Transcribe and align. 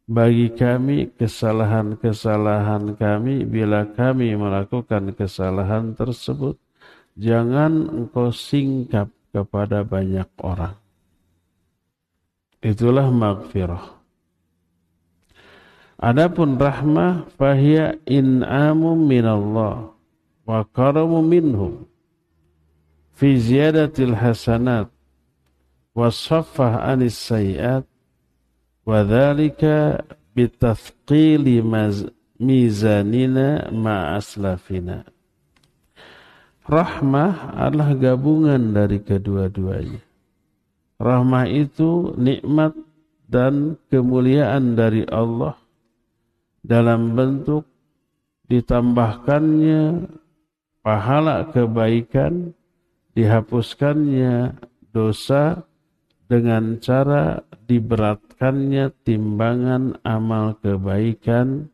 bagi 0.05 0.53
kami 0.53 1.09
kesalahan-kesalahan 1.17 2.93
kami 3.01 3.49
bila 3.49 3.89
kami 3.89 4.37
melakukan 4.37 5.17
kesalahan 5.17 5.97
tersebut. 5.97 6.61
Jangan 7.17 7.89
engkau 7.89 8.29
singkap 8.29 9.09
kepada 9.33 9.81
banyak 9.81 10.29
orang. 10.45 10.77
Itulah 12.61 13.09
maghfirah. 13.09 13.97
Adapun 15.99 16.55
rahmah 16.61 17.27
fahiya 17.35 17.99
in'amu 18.07 18.95
minallah 18.95 19.91
wa 20.47 20.59
karamu 20.71 21.25
minhum. 21.25 21.89
Fi 23.19 23.35
ziyadatil 23.35 24.15
hasanat 24.15 24.87
wa 25.91 26.07
saffah 26.07 26.87
anis 26.87 27.19
sayiat 27.19 27.83
Wadhalika 28.89 30.01
bitafqili 30.33 31.61
mizanina 32.41 33.69
ma'aslafina. 33.69 35.05
Rahmah 36.65 37.53
adalah 37.53 37.93
gabungan 37.93 38.73
dari 38.73 39.05
kedua-duanya. 39.05 40.01
Rahmah 40.97 41.45
itu 41.53 42.17
nikmat 42.17 42.73
dan 43.29 43.77
kemuliaan 43.93 44.73
dari 44.73 45.05
Allah 45.05 45.61
dalam 46.65 47.13
bentuk 47.13 47.69
ditambahkannya 48.49 50.09
pahala 50.81 51.45
kebaikan, 51.53 52.57
dihapuskannya 53.13 54.57
dosa 54.97 55.68
dengan 56.29 56.77
cara 56.79 57.41
diberatkannya 57.65 58.93
timbangan 59.03 59.97
amal 60.05 60.61
kebaikan 60.61 61.73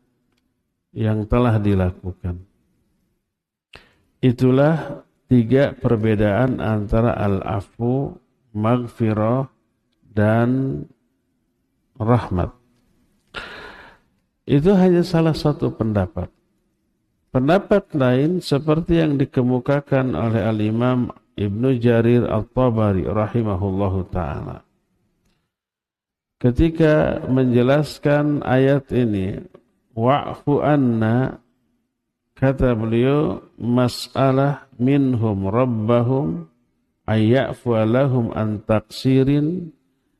yang 0.95 1.27
telah 1.27 1.59
dilakukan. 1.59 2.39
Itulah 4.23 5.05
tiga 5.27 5.75
perbedaan 5.75 6.63
antara 6.63 7.13
al-afu, 7.19 8.15
maghfirah, 8.55 9.51
dan 10.15 10.81
rahmat. 11.99 12.55
Itu 14.47 14.71
hanya 14.79 15.03
salah 15.03 15.35
satu 15.35 15.75
pendapat. 15.75 16.31
Pendapat 17.35 17.91
lain 17.91 18.39
seperti 18.39 19.03
yang 19.03 19.19
dikemukakan 19.19 20.15
oleh 20.15 20.39
al-imam 20.47 21.11
Ibnu 21.35 21.75
Jarir 21.83 22.23
Al-Tabari 22.31 23.03
rahimahullahu 23.03 24.07
taala. 24.07 24.63
Ketika 26.39 27.23
menjelaskan 27.27 28.39
ayat 28.43 28.87
ini, 28.95 29.43
wa'fu 29.95 30.63
anna 30.63 31.39
kata 32.35 32.75
beliau 32.75 33.43
masalah 33.55 34.67
minhum 34.75 35.47
rabbahum 35.47 36.47
ayyafu 37.07 37.75
lahum 37.83 38.35
an 38.35 38.59
taqsirin 38.63 39.71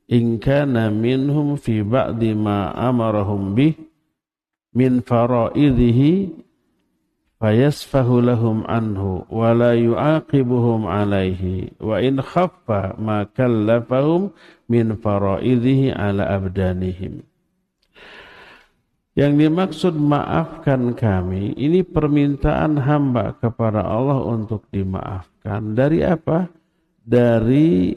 in 0.08 0.40
kana 0.40 0.88
minhum 0.88 1.60
fi 1.60 1.84
ba'di 1.84 2.32
ma 2.32 2.72
amarahum 2.72 3.52
bih 3.52 3.76
min 4.72 5.04
faraidhihi 5.04 6.45
fayasfahu 7.36 8.24
lahum 8.24 8.64
anhu 8.68 9.28
wa 9.28 9.52
la 9.52 9.76
yu'aqibuhum 9.76 10.88
alaihi 10.88 11.76
wa 11.80 12.00
in 12.00 12.20
khaffa 12.20 12.96
ma 12.96 13.28
kallafahum 13.28 14.32
min 14.68 14.96
faraidhihi 14.96 15.92
ala 15.92 16.26
abdanihim 16.36 17.24
yang 19.16 19.40
dimaksud 19.40 19.96
maafkan 19.96 20.92
kami 20.92 21.56
ini 21.56 21.80
permintaan 21.80 22.76
hamba 22.76 23.32
kepada 23.40 23.80
Allah 23.80 24.20
untuk 24.20 24.68
dimaafkan 24.68 25.72
dari 25.72 26.04
apa? 26.04 26.52
Dari 27.00 27.96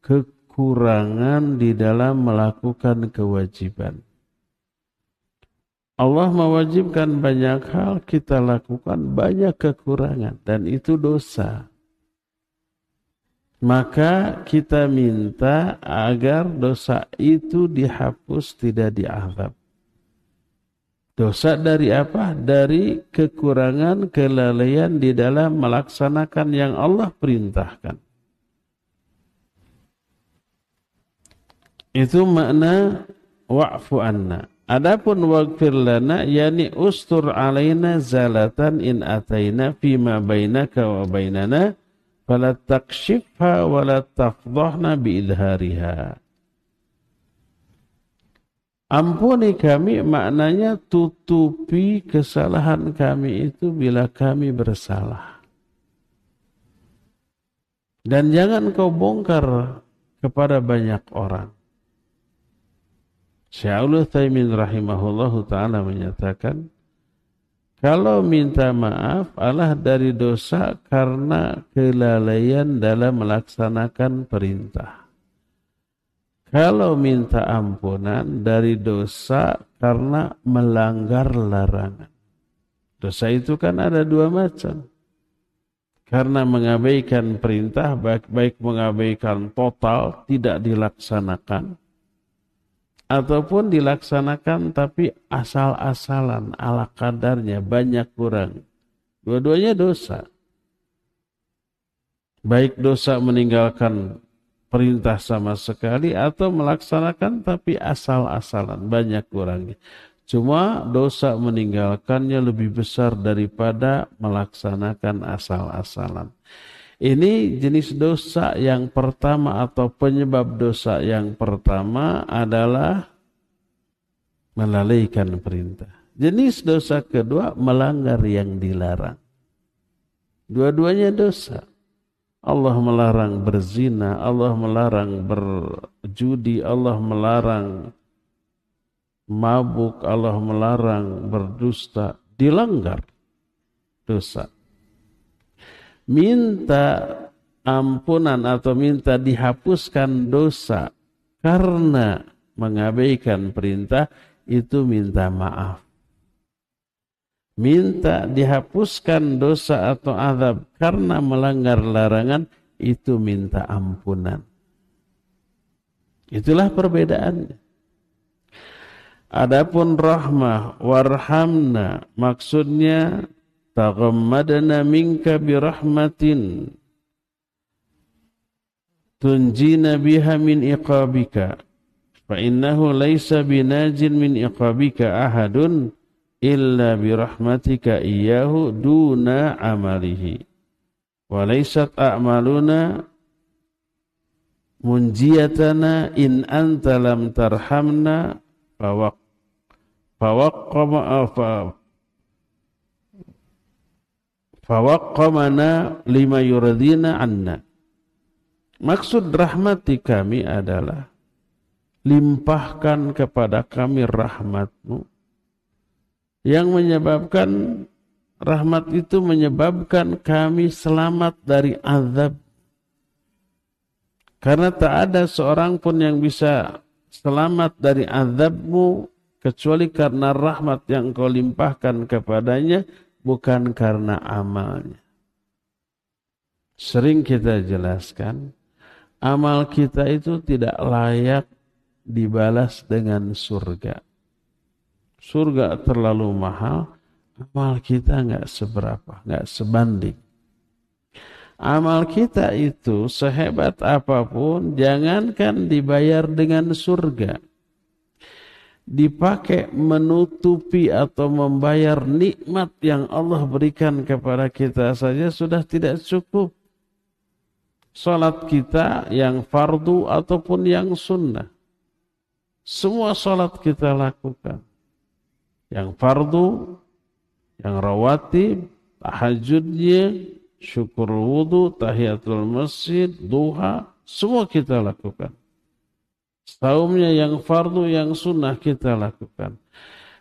kekurangan 0.00 1.60
di 1.60 1.76
dalam 1.76 2.24
melakukan 2.24 3.12
kewajiban. 3.12 4.00
Allah 6.02 6.34
mewajibkan 6.34 7.22
banyak 7.22 7.62
hal, 7.70 8.02
kita 8.02 8.42
lakukan 8.42 9.14
banyak 9.14 9.54
kekurangan 9.54 10.42
dan 10.42 10.66
itu 10.66 10.98
dosa. 10.98 11.70
Maka 13.62 14.42
kita 14.42 14.90
minta 14.90 15.78
agar 15.78 16.50
dosa 16.50 17.06
itu 17.14 17.70
dihapus, 17.70 18.58
tidak 18.58 18.98
diazab. 18.98 19.54
Dosa 21.14 21.54
dari 21.54 21.94
apa? 21.94 22.34
Dari 22.34 23.06
kekurangan, 23.06 24.10
kelalaian 24.10 24.98
di 24.98 25.14
dalam 25.14 25.62
melaksanakan 25.62 26.48
yang 26.50 26.74
Allah 26.74 27.14
perintahkan. 27.14 27.94
Itu 31.94 32.26
makna 32.26 33.06
wa'fu 33.46 34.02
anna. 34.02 34.51
Adapun 34.72 35.28
waghfir 35.28 35.76
lana 35.76 36.24
yani 36.24 36.72
ustur 36.72 37.28
alaina 37.28 38.00
zalatan 38.00 38.80
in 38.80 39.04
ataina 39.04 39.76
fima 39.76 40.16
bainaka 40.16 40.88
wa 40.88 41.04
bainana 41.04 41.76
fala 42.24 42.56
takshifha 42.56 43.68
wa 43.68 43.84
la 43.84 44.00
tafdhahna 44.00 44.96
biidhariha. 44.96 46.16
Ampuni 48.88 49.56
kami 49.60 50.00
maknanya 50.00 50.80
tutupi 50.80 52.00
kesalahan 52.04 52.96
kami 52.96 53.52
itu 53.52 53.72
bila 53.72 54.08
kami 54.08 54.56
bersalah. 54.56 55.40
Dan 58.08 58.32
jangan 58.32 58.72
kau 58.72 58.88
bongkar 58.88 59.80
kepada 60.24 60.64
banyak 60.64 61.04
orang. 61.12 61.52
Syaikhul 63.52 64.08
Taimin 64.08 64.48
rahimahullahu 64.48 65.44
taala 65.44 65.84
menyatakan 65.84 66.72
kalau 67.84 68.24
minta 68.24 68.72
maaf 68.72 69.36
adalah 69.36 69.76
dari 69.76 70.16
dosa 70.16 70.80
karena 70.88 71.60
kelalaian 71.76 72.80
dalam 72.80 73.20
melaksanakan 73.20 74.24
perintah. 74.24 75.04
Kalau 76.48 76.96
minta 76.96 77.44
ampunan 77.44 78.40
dari 78.40 78.78
dosa 78.80 79.52
karena 79.76 80.32
melanggar 80.48 81.34
larangan. 81.34 82.08
Dosa 83.02 83.34
itu 83.34 83.60
kan 83.60 83.82
ada 83.82 84.06
dua 84.06 84.32
macam. 84.32 84.88
karena 86.12 86.44
mengabaikan 86.44 87.40
perintah 87.40 87.96
baik 87.96 88.28
baik 88.28 88.60
mengabaikan 88.60 89.48
total 89.56 90.28
tidak 90.28 90.60
dilaksanakan 90.60 91.80
ataupun 93.12 93.68
dilaksanakan 93.68 94.72
tapi 94.72 95.12
asal-asalan 95.28 96.56
ala 96.56 96.88
kadarnya 96.96 97.60
banyak 97.60 98.08
kurang. 98.16 98.64
Dua-duanya 99.20 99.76
dosa. 99.76 100.24
Baik 102.40 102.80
dosa 102.80 103.20
meninggalkan 103.20 104.16
perintah 104.72 105.20
sama 105.20 105.52
sekali 105.52 106.16
atau 106.16 106.48
melaksanakan 106.48 107.44
tapi 107.44 107.76
asal-asalan 107.76 108.88
banyak 108.88 109.22
kurangnya. 109.28 109.76
Cuma 110.24 110.80
dosa 110.88 111.36
meninggalkannya 111.36 112.40
lebih 112.40 112.72
besar 112.72 113.12
daripada 113.12 114.08
melaksanakan 114.16 115.28
asal-asalan 115.28 116.32
ini 117.02 117.58
jenis 117.58 117.98
dosa 117.98 118.54
yang 118.54 118.86
pertama 118.86 119.66
atau 119.66 119.90
penyebab 119.90 120.54
dosa 120.54 121.02
yang 121.02 121.34
pertama 121.34 122.22
adalah 122.30 123.10
melalaikan 124.54 125.34
perintah. 125.42 125.90
Jenis 126.14 126.62
dosa 126.62 127.02
kedua 127.02 127.58
melanggar 127.58 128.22
yang 128.22 128.62
dilarang. 128.62 129.18
Dua-duanya 130.46 131.10
dosa. 131.10 131.66
Allah 132.42 132.74
melarang 132.78 133.42
berzina, 133.42 134.22
Allah 134.22 134.54
melarang 134.54 135.26
berjudi, 135.26 136.62
Allah 136.62 137.02
melarang 137.02 137.90
mabuk, 139.26 140.06
Allah 140.06 140.38
melarang 140.38 141.30
berdusta, 141.30 142.18
dilanggar 142.38 143.02
dosa 144.06 144.51
minta 146.12 147.08
ampunan 147.64 148.44
atau 148.44 148.76
minta 148.76 149.16
dihapuskan 149.16 150.28
dosa 150.28 150.92
karena 151.40 152.20
mengabaikan 152.52 153.50
perintah 153.56 154.12
itu 154.44 154.84
minta 154.84 155.32
maaf. 155.32 155.80
Minta 157.56 158.24
dihapuskan 158.28 159.40
dosa 159.40 159.92
atau 159.92 160.16
azab 160.16 160.68
karena 160.76 161.20
melanggar 161.20 161.80
larangan 161.80 162.48
itu 162.80 163.20
minta 163.20 163.64
ampunan. 163.68 164.40
Itulah 166.32 166.72
perbedaannya. 166.72 167.60
Adapun 169.32 169.96
rahmah 169.96 170.76
warhamna 170.80 172.04
maksudnya 172.16 173.24
taghammadna 173.72 174.84
minka 174.84 175.40
birahmatin 175.40 176.72
tunjina 179.22 179.96
biha 180.02 180.34
min 180.36 180.66
iqabika. 180.66 181.62
Fa 182.26 182.36
innahu 182.42 182.90
laysa 182.90 183.46
binajin 183.46 184.18
min 184.18 184.34
iqabika 184.34 185.30
ahadun 185.30 185.94
illa 186.42 186.98
birahmatika 186.98 188.02
iyyahu 188.02 188.74
duna 188.74 189.54
amalihi. 189.62 190.42
Wa 191.30 191.46
laysat 191.46 191.94
a'maluna 191.94 193.06
munjiyatana 194.82 196.18
in 196.18 196.42
anta 196.50 196.98
lam 196.98 197.30
tarhamna. 197.30 198.42
Fawaq 198.82 199.14
fawaqqama 200.18 201.81
fawaqqamana 204.66 206.02
lima 206.06 206.38
yuradina 206.42 207.18
anna. 207.18 207.62
Maksud 208.82 209.30
rahmati 209.30 210.02
kami 210.02 210.42
adalah 210.42 211.06
limpahkan 212.02 213.14
kepada 213.14 213.62
kami 213.62 214.02
rahmatmu 214.02 215.06
yang 216.42 216.74
menyebabkan 216.74 217.50
rahmat 218.42 218.90
itu 218.90 219.22
menyebabkan 219.22 220.18
kami 220.18 220.66
selamat 220.66 221.38
dari 221.46 221.78
azab. 221.78 222.34
Karena 224.42 224.74
tak 224.74 224.94
ada 225.10 225.22
seorang 225.30 225.78
pun 225.78 226.02
yang 226.02 226.18
bisa 226.18 226.82
selamat 227.14 227.78
dari 227.78 228.02
azabmu 228.02 229.06
kecuali 229.38 229.86
karena 229.94 230.34
rahmat 230.34 230.82
yang 230.90 231.14
kau 231.14 231.30
limpahkan 231.30 232.10
kepadanya 232.10 232.82
bukan 233.22 233.70
karena 233.72 234.18
amalnya. 234.22 234.98
Sering 236.78 237.22
kita 237.22 237.62
jelaskan, 237.62 238.50
amal 239.22 239.70
kita 239.70 240.06
itu 240.10 240.42
tidak 240.42 240.74
layak 240.82 241.46
dibalas 242.02 242.82
dengan 242.82 243.30
surga. 243.34 244.02
Surga 245.22 245.78
terlalu 245.86 246.34
mahal, 246.34 246.90
amal 247.38 247.78
kita 247.78 248.18
nggak 248.18 248.50
seberapa, 248.50 249.22
nggak 249.22 249.46
sebanding. 249.46 250.18
Amal 251.62 252.10
kita 252.10 252.50
itu 252.58 253.06
sehebat 253.06 253.78
apa 253.86 254.26
pun, 254.26 254.74
jangankan 254.74 255.70
dibayar 255.70 256.26
dengan 256.26 256.74
surga 256.74 257.38
dipakai 258.82 259.70
menutupi 259.70 260.90
atau 260.90 261.30
membayar 261.30 262.02
nikmat 262.02 262.74
yang 262.82 263.06
Allah 263.08 263.46
berikan 263.46 264.02
kepada 264.02 264.50
kita 264.50 264.92
saja 264.98 265.30
sudah 265.30 265.62
tidak 265.62 266.02
cukup. 266.02 266.50
Salat 267.92 268.48
kita 268.48 269.12
yang 269.12 269.44
fardu 269.44 270.08
ataupun 270.08 270.64
yang 270.64 270.96
sunnah. 270.96 271.46
Semua 272.64 273.12
salat 273.12 273.52
kita 273.60 273.92
lakukan. 273.92 274.64
Yang 275.68 275.88
fardu, 276.00 276.78
yang 277.60 277.76
rawatib, 277.84 278.64
tahajudnya, 279.02 280.24
syukur 280.62 281.10
wudhu, 281.10 281.74
tahiyatul 281.74 282.46
masjid, 282.48 283.10
duha, 283.10 283.84
semua 284.06 284.46
kita 284.46 284.78
lakukan. 284.78 285.34
Saumnya 286.42 287.10
yang 287.14 287.38
fardu, 287.38 287.86
yang 287.86 288.14
sunnah 288.18 288.58
kita 288.58 288.98
lakukan. 288.98 289.58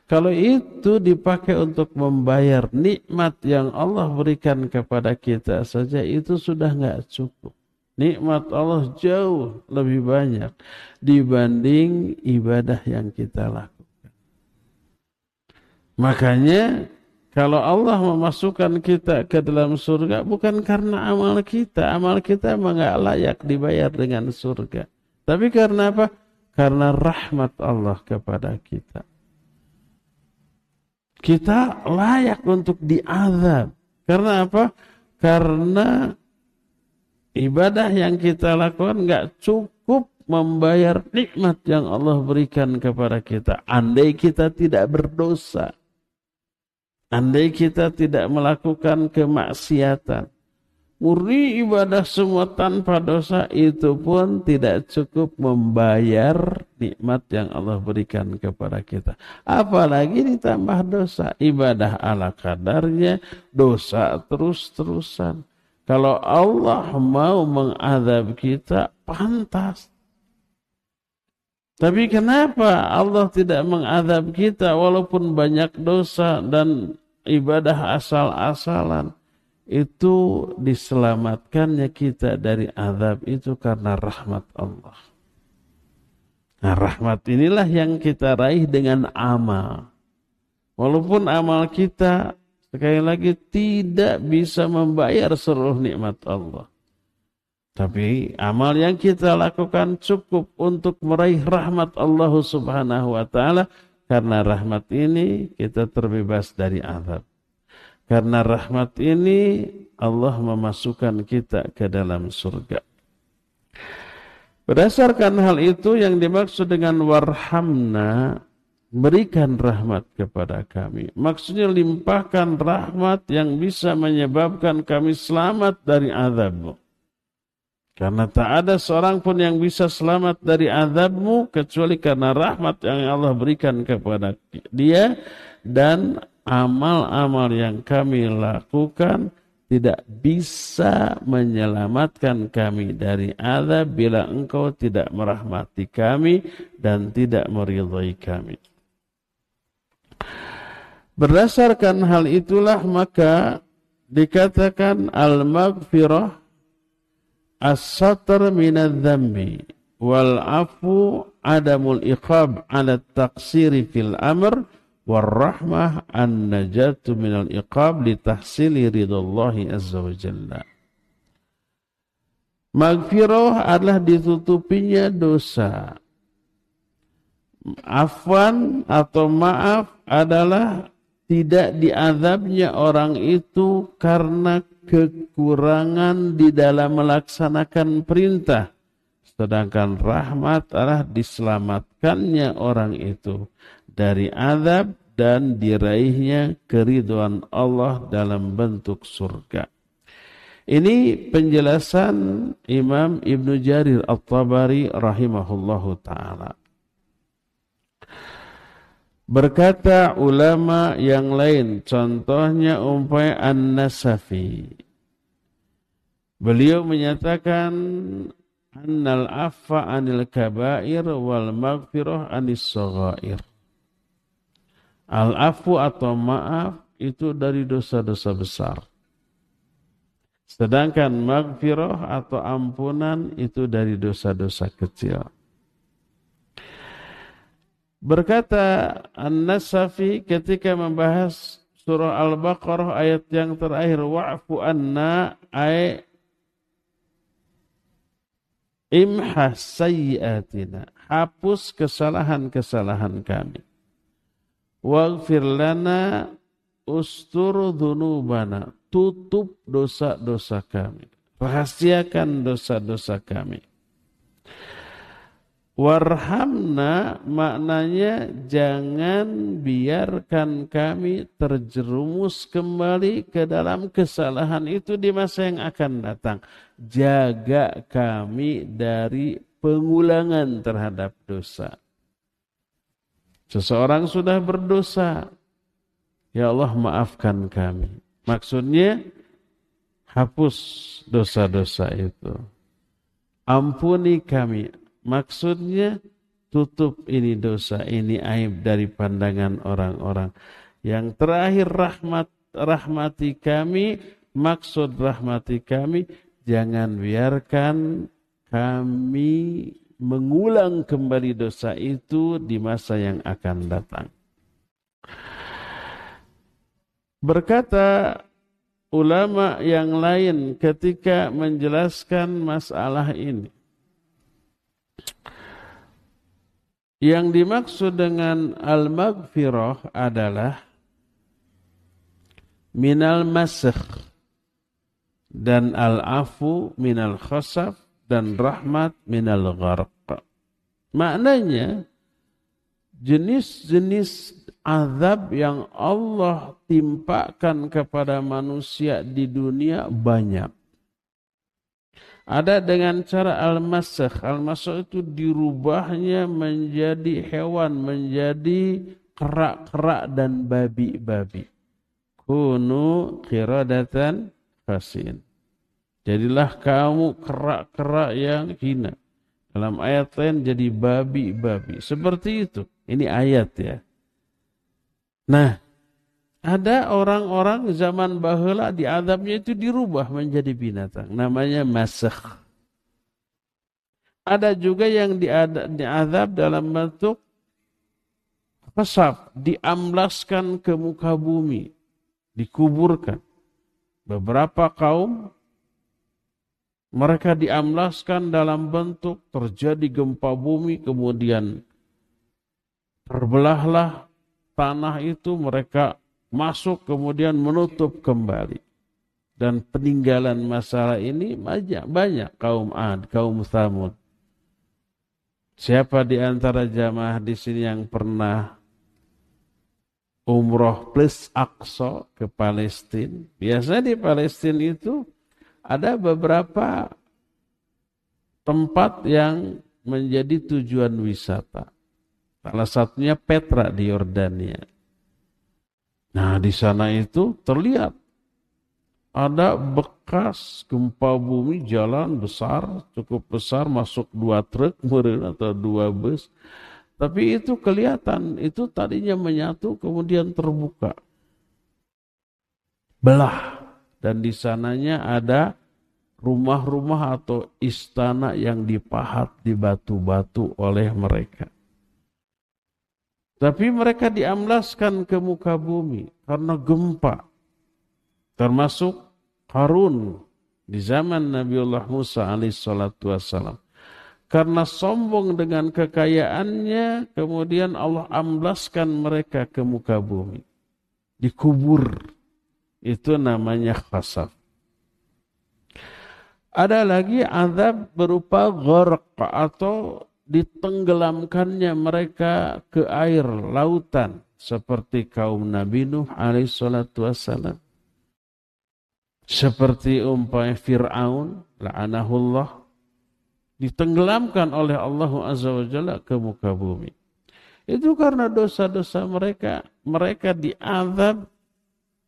Kalau 0.05 0.27
itu 0.27 0.99
dipakai 0.99 1.55
untuk 1.55 1.95
membayar 1.95 2.67
nikmat 2.75 3.39
yang 3.47 3.71
Allah 3.71 4.11
berikan 4.11 4.67
kepada 4.67 5.15
kita 5.15 5.63
saja, 5.63 6.03
itu 6.03 6.35
sudah 6.35 6.75
nggak 6.75 7.07
cukup. 7.07 7.55
Nikmat 7.95 8.51
Allah 8.51 8.91
jauh 8.99 9.63
lebih 9.71 10.03
banyak 10.03 10.51
dibanding 10.99 12.19
ibadah 12.27 12.83
yang 12.83 13.07
kita 13.13 13.47
lakukan. 13.47 14.11
Makanya 15.95 16.91
kalau 17.31 17.63
Allah 17.63 17.95
memasukkan 17.95 18.83
kita 18.83 19.23
ke 19.31 19.39
dalam 19.39 19.79
surga 19.79 20.27
bukan 20.27 20.59
karena 20.59 21.07
amal 21.07 21.39
kita. 21.39 21.87
Amal 21.87 22.19
kita 22.19 22.59
nggak 22.59 22.95
layak 22.99 23.37
dibayar 23.47 23.87
dengan 23.87 24.27
surga. 24.27 24.91
Tapi 25.31 25.47
karena 25.47 25.95
apa? 25.95 26.11
Karena 26.51 26.91
rahmat 26.91 27.55
Allah 27.63 28.03
kepada 28.03 28.59
kita. 28.59 29.07
Kita 31.23 31.87
layak 31.87 32.43
untuk 32.43 32.75
diazab. 32.83 33.71
Karena 34.03 34.43
apa? 34.43 34.75
Karena 35.15 36.11
ibadah 37.31 37.87
yang 37.95 38.19
kita 38.19 38.59
lakukan 38.59 39.07
nggak 39.07 39.39
cukup 39.39 40.11
membayar 40.27 40.99
nikmat 41.15 41.63
yang 41.63 41.87
Allah 41.87 42.19
berikan 42.19 42.75
kepada 42.83 43.23
kita. 43.23 43.63
Andai 43.63 44.11
kita 44.11 44.51
tidak 44.51 44.91
berdosa. 44.91 45.71
Andai 47.07 47.55
kita 47.55 47.87
tidak 47.95 48.27
melakukan 48.27 49.07
kemaksiatan 49.07 50.30
murni 51.01 51.57
ibadah 51.65 52.05
semua 52.05 52.45
tanpa 52.45 53.01
dosa 53.01 53.49
itu 53.49 53.97
pun 53.97 54.45
tidak 54.45 54.85
cukup 54.93 55.33
membayar 55.41 56.37
nikmat 56.77 57.25
yang 57.33 57.49
Allah 57.49 57.81
berikan 57.81 58.37
kepada 58.37 58.85
kita. 58.85 59.17
Apalagi 59.41 60.21
ditambah 60.21 60.79
dosa. 60.85 61.33
Ibadah 61.41 61.97
ala 61.97 62.29
kadarnya, 62.29 63.17
dosa 63.49 64.21
terus-terusan. 64.29 65.41
Kalau 65.89 66.21
Allah 66.21 66.93
mau 67.01 67.43
mengadab 67.49 68.37
kita, 68.37 68.93
pantas. 69.03 69.89
Tapi 71.81 72.05
kenapa 72.13 72.93
Allah 72.93 73.25
tidak 73.33 73.65
mengadab 73.65 74.29
kita 74.37 74.77
walaupun 74.77 75.33
banyak 75.33 75.73
dosa 75.81 76.37
dan 76.45 76.93
ibadah 77.25 77.97
asal-asalan? 77.97 79.17
Itu 79.71 80.47
diselamatkannya 80.59 81.87
kita 81.95 82.35
dari 82.35 82.67
azab 82.75 83.23
itu 83.23 83.55
karena 83.55 83.95
rahmat 83.95 84.43
Allah. 84.59 84.99
Nah 86.59 86.75
rahmat 86.75 87.23
inilah 87.31 87.65
yang 87.71 87.95
kita 88.03 88.35
raih 88.35 88.67
dengan 88.67 89.07
amal. 89.15 89.87
Walaupun 90.75 91.31
amal 91.31 91.71
kita 91.71 92.35
Sekali 92.71 93.03
lagi 93.03 93.35
tidak 93.35 94.23
bisa 94.23 94.63
membayar 94.71 95.35
seluruh 95.35 95.75
nikmat 95.75 96.23
Allah. 96.23 96.71
Tapi 97.75 98.31
amal 98.39 98.79
yang 98.79 98.95
kita 98.95 99.35
lakukan 99.35 99.99
cukup 99.99 100.55
untuk 100.55 100.95
meraih 101.03 101.43
rahmat 101.43 101.99
Allah 101.99 102.31
Subhanahu 102.31 103.19
wa 103.19 103.27
taala 103.27 103.67
karena 104.07 104.39
rahmat 104.39 104.87
ini 104.87 105.51
kita 105.59 105.91
terbebas 105.91 106.55
dari 106.55 106.79
azab. 106.79 107.27
Karena 108.11 108.43
rahmat 108.43 108.99
ini 108.99 109.71
Allah 109.95 110.35
memasukkan 110.35 111.23
kita 111.23 111.71
ke 111.71 111.87
dalam 111.87 112.27
surga. 112.27 112.83
Berdasarkan 114.67 115.39
hal 115.39 115.63
itu 115.63 115.95
yang 115.95 116.19
dimaksud 116.19 116.67
dengan 116.67 116.99
warhamna 117.07 118.43
berikan 118.91 119.55
rahmat 119.55 120.03
kepada 120.19 120.67
kami. 120.67 121.07
Maksudnya 121.15 121.71
limpahkan 121.71 122.59
rahmat 122.59 123.31
yang 123.31 123.55
bisa 123.55 123.95
menyebabkan 123.95 124.83
kami 124.83 125.15
selamat 125.15 125.79
dari 125.87 126.11
azabmu. 126.11 126.75
Karena 127.95 128.27
tak 128.27 128.67
ada 128.67 128.75
seorang 128.75 129.23
pun 129.23 129.39
yang 129.39 129.55
bisa 129.55 129.87
selamat 129.87 130.43
dari 130.43 130.67
azabmu 130.67 131.47
kecuali 131.47 131.95
karena 131.95 132.35
rahmat 132.35 132.83
yang 132.83 133.07
Allah 133.07 133.31
berikan 133.31 133.87
kepada 133.87 134.35
dia 134.67 135.15
dan 135.63 136.19
amal-amal 136.45 137.49
yang 137.53 137.85
kami 137.85 138.25
lakukan 138.27 139.29
tidak 139.71 140.03
bisa 140.03 141.15
menyelamatkan 141.23 142.51
kami 142.51 142.91
dari 142.91 143.31
azab 143.39 143.95
bila 143.95 144.27
engkau 144.27 144.75
tidak 144.75 145.07
merahmati 145.15 145.87
kami 145.87 146.43
dan 146.75 147.15
tidak 147.15 147.47
meridhai 147.47 148.11
kami. 148.19 148.59
Berdasarkan 151.15 152.03
hal 152.03 152.27
itulah 152.27 152.83
maka 152.83 153.63
dikatakan 154.11 155.07
al-maghfirah 155.15 156.35
as-satr 157.63 158.51
minadz-dzambi 158.51 159.71
wal 160.03 160.35
afu 160.41 161.23
adamul 161.39 162.03
iqab 162.03 162.67
ala 162.67 162.99
taqsiri 163.15 163.87
fil 163.87 164.19
amr 164.19 164.67
warahmah 165.05 166.05
an 166.11 166.53
najatu 166.53 167.17
minal 167.17 167.49
iqab 167.49 168.05
li 168.05 168.17
tahsili 168.17 168.87
ridallahi 168.87 169.71
azza 169.71 169.99
wa 170.01 170.13
jalla. 170.13 170.61
Magfirah 172.71 173.67
adalah 173.67 173.99
ditutupinya 173.99 175.11
dosa. 175.11 175.99
Afwan 177.83 178.87
atau 178.87 179.27
maaf 179.27 179.91
adalah 180.07 180.87
tidak 181.27 181.77
diazabnya 181.77 182.73
orang 182.73 183.19
itu 183.19 183.91
karena 184.01 184.63
kekurangan 184.87 186.39
di 186.39 186.49
dalam 186.51 186.97
melaksanakan 186.97 188.07
perintah. 188.07 188.71
Sedangkan 189.35 189.95
rahmat 189.95 190.71
adalah 190.75 191.07
diselamatkannya 191.07 192.55
orang 192.55 192.95
itu 192.97 193.47
dari 193.93 194.31
azab 194.31 194.95
dan 195.13 195.61
diraihnya 195.61 196.57
keriduan 196.65 197.45
Allah 197.53 198.07
dalam 198.09 198.55
bentuk 198.57 199.05
surga. 199.05 199.67
Ini 200.65 201.29
penjelasan 201.33 202.15
Imam 202.69 203.19
Ibn 203.19 203.47
Jarir 203.59 204.01
At-Tabari 204.07 204.87
rahimahullahu 204.87 205.99
taala. 205.99 206.55
Berkata 209.31 210.15
ulama 210.19 210.95
yang 210.99 211.31
lain, 211.31 211.83
contohnya 211.87 212.83
umpamanya 212.83 213.39
An-Nasafi. 213.51 214.75
Beliau 216.41 216.81
menyatakan 216.81 217.73
annal 218.73 219.29
affa 219.29 219.85
anil 219.85 220.25
kabair 220.25 221.05
wal 221.05 221.53
maghfirah 221.53 222.33
anis 222.33 222.65
saghair. 222.65 223.50
Al-afu 225.11 225.75
atau 225.75 226.15
maaf 226.15 226.87
itu 226.95 227.35
dari 227.35 227.67
dosa-dosa 227.67 228.31
besar. 228.31 228.77
Sedangkan 230.47 231.11
maghfirah 231.11 232.15
atau 232.15 232.39
ampunan 232.39 233.35
itu 233.35 233.67
dari 233.67 233.99
dosa-dosa 233.99 234.71
kecil. 234.71 235.19
Berkata 237.99 238.97
An-Nasafi 239.13 240.23
ketika 240.23 240.79
membahas 240.79 241.59
surah 241.83 242.15
Al-Baqarah 242.17 242.95
ayat 242.95 243.27
yang 243.29 243.59
terakhir 243.59 243.99
wa'fu 243.99 244.63
anna 244.63 245.35
ay 245.51 246.01
imhas 248.89 249.59
sayyiatina 249.59 250.87
hapus 251.07 251.75
kesalahan-kesalahan 251.77 253.21
kami 253.21 253.61
waghfir 254.81 255.45
lana 255.45 256.29
ustur 256.85 257.71
dhunubana. 257.73 258.73
Tutup 258.91 259.63
dosa-dosa 259.63 260.59
kami. 260.67 261.07
Rahasiakan 261.39 262.43
dosa-dosa 262.43 263.23
kami. 263.23 263.63
Warhamna 265.81 267.23
maknanya 267.23 268.29
jangan 268.45 269.57
biarkan 269.63 270.67
kami 270.67 271.25
terjerumus 271.39 272.45
kembali 272.45 273.25
ke 273.31 273.47
dalam 273.47 273.87
kesalahan 273.89 274.67
itu 274.67 274.99
di 274.99 275.09
masa 275.09 275.47
yang 275.47 275.63
akan 275.63 275.91
datang. 276.03 276.37
Jaga 276.75 277.87
kami 277.87 278.67
dari 278.67 279.39
pengulangan 279.63 280.61
terhadap 280.61 281.17
dosa 281.25 281.80
Seseorang 283.51 284.07
sudah 284.07 284.39
berdosa. 284.39 285.27
Ya 286.31 286.47
Allah 286.47 286.71
maafkan 286.71 287.51
kami. 287.51 287.91
Maksudnya 288.23 289.03
hapus 290.07 290.55
dosa-dosa 291.11 291.91
itu. 291.91 292.31
Ampuni 293.43 294.23
kami. 294.23 294.71
Maksudnya 295.03 295.99
tutup 296.47 297.03
ini 297.11 297.35
dosa, 297.35 297.83
ini 297.83 298.23
aib 298.23 298.63
dari 298.63 298.87
pandangan 298.87 299.59
orang-orang. 299.67 300.31
Yang 300.79 301.19
terakhir 301.19 301.67
rahmat 301.67 302.27
rahmati 302.55 303.35
kami, 303.35 303.99
maksud 304.31 304.95
rahmati 304.95 305.59
kami, 305.59 306.07
jangan 306.47 306.95
biarkan 306.95 308.07
kami 308.47 309.75
mengulang 310.01 310.81
kembali 310.81 311.37
dosa 311.37 311.77
itu 311.77 312.41
di 312.41 312.57
masa 312.57 312.97
yang 312.97 313.21
akan 313.21 313.57
datang. 313.69 314.07
Berkata 317.21 318.17
ulama 318.89 319.61
yang 319.61 319.93
lain 319.93 320.57
ketika 320.57 321.29
menjelaskan 321.29 322.33
masalah 322.41 323.13
ini. 323.13 323.53
Yang 327.01 327.25
dimaksud 327.33 327.93
dengan 327.97 328.57
al-maghfirah 328.61 329.89
adalah 329.89 330.65
minal 332.73 333.25
masakh 333.25 334.05
dan 335.29 335.73
al-afu 335.73 336.73
minal 336.77 337.17
khasaf 337.17 337.90
dan 338.11 338.35
rahmat 338.35 338.91
minal 339.07 339.55
gharq. 339.55 340.19
Maknanya 340.91 341.87
jenis-jenis 342.99 344.35
azab 344.61 345.31
yang 345.31 345.71
Allah 345.71 346.59
timpakan 346.67 347.71
kepada 347.71 348.19
manusia 348.19 348.99
di 348.99 349.25
dunia 349.25 349.87
banyak. 349.87 350.51
Ada 352.27 352.61
dengan 352.61 353.01
cara 353.01 353.41
al-masakh. 353.41 354.21
Al-masakh 354.21 354.85
itu 354.87 355.01
dirubahnya 355.01 356.29
menjadi 356.29 357.25
hewan, 357.27 357.81
menjadi 357.81 358.77
kerak-kerak 359.17 360.13
dan 360.13 360.45
babi-babi. 360.45 361.49
Kunu 362.21 363.19
kiradatan 363.25 364.31
fasin. 364.63 365.30
Jadilah 366.01 366.57
kamu 366.57 367.21
kerak-kerak 367.21 368.11
yang 368.17 368.45
hina. 368.57 368.97
Dalam 369.51 369.77
ayat 369.83 370.15
lain 370.17 370.41
jadi 370.41 370.67
babi-babi. 370.71 371.77
Seperti 371.83 372.49
itu. 372.49 372.65
Ini 372.89 373.05
ayat 373.05 373.49
ya. 373.59 373.77
Nah, 375.29 375.61
ada 376.41 376.89
orang-orang 376.89 377.69
zaman 377.77 378.17
bahula 378.17 378.73
diadabnya 378.73 379.37
itu 379.37 379.53
dirubah 379.53 380.09
menjadi 380.09 380.49
binatang. 380.57 381.11
Namanya 381.13 381.61
masakh. 381.61 382.41
Ada 384.25 384.57
juga 384.57 384.89
yang 384.89 385.17
diadab 385.17 386.33
dalam 386.33 386.71
bentuk 386.73 387.21
pesap, 388.73 389.29
diamblaskan 389.37 390.57
ke 390.57 390.73
muka 390.73 391.13
bumi. 391.13 391.69
dikuburkan. 392.31 393.19
Beberapa 394.07 394.71
kaum 394.71 395.29
mereka 396.91 397.31
diamlaskan 397.35 398.29
dalam 398.29 398.67
bentuk 398.67 399.23
terjadi 399.31 399.87
gempa 399.87 400.35
bumi 400.35 400.83
kemudian 400.83 401.63
terbelahlah 403.07 404.11
tanah 404.55 404.99
itu 404.99 405.35
mereka 405.39 405.99
masuk 406.31 406.87
kemudian 406.87 407.35
menutup 407.35 407.99
kembali. 407.99 408.59
Dan 409.35 409.65
peninggalan 409.65 410.37
masalah 410.45 411.01
ini 411.01 411.33
banyak, 411.33 411.89
banyak 411.89 412.29
kaum 412.37 412.69
Ad, 412.77 413.09
kaum 413.09 413.41
Thamud. 413.41 413.97
Siapa 415.57 416.05
di 416.05 416.21
antara 416.21 416.69
jamaah 416.69 417.17
di 417.17 417.33
sini 417.33 417.65
yang 417.65 417.89
pernah 417.89 418.53
umroh 420.29 420.93
plus 420.93 421.33
Aqsa 421.33 422.05
ke 422.13 422.29
Palestina? 422.29 423.17
Biasanya 423.41 423.81
di 423.81 423.95
Palestina 423.97 424.61
itu 424.61 425.09
ada 425.61 425.97
beberapa 425.97 426.89
tempat 428.41 429.05
yang 429.05 429.61
menjadi 429.85 430.57
tujuan 430.57 430.93
wisata. 431.01 431.69
Salah 432.41 432.69
satunya 432.69 433.13
Petra 433.13 433.69
di 433.69 433.89
Yordania. 433.89 434.61
Nah, 436.11 436.41
di 436.41 436.51
sana 436.51 436.91
itu 436.91 437.37
terlihat 437.45 437.93
ada 439.11 439.55
bekas 439.55 440.63
gempa 440.67 441.15
bumi 441.19 441.63
jalan 441.67 442.19
besar, 442.19 442.83
cukup 442.97 443.27
besar, 443.27 443.67
masuk 443.67 444.09
dua 444.11 444.43
truk 444.43 444.75
meren 444.89 445.31
atau 445.31 445.53
dua 445.53 445.93
bus. 445.93 446.27
Tapi 446.97 447.41
itu 447.41 447.57
kelihatan, 447.57 448.37
itu 448.37 448.69
tadinya 448.69 449.17
menyatu 449.17 449.73
kemudian 449.77 450.33
terbuka. 450.37 450.93
Belah. 453.01 453.60
Dan 454.01 454.25
di 454.25 454.33
sananya 454.33 455.05
ada 455.05 455.53
rumah-rumah 456.21 457.17
atau 457.21 457.49
istana 457.61 458.33
yang 458.33 458.65
dipahat 458.65 459.33
di 459.45 459.53
batu-batu 459.53 460.57
oleh 460.57 460.89
mereka. 460.93 461.49
Tapi 463.41 463.73
mereka 463.73 464.13
diamlaskan 464.13 465.01
ke 465.05 465.17
muka 465.17 465.57
bumi 465.57 466.05
karena 466.29 466.53
gempa. 466.61 467.25
Termasuk 468.37 469.01
Harun 469.49 470.21
di 470.69 470.77
zaman 470.77 471.33
Nabiullah 471.33 471.89
Musa 471.89 472.29
alaihissalatu 472.29 473.11
wassalam. 473.11 473.57
Karena 474.31 474.63
sombong 474.63 475.35
dengan 475.35 475.75
kekayaannya, 475.75 477.11
kemudian 477.11 477.75
Allah 477.75 478.07
amblaskan 478.07 479.03
mereka 479.03 479.43
ke 479.43 479.59
muka 479.59 479.99
bumi. 479.99 480.39
Dikubur. 481.19 481.99
Itu 482.81 483.15
namanya 483.15 483.77
khasaf. 483.77 484.33
Ada 486.51 486.83
lagi 486.83 487.23
azab 487.23 487.95
berupa 487.95 488.51
gharq 488.51 489.15
atau 489.21 490.03
ditenggelamkannya 490.27 491.71
mereka 491.77 492.59
ke 492.67 492.83
air 492.89 493.23
lautan 493.23 494.19
seperti 494.35 495.07
kaum 495.07 495.47
Nabi 495.47 495.87
Nuh 495.87 496.11
alaihissalatu 496.11 497.07
wassalam. 497.07 497.55
Seperti 499.23 500.03
umpamanya 500.03 500.59
Fir'aun, 500.59 501.39
la'anahullah, 501.63 502.49
ditenggelamkan 503.61 504.51
oleh 504.51 504.75
Allah 504.75 505.11
Azza 505.31 505.55
wa 505.55 505.63
Jalla 505.63 506.03
ke 506.03 506.19
muka 506.19 506.51
bumi. 506.51 506.91
Itu 507.63 507.95
karena 507.95 508.27
dosa-dosa 508.27 509.07
mereka. 509.07 509.63
Mereka 509.87 510.35
diazab 510.35 511.30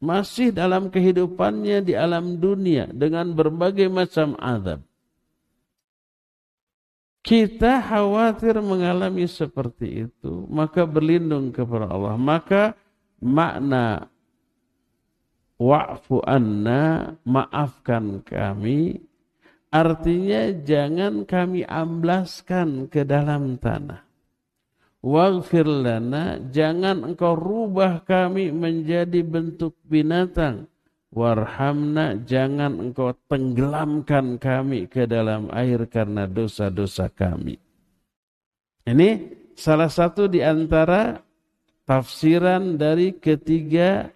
masih 0.04 0.52
dalam 0.52 0.92
kehidupannya 0.92 1.80
di 1.80 1.96
alam 1.96 2.36
dunia 2.36 2.92
dengan 2.92 3.32
berbagai 3.32 3.88
macam 3.88 4.36
azab. 4.36 4.84
Kita 7.24 7.80
khawatir 7.80 8.60
mengalami 8.60 9.24
seperti 9.32 10.12
itu, 10.12 10.44
maka 10.52 10.84
berlindung 10.84 11.56
kepada 11.56 11.88
Allah. 11.88 12.20
Maka 12.20 12.76
makna 13.24 14.12
wa'fu 15.56 16.20
anna, 16.28 17.16
maafkan 17.24 18.20
kami, 18.28 19.00
artinya 19.72 20.52
jangan 20.68 21.24
kami 21.24 21.64
amblaskan 21.64 22.92
ke 22.92 23.08
dalam 23.08 23.56
tanah. 23.56 24.04
Waghfir 25.04 25.68
lana, 25.68 26.40
jangan 26.48 27.04
engkau 27.04 27.36
rubah 27.36 28.08
kami 28.08 28.56
menjadi 28.56 29.20
bentuk 29.20 29.76
binatang 29.84 30.72
Warhamna 31.14 32.26
jangan 32.26 32.90
engkau 32.90 33.14
tenggelamkan 33.30 34.42
kami 34.42 34.90
ke 34.90 35.06
dalam 35.06 35.46
air 35.54 35.86
karena 35.86 36.26
dosa-dosa 36.26 37.06
kami. 37.14 37.62
Ini 38.82 39.10
salah 39.54 39.94
satu 39.94 40.26
di 40.26 40.42
antara 40.42 41.22
tafsiran 41.86 42.82
dari 42.82 43.14
ketiga 43.14 44.10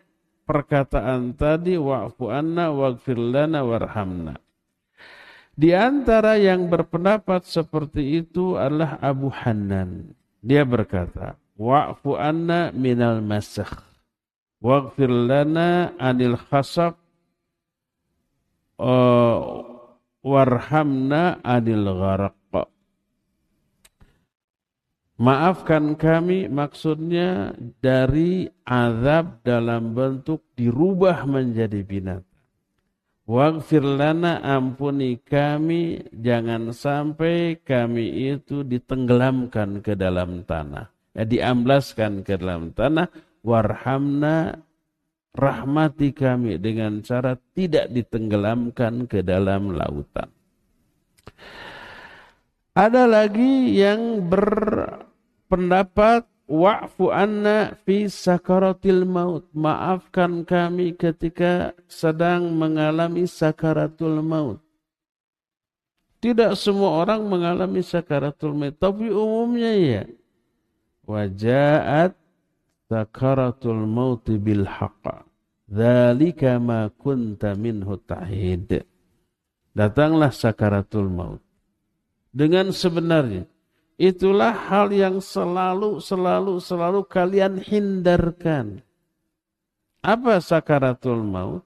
perkataan 0.49 1.37
tadi 1.37 1.77
wa'fu 1.77 2.33
anna 2.33 2.73
waghfir 2.73 3.21
lana 3.21 3.61
warhamna. 3.61 4.33
Di 5.53 5.77
antara 5.77 6.41
yang 6.41 6.65
berpendapat 6.65 7.45
seperti 7.45 8.25
itu 8.25 8.57
adalah 8.57 8.97
Abu 9.05 9.29
Hanan. 9.29 10.16
Dia 10.41 10.63
berkata, 10.63 11.35
wa'fu 11.57 12.13
anna 12.15 12.69
minal 12.71 13.19
masakh 13.21 13.87
waghfir 14.61 15.09
lana 15.09 15.93
anil 15.97 16.37
khasab 16.37 16.97
uh, 18.81 19.37
warhamna 20.21 21.41
anil 21.45 21.85
gharaq 21.97 22.37
Maafkan 25.17 25.97
kami 25.97 26.45
maksudnya 26.45 27.49
dari 27.81 28.45
azab 28.61 29.41
dalam 29.41 29.97
bentuk 29.97 30.45
dirubah 30.53 31.25
menjadi 31.25 31.81
binatang. 31.81 32.36
Waghfir 33.27 33.83
lana 33.83 34.39
ampuni 34.39 35.19
kami 35.19 35.99
jangan 36.15 36.71
sampai 36.71 37.59
kami 37.59 38.31
itu 38.31 38.63
ditenggelamkan 38.63 39.83
ke 39.83 39.99
dalam 39.99 40.47
tanah. 40.47 40.87
Ya, 41.11 41.27
diamblaskan 41.27 42.23
ke 42.23 42.39
dalam 42.39 42.71
tanah 42.71 43.11
warhamna 43.43 44.63
rahmati 45.35 46.15
kami 46.15 46.55
dengan 46.55 47.03
cara 47.03 47.35
tidak 47.51 47.91
ditenggelamkan 47.91 49.11
ke 49.11 49.19
dalam 49.19 49.75
lautan. 49.75 50.31
Ada 52.79 53.11
lagi 53.11 53.75
yang 53.75 54.23
berpendapat 54.23 56.23
wa'fu 56.47 57.11
anna 57.11 57.75
fi 57.83 58.07
sakaratil 58.07 59.03
maut. 59.03 59.45
Maafkan 59.51 60.47
kami 60.47 60.95
ketika 60.95 61.75
sedang 61.85 62.55
mengalami 62.55 63.27
sakaratul 63.27 64.23
maut. 64.23 64.59
Tidak 66.17 66.57
semua 66.57 67.05
orang 67.05 67.21
mengalami 67.29 67.85
sakaratul 67.85 68.57
maut, 68.57 68.75
tapi 68.79 69.11
umumnya 69.11 69.71
ya. 69.77 70.03
Wajaat 71.05 72.17
sakaratul 72.89 73.85
mauti 73.85 74.39
bil 74.39 74.65
haqqa. 74.65 75.27
Dzalika 75.67 76.63
ma 76.63 76.87
kunta 76.87 77.51
minhu 77.53 77.99
tahid. 77.99 78.87
Datanglah 79.75 80.31
sakaratul 80.31 81.11
maut. 81.11 81.43
Dengan 82.31 82.71
sebenarnya. 82.71 83.45
Itulah 83.97 84.53
hal 84.69 84.93
yang 84.93 85.17
selalu, 85.17 85.97
selalu, 85.97 86.61
selalu 86.61 87.01
kalian 87.09 87.57
hindarkan. 87.57 88.85
Apa 90.05 90.37
sakaratul 90.37 91.25
maut? 91.25 91.65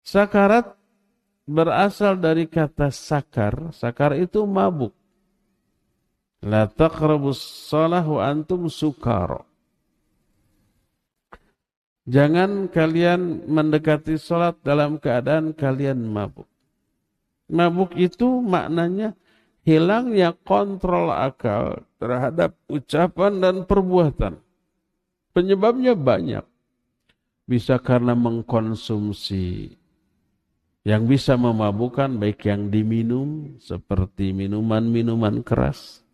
Sakarat 0.00 0.72
berasal 1.44 2.16
dari 2.16 2.48
kata 2.48 2.88
sakar. 2.88 3.76
Sakar 3.76 4.16
itu 4.16 4.40
mabuk. 4.48 4.96
La 6.40 6.64
taqrabus 6.64 7.44
salah 7.68 8.04
wa 8.06 8.24
antum 8.24 8.72
sukara. 8.72 9.44
Jangan 12.06 12.70
kalian 12.70 13.50
mendekati 13.50 14.14
sholat 14.14 14.62
dalam 14.62 14.96
keadaan 14.96 15.52
kalian 15.52 16.06
mabuk. 16.06 16.46
Mabuk 17.50 17.98
itu 17.98 18.40
maknanya 18.40 19.18
hilangnya 19.66 20.30
kontrol 20.46 21.10
akal 21.10 21.82
terhadap 21.98 22.54
ucapan 22.70 23.42
dan 23.42 23.56
perbuatan. 23.66 24.38
Penyebabnya 25.34 25.98
banyak. 25.98 26.46
Bisa 27.46 27.78
karena 27.82 28.14
mengkonsumsi 28.14 29.74
yang 30.86 31.10
bisa 31.10 31.34
memabukkan 31.34 32.14
baik 32.14 32.46
yang 32.46 32.70
diminum 32.70 33.58
seperti 33.58 34.30
minuman-minuman 34.30 35.42
keras. 35.42 36.06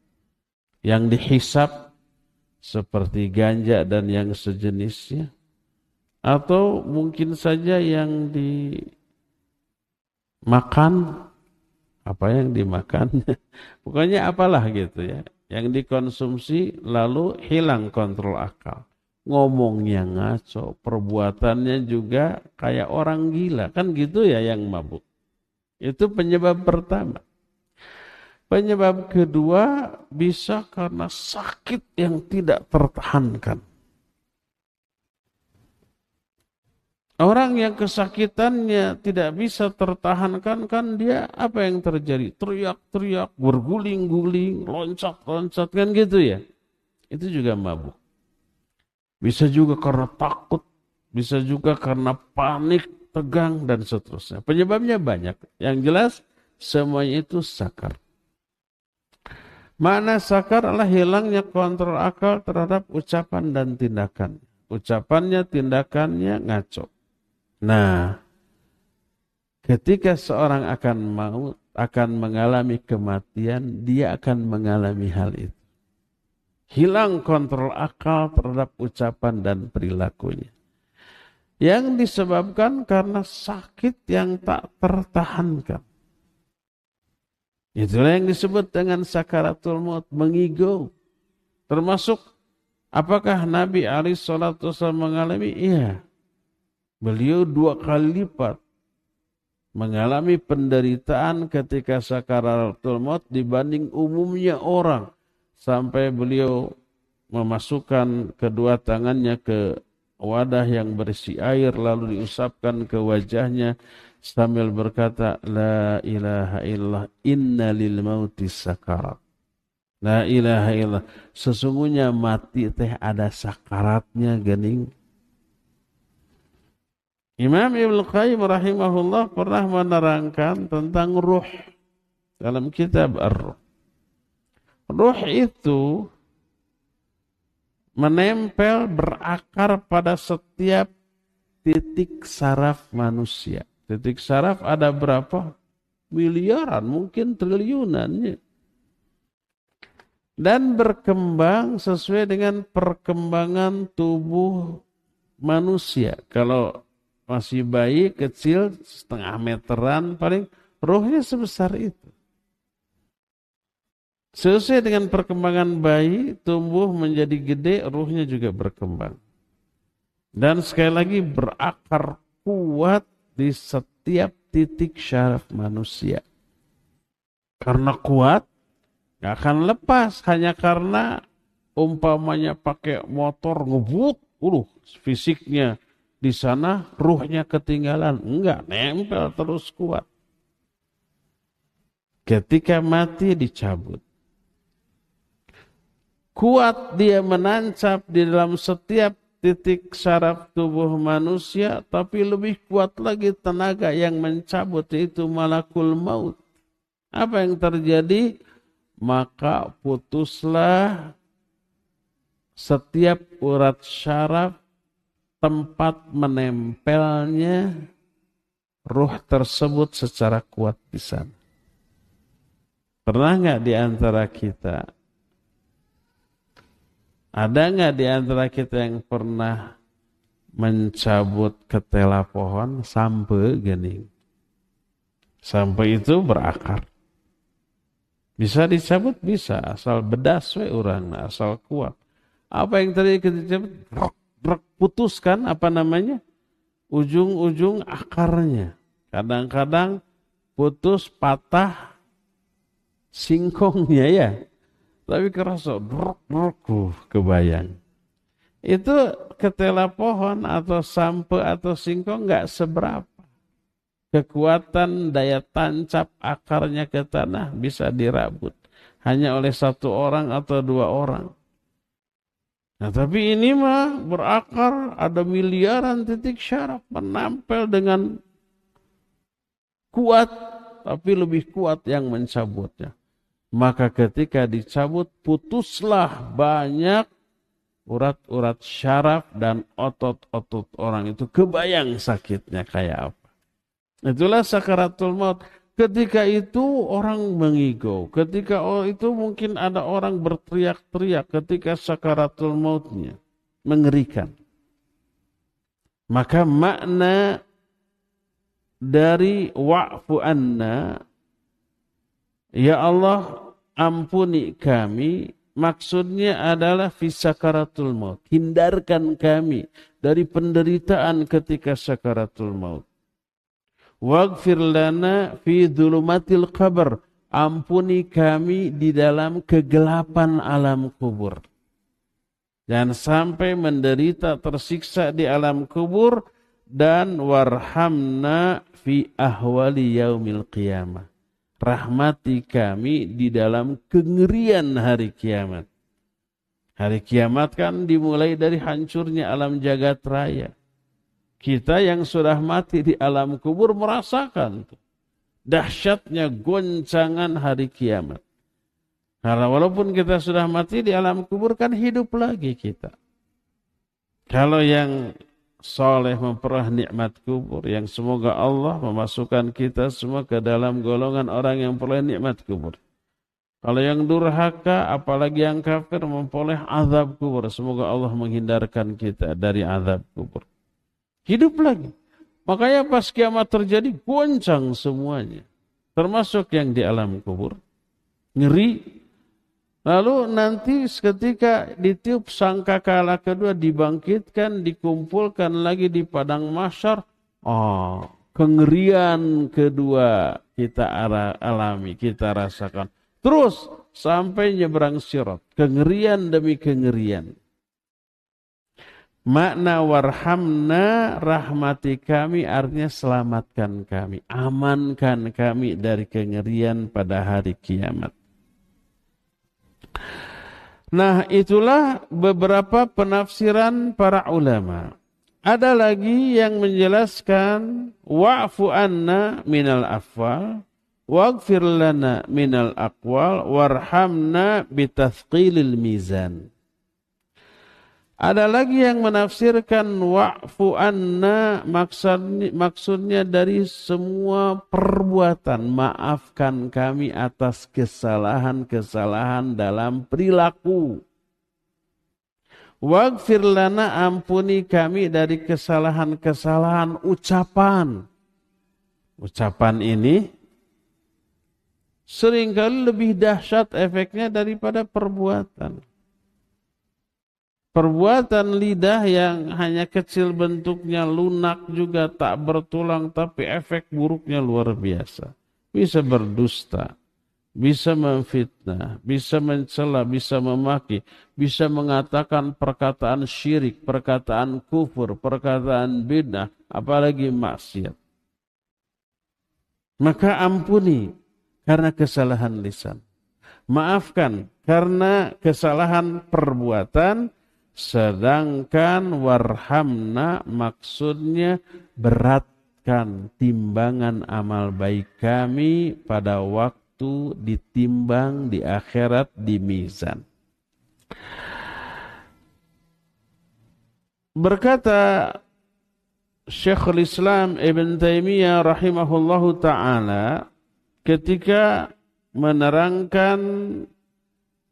Yang 0.81 1.15
dihisap 1.17 1.93
seperti 2.59 3.29
ganja 3.29 3.85
dan 3.85 4.09
yang 4.09 4.33
sejenisnya 4.33 5.31
atau 6.23 6.81
mungkin 6.87 7.35
saja 7.35 7.83
yang 7.83 8.31
dimakan 10.47 11.27
apa 12.03 12.27
yang 12.35 12.55
dimakan? 12.55 13.23
Pokoknya 13.83 14.29
apalah 14.31 14.67
gitu 14.71 15.03
ya. 15.03 15.23
Yang 15.51 15.83
dikonsumsi 15.83 16.83
lalu 16.83 17.39
hilang 17.47 17.89
kontrol 17.95 18.39
akal. 18.39 18.85
Ngomongnya 19.23 20.03
ngaco 20.03 20.77
perbuatannya 20.83 21.87
juga 21.87 22.43
kayak 22.59 22.91
orang 22.91 23.31
gila. 23.31 23.71
Kan 23.71 23.95
gitu 23.95 24.27
ya 24.27 24.43
yang 24.43 24.67
mabuk. 24.67 25.03
Itu 25.79 26.11
penyebab 26.11 26.63
pertama. 26.67 27.23
Penyebab 28.47 29.09
kedua 29.09 29.97
bisa 30.13 30.69
karena 30.69 31.09
sakit 31.09 31.97
yang 31.97 32.21
tidak 32.29 32.69
tertahankan 32.69 33.72
Orang 37.21 37.61
yang 37.61 37.77
kesakitannya 37.77 38.99
tidak 39.05 39.37
bisa 39.37 39.69
tertahankan 39.69 40.65
kan 40.65 40.97
dia 40.97 41.29
apa 41.29 41.69
yang 41.69 41.85
terjadi? 41.85 42.33
Teriak-teriak, 42.35 43.37
berguling-guling, 43.37 44.65
loncat-loncat 44.65 45.69
kan 45.69 45.93
gitu 45.93 46.19
ya. 46.19 46.39
Itu 47.13 47.29
juga 47.29 47.53
mabuk. 47.53 47.93
Bisa 49.21 49.47
juga 49.47 49.77
karena 49.77 50.09
takut, 50.09 50.65
bisa 51.13 51.39
juga 51.45 51.77
karena 51.77 52.17
panik, 52.17 52.89
tegang 53.13 53.69
dan 53.69 53.85
seterusnya. 53.85 54.41
Penyebabnya 54.41 54.97
banyak. 54.97 55.37
Yang 55.61 55.77
jelas 55.85 56.13
semuanya 56.57 57.23
itu 57.23 57.45
sakar. 57.45 58.01
Mana 59.77 60.17
sakar 60.19 60.65
adalah 60.65 60.89
hilangnya 60.89 61.45
kontrol 61.45 62.01
akal 62.01 62.41
terhadap 62.41 62.89
ucapan 62.89 63.53
dan 63.53 63.77
tindakan. 63.77 64.41
Ucapannya, 64.73 65.45
tindakannya 65.45 66.41
ngaco. 66.49 66.89
Nah, 67.63 68.19
ketika 69.63 70.19
seorang 70.19 70.67
akan 70.67 70.99
mau 70.99 71.55
akan 71.73 72.09
mengalami 72.19 72.83
kematian, 72.83 73.87
dia 73.87 74.19
akan 74.19 74.45
mengalami 74.45 75.09
hal 75.09 75.31
itu. 75.39 75.63
Hilang 76.73 77.23
kontrol 77.23 77.71
akal 77.71 78.33
terhadap 78.33 78.73
ucapan 78.81 79.35
dan 79.45 79.59
perilakunya. 79.71 80.51
Yang 81.63 82.03
disebabkan 82.03 82.83
karena 82.83 83.23
sakit 83.23 84.09
yang 84.11 84.41
tak 84.43 84.73
tertahankan. 84.83 85.85
Itulah 87.73 88.19
yang 88.19 88.27
disebut 88.27 88.69
dengan 88.75 89.07
sakaratul 89.07 89.81
maut, 89.81 90.05
mengigau. 90.11 90.91
Termasuk 91.71 92.19
apakah 92.91 93.47
Nabi 93.47 93.87
Ali 93.87 94.13
Shallallahu 94.13 94.93
mengalami? 94.93 95.55
Iya, 95.57 96.05
Beliau 97.03 97.43
dua 97.43 97.75
kali 97.83 98.23
lipat 98.23 98.63
mengalami 99.75 100.39
penderitaan 100.39 101.51
ketika 101.51 101.99
sakaratul 101.99 103.03
maut 103.03 103.27
dibanding 103.27 103.91
umumnya 103.91 104.63
orang. 104.63 105.11
Sampai 105.59 106.15
beliau 106.15 106.71
memasukkan 107.35 108.39
kedua 108.39 108.79
tangannya 108.79 109.35
ke 109.43 109.83
wadah 110.23 110.63
yang 110.63 110.95
berisi 110.95 111.43
air 111.43 111.75
lalu 111.75 112.19
diusapkan 112.19 112.87
ke 112.87 112.99
wajahnya 113.03 113.75
sambil 114.23 114.71
berkata 114.71 115.43
la 115.43 115.99
ilaha 116.07 116.63
illallah 116.63 117.07
inna 117.27 117.75
lil 117.75 117.99
mauti 117.99 118.47
sakarat. 118.47 119.19
La 119.99 120.23
ilaha 120.23 120.71
illallah. 120.71 121.07
Sesungguhnya 121.35 122.15
mati 122.15 122.71
teh 122.71 122.95
ada 123.03 123.27
sakaratnya 123.27 124.39
gening 124.39 125.02
Imam 127.43 127.75
Ibn 127.75 128.07
Qayyim 128.07 128.39
rahimahullah 128.39 129.35
pernah 129.35 129.67
menerangkan 129.67 130.71
tentang 130.71 131.19
ruh 131.19 131.43
dalam 132.39 132.71
kitab 132.71 133.19
Ar-Ruh. 133.19 133.59
Ruh 134.87 135.21
itu 135.27 136.07
menempel 137.99 138.87
berakar 138.87 139.83
pada 139.91 140.15
setiap 140.15 140.87
titik 141.67 142.23
saraf 142.23 142.87
manusia. 142.95 143.67
Titik 143.91 144.23
saraf 144.23 144.63
ada 144.63 144.95
berapa? 144.95 145.59
Miliaran, 146.15 146.87
mungkin 146.87 147.35
triliunannya. 147.35 148.39
Dan 150.39 150.79
berkembang 150.79 151.83
sesuai 151.83 152.23
dengan 152.31 152.63
perkembangan 152.63 153.91
tubuh 153.99 154.79
manusia. 155.43 156.15
Kalau 156.31 156.92
masih 157.27 157.63
bayi 157.63 158.11
kecil 158.11 158.75
setengah 158.83 159.39
meteran 159.39 160.19
paling 160.19 160.51
rohnya 160.83 161.23
sebesar 161.23 161.73
itu. 161.79 162.09
Sesuai 164.33 164.81
dengan 164.81 165.13
perkembangan 165.13 165.85
bayi, 165.85 166.41
tumbuh 166.41 166.89
menjadi 166.89 167.37
gede, 167.37 167.77
ruhnya 167.85 168.25
juga 168.25 168.49
berkembang. 168.49 169.21
Dan 170.33 170.65
sekali 170.65 170.89
lagi 170.89 171.19
berakar 171.21 172.17
kuat 172.41 173.05
di 173.37 173.53
setiap 173.53 174.33
titik 174.49 174.97
syaraf 174.97 175.45
manusia. 175.53 176.25
Karena 177.61 177.93
kuat, 177.93 178.49
gak 179.21 179.45
akan 179.45 179.69
lepas 179.69 180.25
hanya 180.25 180.57
karena 180.57 181.21
umpamanya 181.77 182.57
pakai 182.57 183.05
motor 183.05 183.69
ngebut, 183.69 184.17
uh, 184.41 184.67
fisiknya 185.05 185.77
di 186.23 186.31
sana 186.31 186.87
ruhnya 186.95 187.43
ketinggalan. 187.43 188.23
Enggak, 188.23 188.71
nempel 188.71 189.35
terus 189.35 189.75
kuat. 189.75 190.07
Ketika 192.23 192.79
mati 192.79 193.35
dicabut. 193.35 193.99
Kuat 196.33 196.95
dia 196.95 197.19
menancap 197.21 198.07
di 198.07 198.23
dalam 198.23 198.55
setiap 198.55 199.19
titik 199.43 199.91
saraf 199.93 200.49
tubuh 200.55 200.95
manusia, 200.97 201.83
tapi 201.91 202.23
lebih 202.23 202.63
kuat 202.71 202.97
lagi 203.03 203.35
tenaga 203.35 203.91
yang 203.91 204.17
mencabut 204.23 204.87
itu 204.95 205.27
malakul 205.27 205.93
maut. 205.99 206.39
Apa 207.11 207.43
yang 207.43 207.59
terjadi? 207.59 208.39
Maka 209.03 209.75
putuslah 209.83 211.13
setiap 212.55 213.19
urat 213.43 213.83
syaraf 213.83 214.62
tempat 215.43 216.07
menempelnya 216.15 217.75
ruh 218.87 219.15
tersebut 219.27 219.91
secara 219.99 220.39
kuat 220.39 220.79
di 220.95 221.03
sana. 221.03 221.35
Pernah 223.03 223.33
nggak 223.35 223.61
di 223.67 223.73
antara 223.75 224.23
kita? 224.31 224.87
Ada 227.35 227.63
nggak 227.75 227.95
di 227.99 228.07
antara 228.07 228.47
kita 228.47 228.87
yang 228.87 229.03
pernah 229.03 229.75
mencabut 230.55 231.59
ketela 231.67 232.23
pohon 232.23 232.87
sampai 232.87 233.59
gini? 233.59 234.07
Sampai 235.43 235.99
itu 235.99 236.23
berakar. 236.23 236.87
Bisa 238.39 238.71
dicabut? 238.71 239.19
Bisa. 239.19 239.59
Asal 239.59 240.07
bedas 240.07 240.55
we 240.55 240.71
orang, 240.71 241.11
asal 241.19 241.59
kuat. 241.67 241.99
Apa 242.47 242.79
yang 242.79 242.95
tadi 242.95 243.19
kita 243.19 243.43
cabut? 243.51 244.22
Putuskan 244.77 245.47
apa 245.47 245.71
namanya 245.71 246.19
ujung-ujung 246.93 247.87
akarnya. 247.87 248.77
Kadang-kadang 249.09 250.05
putus 250.59 251.09
patah 251.09 251.97
singkongnya 253.13 254.07
ya. 254.09 254.31
Tapi 255.03 255.29
kerasa 255.29 255.77
brok 255.77 256.25
brok 256.31 256.57
uh, 256.73 256.95
kebayang. 257.13 257.77
Itu 258.63 259.13
ketela 259.37 259.91
pohon 259.91 260.47
atau 260.47 260.81
sampe 260.81 261.37
atau 261.43 261.75
singkong 261.75 262.25
nggak 262.25 262.47
seberapa. 262.47 263.11
Kekuatan 264.13 265.11
daya 265.11 265.41
tancap 265.41 266.13
akarnya 266.21 266.85
ke 266.85 267.01
tanah 267.03 267.49
bisa 267.57 267.89
dirabut 267.89 268.53
hanya 269.03 269.35
oleh 269.35 269.51
satu 269.51 269.91
orang 269.91 270.31
atau 270.31 270.63
dua 270.63 270.87
orang. 270.89 271.35
Nah 272.83 272.91
tapi 272.91 273.39
ini 273.39 273.55
mah 273.55 273.95
berakar 273.95 274.99
ada 274.99 275.23
miliaran 275.23 276.03
titik 276.03 276.43
syaraf 276.43 276.83
menampel 276.91 277.71
dengan 277.71 278.19
kuat 279.95 280.27
tapi 280.83 281.15
lebih 281.15 281.55
kuat 281.55 281.87
yang 281.87 282.11
mencabutnya. 282.11 282.91
Maka 283.55 283.87
ketika 283.87 284.51
dicabut 284.51 285.07
putuslah 285.23 286.35
banyak 286.35 287.07
urat-urat 287.87 288.59
syaraf 288.59 289.31
dan 289.31 289.63
otot-otot 289.79 290.67
orang 290.75 291.15
itu 291.15 291.31
kebayang 291.31 292.03
sakitnya 292.03 292.67
kayak 292.67 293.15
apa. 293.15 293.29
Itulah 294.03 294.43
sakaratul 294.43 295.15
maut. 295.15 295.47
Ketika 295.73 296.29
itu 296.29 296.63
orang 296.85 297.41
mengigau. 297.41 298.07
Ketika 298.13 298.61
itu 298.85 299.09
mungkin 299.17 299.57
ada 299.57 299.83
orang 299.83 300.21
berteriak-teriak 300.21 301.33
ketika 301.33 301.75
sakaratul 301.81 302.53
mautnya. 302.53 303.17
Mengerikan. 303.65 304.29
Maka 306.13 306.45
makna 306.45 307.41
dari 308.83 309.49
wa'fu 309.55 310.19
anna 310.19 310.99
Ya 312.53 312.85
Allah 312.85 313.49
ampuni 313.73 314.53
kami 314.53 315.33
maksudnya 315.57 316.53
adalah 316.53 316.93
fisakaratul 316.93 317.97
maut 317.97 318.21
hindarkan 318.29 319.17
kami 319.17 319.65
dari 320.05 320.29
penderitaan 320.29 321.25
ketika 321.25 321.73
sakaratul 321.73 322.53
maut 322.53 322.85
waghfir 324.03 324.59
lana 324.59 325.39
fi 325.47 325.71
dhulumatil 325.71 326.51
qabr 326.51 326.99
ampuni 327.31 328.03
kami 328.03 328.75
di 328.75 328.91
dalam 328.91 329.39
kegelapan 329.47 330.43
alam 330.43 330.91
kubur 330.99 331.39
Jangan 332.73 332.95
sampai 332.95 333.59
menderita 333.59 334.39
tersiksa 334.39 335.11
di 335.11 335.27
alam 335.27 335.67
kubur 335.67 336.23
dan 336.63 337.19
warhamna 337.19 338.63
fi 338.87 339.11
ahwali 339.19 339.99
yaumil 339.99 340.47
qiyamah. 340.47 341.11
Rahmati 341.63 342.43
kami 342.43 343.07
di 343.07 343.31
dalam 343.31 343.79
kengerian 343.87 344.75
hari 344.79 345.15
kiamat. 345.15 345.69
Hari 346.75 346.99
kiamat 347.07 347.55
kan 347.55 347.87
dimulai 347.87 348.35
dari 348.35 348.59
hancurnya 348.59 349.31
alam 349.31 349.63
jagat 349.63 350.03
raya. 350.03 350.51
Kita 351.43 351.83
yang 351.83 352.07
sudah 352.07 352.39
mati 352.39 352.87
di 352.87 352.95
alam 352.95 353.35
kubur 353.43 353.75
merasakan 353.75 354.63
dahsyatnya 355.43 356.31
goncangan 356.31 357.35
hari 357.35 357.67
kiamat. 357.67 358.23
Karena 359.23 359.51
walaupun 359.51 359.91
kita 359.91 360.23
sudah 360.23 360.47
mati 360.47 360.87
di 360.87 360.95
alam 360.95 361.27
kubur 361.27 361.59
kan 361.59 361.75
hidup 361.75 362.15
lagi 362.15 362.55
kita. 362.55 362.95
Kalau 364.31 364.63
yang 364.63 365.19
soleh 365.59 366.15
memperoleh 366.15 366.71
nikmat 366.71 367.19
kubur, 367.27 367.67
yang 367.67 367.91
semoga 367.91 368.39
Allah 368.39 368.79
memasukkan 368.79 369.51
kita 369.51 369.91
semua 369.91 370.23
ke 370.23 370.39
dalam 370.39 370.79
golongan 370.83 371.27
orang 371.27 371.59
yang 371.59 371.75
memperoleh 371.75 372.07
nikmat 372.07 372.39
kubur. 372.47 372.79
Kalau 373.63 373.79
yang 373.79 374.11
durhaka, 374.11 374.91
apalagi 374.91 375.47
yang 375.47 375.63
kafir 375.63 376.03
memperoleh 376.03 376.59
azab 376.67 377.15
kubur. 377.19 377.47
Semoga 377.47 377.91
Allah 377.91 378.11
menghindarkan 378.11 378.99
kita 378.99 379.39
dari 379.39 379.63
azab 379.63 380.03
kubur. 380.19 380.43
Hidup 381.23 381.59
lagi. 381.63 381.91
Makanya 382.43 382.83
pas 382.87 383.07
kiamat 383.15 383.47
terjadi, 383.47 383.95
goncang 384.03 384.75
semuanya. 384.75 385.47
Termasuk 385.95 386.51
yang 386.57 386.75
di 386.75 386.83
alam 386.83 387.23
kubur. 387.23 387.55
Ngeri, 388.35 389.03
Lalu 389.83 390.31
nanti 390.31 390.87
ketika 390.87 391.75
ditiup 391.75 392.31
sangkakala 392.31 393.19
kedua 393.19 393.51
dibangkitkan, 393.51 394.63
dikumpulkan 394.63 395.51
lagi 395.51 395.91
di 395.91 396.07
padang 396.07 396.55
masyar. 396.55 397.03
Oh, 397.43 398.07
kengerian 398.31 399.51
kedua 399.51 400.39
kita 400.55 400.87
alami, 401.43 401.99
kita 401.99 402.31
rasakan. 402.31 402.87
Terus 403.19 403.67
sampai 403.91 404.55
nyebrang 404.55 405.03
sirat. 405.03 405.43
Kengerian 405.59 406.31
demi 406.31 406.55
kengerian. 406.55 407.35
Makna 409.23 409.87
warhamna 409.87 411.17
rahmati 411.23 411.95
kami 411.97 412.43
artinya 412.43 412.91
selamatkan 412.91 413.87
kami. 413.87 414.27
Amankan 414.27 415.31
kami 415.31 415.79
dari 415.79 416.11
kengerian 416.11 416.91
pada 416.91 417.23
hari 417.23 417.55
kiamat. 417.55 418.11
Nah, 420.93 421.25
itulah 421.31 422.05
beberapa 422.11 422.85
penafsiran 422.85 423.95
para 423.95 424.27
ulama. 424.29 424.99
Ada 425.43 425.75
lagi 425.75 426.39
yang 426.39 426.59
menjelaskan 426.59 427.91
wa'fu 428.05 428.71
anna 428.71 429.43
minal 429.47 429.87
afwal 429.87 430.63
waghfir 431.13 431.63
lana 431.63 432.23
minal 432.31 432.73
aqwal 432.79 433.45
warhamna 433.51 434.65
bitathqilil 434.71 435.75
mizan. 435.75 436.52
Ada 438.23 438.47
lagi 438.47 438.87
yang 438.87 439.03
menafsirkan 439.03 439.99
wa'fu 439.99 440.79
anna 440.79 441.67
maksudnya, 441.67 442.55
maksudnya 442.55 443.27
dari 443.27 443.67
semua 443.67 444.63
perbuatan. 444.71 445.67
Maafkan 445.67 446.71
kami 446.71 447.11
atas 447.11 447.67
kesalahan-kesalahan 447.75 449.59
dalam 449.59 450.07
perilaku. 450.07 451.03
Waghfir 452.79 453.43
lana 453.43 454.07
ampuni 454.07 454.71
kami 454.71 455.11
dari 455.11 455.43
kesalahan-kesalahan 455.43 457.03
ucapan. 457.03 458.07
Ucapan 459.19 459.83
ini 459.83 460.31
sering 462.07 462.55
kali 462.55 462.87
lebih 462.87 463.19
dahsyat 463.19 463.75
efeknya 463.75 464.31
daripada 464.31 464.87
perbuatan. 464.87 465.91
Perbuatan 467.73 468.61
lidah 468.61 469.01
yang 469.09 469.49
hanya 469.57 469.89
kecil 469.89 470.37
bentuknya, 470.37 471.09
lunak 471.09 471.65
juga 471.73 472.13
tak 472.13 472.45
bertulang, 472.45 473.09
tapi 473.09 473.49
efek 473.49 473.89
buruknya 473.89 474.45
luar 474.45 474.77
biasa. 474.77 475.33
Bisa 475.73 476.05
berdusta, 476.05 476.93
bisa 477.57 477.97
memfitnah, 477.97 479.01
bisa 479.01 479.41
mencela, 479.41 480.05
bisa 480.05 480.37
memaki, 480.37 481.01
bisa 481.33 481.65
mengatakan 481.73 482.53
perkataan 482.53 483.25
syirik, 483.25 483.81
perkataan 483.89 484.61
kufur, 484.69 485.17
perkataan 485.17 486.05
bid'ah, 486.05 486.53
apalagi 486.69 487.33
maksiat. 487.33 487.97
Maka 489.97 490.45
ampuni 490.45 491.09
karena 491.65 491.89
kesalahan 491.89 492.61
lisan. 492.61 493.01
Maafkan 493.65 494.53
karena 494.69 495.33
kesalahan 495.41 496.21
perbuatan, 496.29 497.33
Sedangkan 497.73 499.25
warhamna 499.25 500.45
maksudnya 500.45 501.57
beratkan 501.97 503.33
timbangan 503.41 504.29
amal 504.29 504.69
baik 504.69 505.09
kami 505.17 505.97
pada 506.05 506.45
waktu 506.45 507.33
ditimbang 507.41 508.53
di 508.53 508.61
akhirat 508.61 509.33
di 509.33 509.57
mizan. 509.57 510.21
Berkata 514.33 515.33
Syekhul 516.49 517.05
Islam 517.05 517.57
Ibn 517.57 518.01
Taimiyah 518.01 518.65
rahimahullahu 518.65 519.61
taala 519.61 520.49
ketika 521.05 521.93
menerangkan 522.33 523.41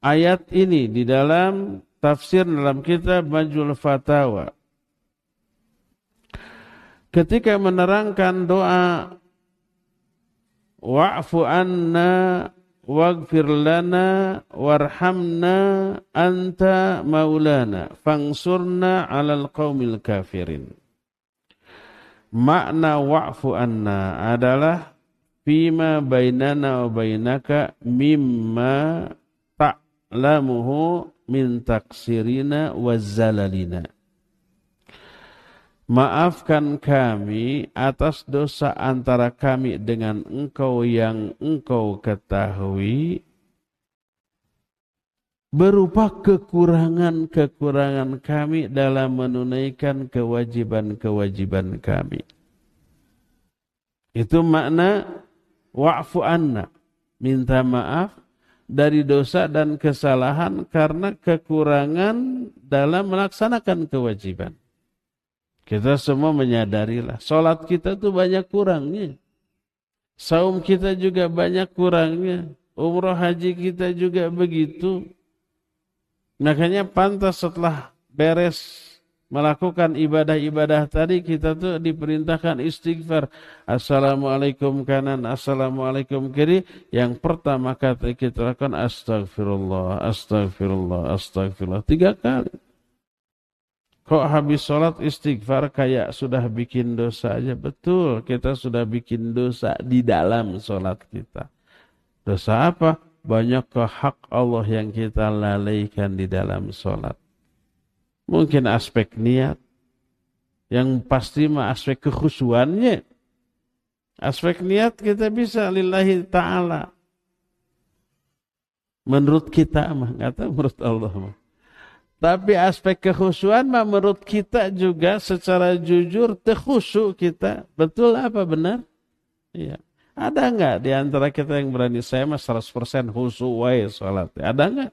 ayat 0.00 0.48
ini 0.52 0.88
di 0.88 1.04
dalam 1.04 1.84
tafsir 2.00 2.48
dalam 2.48 2.80
kitab 2.80 3.28
Majul 3.28 3.76
Fatawa. 3.76 4.56
Ketika 7.10 7.60
menerangkan 7.60 8.46
doa 8.48 9.14
wa'fu 10.80 11.44
anna 11.44 12.10
waghfir 12.86 13.46
lana 13.46 14.40
warhamna 14.50 15.56
anta 16.10 17.04
maulana 17.06 17.94
fangsurna 18.02 19.06
'alal 19.06 19.52
qaumil 19.52 20.00
kafirin. 20.00 20.74
Makna 22.30 23.02
wa'fu 23.02 23.58
anna 23.58 24.30
adalah 24.34 24.94
fima 25.42 25.98
bainana 25.98 26.86
wa 26.86 26.88
bainaka 26.94 27.74
mimma 27.82 29.10
ta'lamuhu 29.58 31.10
min 31.30 31.62
taksirina 31.62 32.74
wazzalalina. 32.74 33.86
Maafkan 35.90 36.78
kami 36.78 37.66
atas 37.74 38.22
dosa 38.26 38.74
antara 38.74 39.30
kami 39.30 39.78
dengan 39.78 40.22
engkau 40.26 40.86
yang 40.86 41.34
engkau 41.42 41.98
ketahui 41.98 43.26
berupa 45.50 46.14
kekurangan-kekurangan 46.22 48.22
kami 48.22 48.70
dalam 48.70 49.18
menunaikan 49.18 50.06
kewajiban-kewajiban 50.06 51.82
kami. 51.82 52.22
Itu 54.14 54.46
makna 54.46 55.10
wa'fu 55.74 56.22
anna. 56.22 56.70
Minta 57.18 57.66
maaf 57.66 58.14
dari 58.70 59.02
dosa 59.02 59.50
dan 59.50 59.74
kesalahan 59.74 60.62
karena 60.70 61.10
kekurangan 61.18 62.46
dalam 62.54 63.10
melaksanakan 63.10 63.90
kewajiban. 63.90 64.54
Kita 65.66 65.98
semua 65.98 66.30
menyadarilah, 66.30 67.18
sholat 67.18 67.66
kita 67.66 67.98
tuh 67.98 68.14
banyak 68.14 68.46
kurangnya. 68.46 69.18
Saum 70.14 70.62
kita 70.62 70.94
juga 70.94 71.26
banyak 71.26 71.66
kurangnya. 71.74 72.46
Umroh 72.78 73.14
haji 73.14 73.54
kita 73.54 73.90
juga 73.94 74.30
begitu. 74.30 75.06
Makanya 76.40 76.86
pantas 76.86 77.42
setelah 77.42 77.92
beres 78.10 78.89
melakukan 79.30 79.94
ibadah-ibadah 79.94 80.90
tadi 80.90 81.22
kita 81.22 81.54
tuh 81.54 81.78
diperintahkan 81.78 82.58
istighfar. 82.58 83.30
Assalamualaikum 83.64 84.82
kanan, 84.82 85.22
assalamualaikum 85.24 86.34
kiri. 86.34 86.66
Yang 86.90 87.22
pertama 87.22 87.78
kata 87.78 88.12
kita 88.12 88.52
lakukan 88.52 88.74
astagfirullah, 88.74 90.02
astagfirullah, 90.02 91.14
astagfirullah 91.14 91.86
tiga 91.86 92.18
kali. 92.18 92.50
Kok 94.10 94.26
habis 94.26 94.66
sholat 94.66 94.98
istighfar 94.98 95.70
kayak 95.70 96.10
sudah 96.10 96.42
bikin 96.50 96.98
dosa 96.98 97.38
aja? 97.38 97.54
Betul, 97.54 98.26
kita 98.26 98.58
sudah 98.58 98.82
bikin 98.82 99.30
dosa 99.30 99.78
di 99.78 100.02
dalam 100.02 100.58
sholat 100.58 100.98
kita. 101.14 101.46
Dosa 102.26 102.74
apa? 102.74 102.98
Banyak 103.22 103.70
hak 103.70 104.26
Allah 104.26 104.66
yang 104.66 104.90
kita 104.90 105.30
lalaikan 105.30 106.18
di 106.18 106.26
dalam 106.26 106.74
sholat. 106.74 107.14
Mungkin 108.30 108.70
aspek 108.70 109.18
niat. 109.18 109.58
Yang 110.70 111.02
pasti 111.10 111.50
mah 111.50 111.74
aspek 111.74 111.98
kekhusuannya. 111.98 113.02
Aspek 114.22 114.62
niat 114.62 115.02
kita 115.02 115.26
bisa 115.34 115.66
lillahi 115.66 116.22
ta'ala. 116.30 116.94
Menurut 119.02 119.50
kita 119.50 119.90
mah, 119.90 120.14
kata 120.14 120.46
menurut 120.46 120.78
Allah 120.78 121.10
mah. 121.10 121.34
Tapi 122.20 122.52
aspek 122.54 123.10
kekhusyuan 123.10 123.66
menurut 123.66 124.22
kita 124.22 124.70
juga 124.70 125.18
secara 125.18 125.74
jujur 125.74 126.38
terkhusyuk 126.38 127.18
kita. 127.18 127.66
Betul 127.74 128.14
apa 128.14 128.46
benar? 128.46 128.84
Iya. 129.50 129.80
Ada 130.14 130.52
nggak 130.52 130.76
di 130.84 130.90
antara 130.92 131.32
kita 131.32 131.58
yang 131.58 131.72
berani 131.72 132.04
saya 132.04 132.28
mah 132.28 132.38
100% 132.38 133.10
khusyuk 133.10 133.64
wae 133.64 133.88
salat? 133.88 134.30
Ada 134.38 134.64
nggak? 134.68 134.92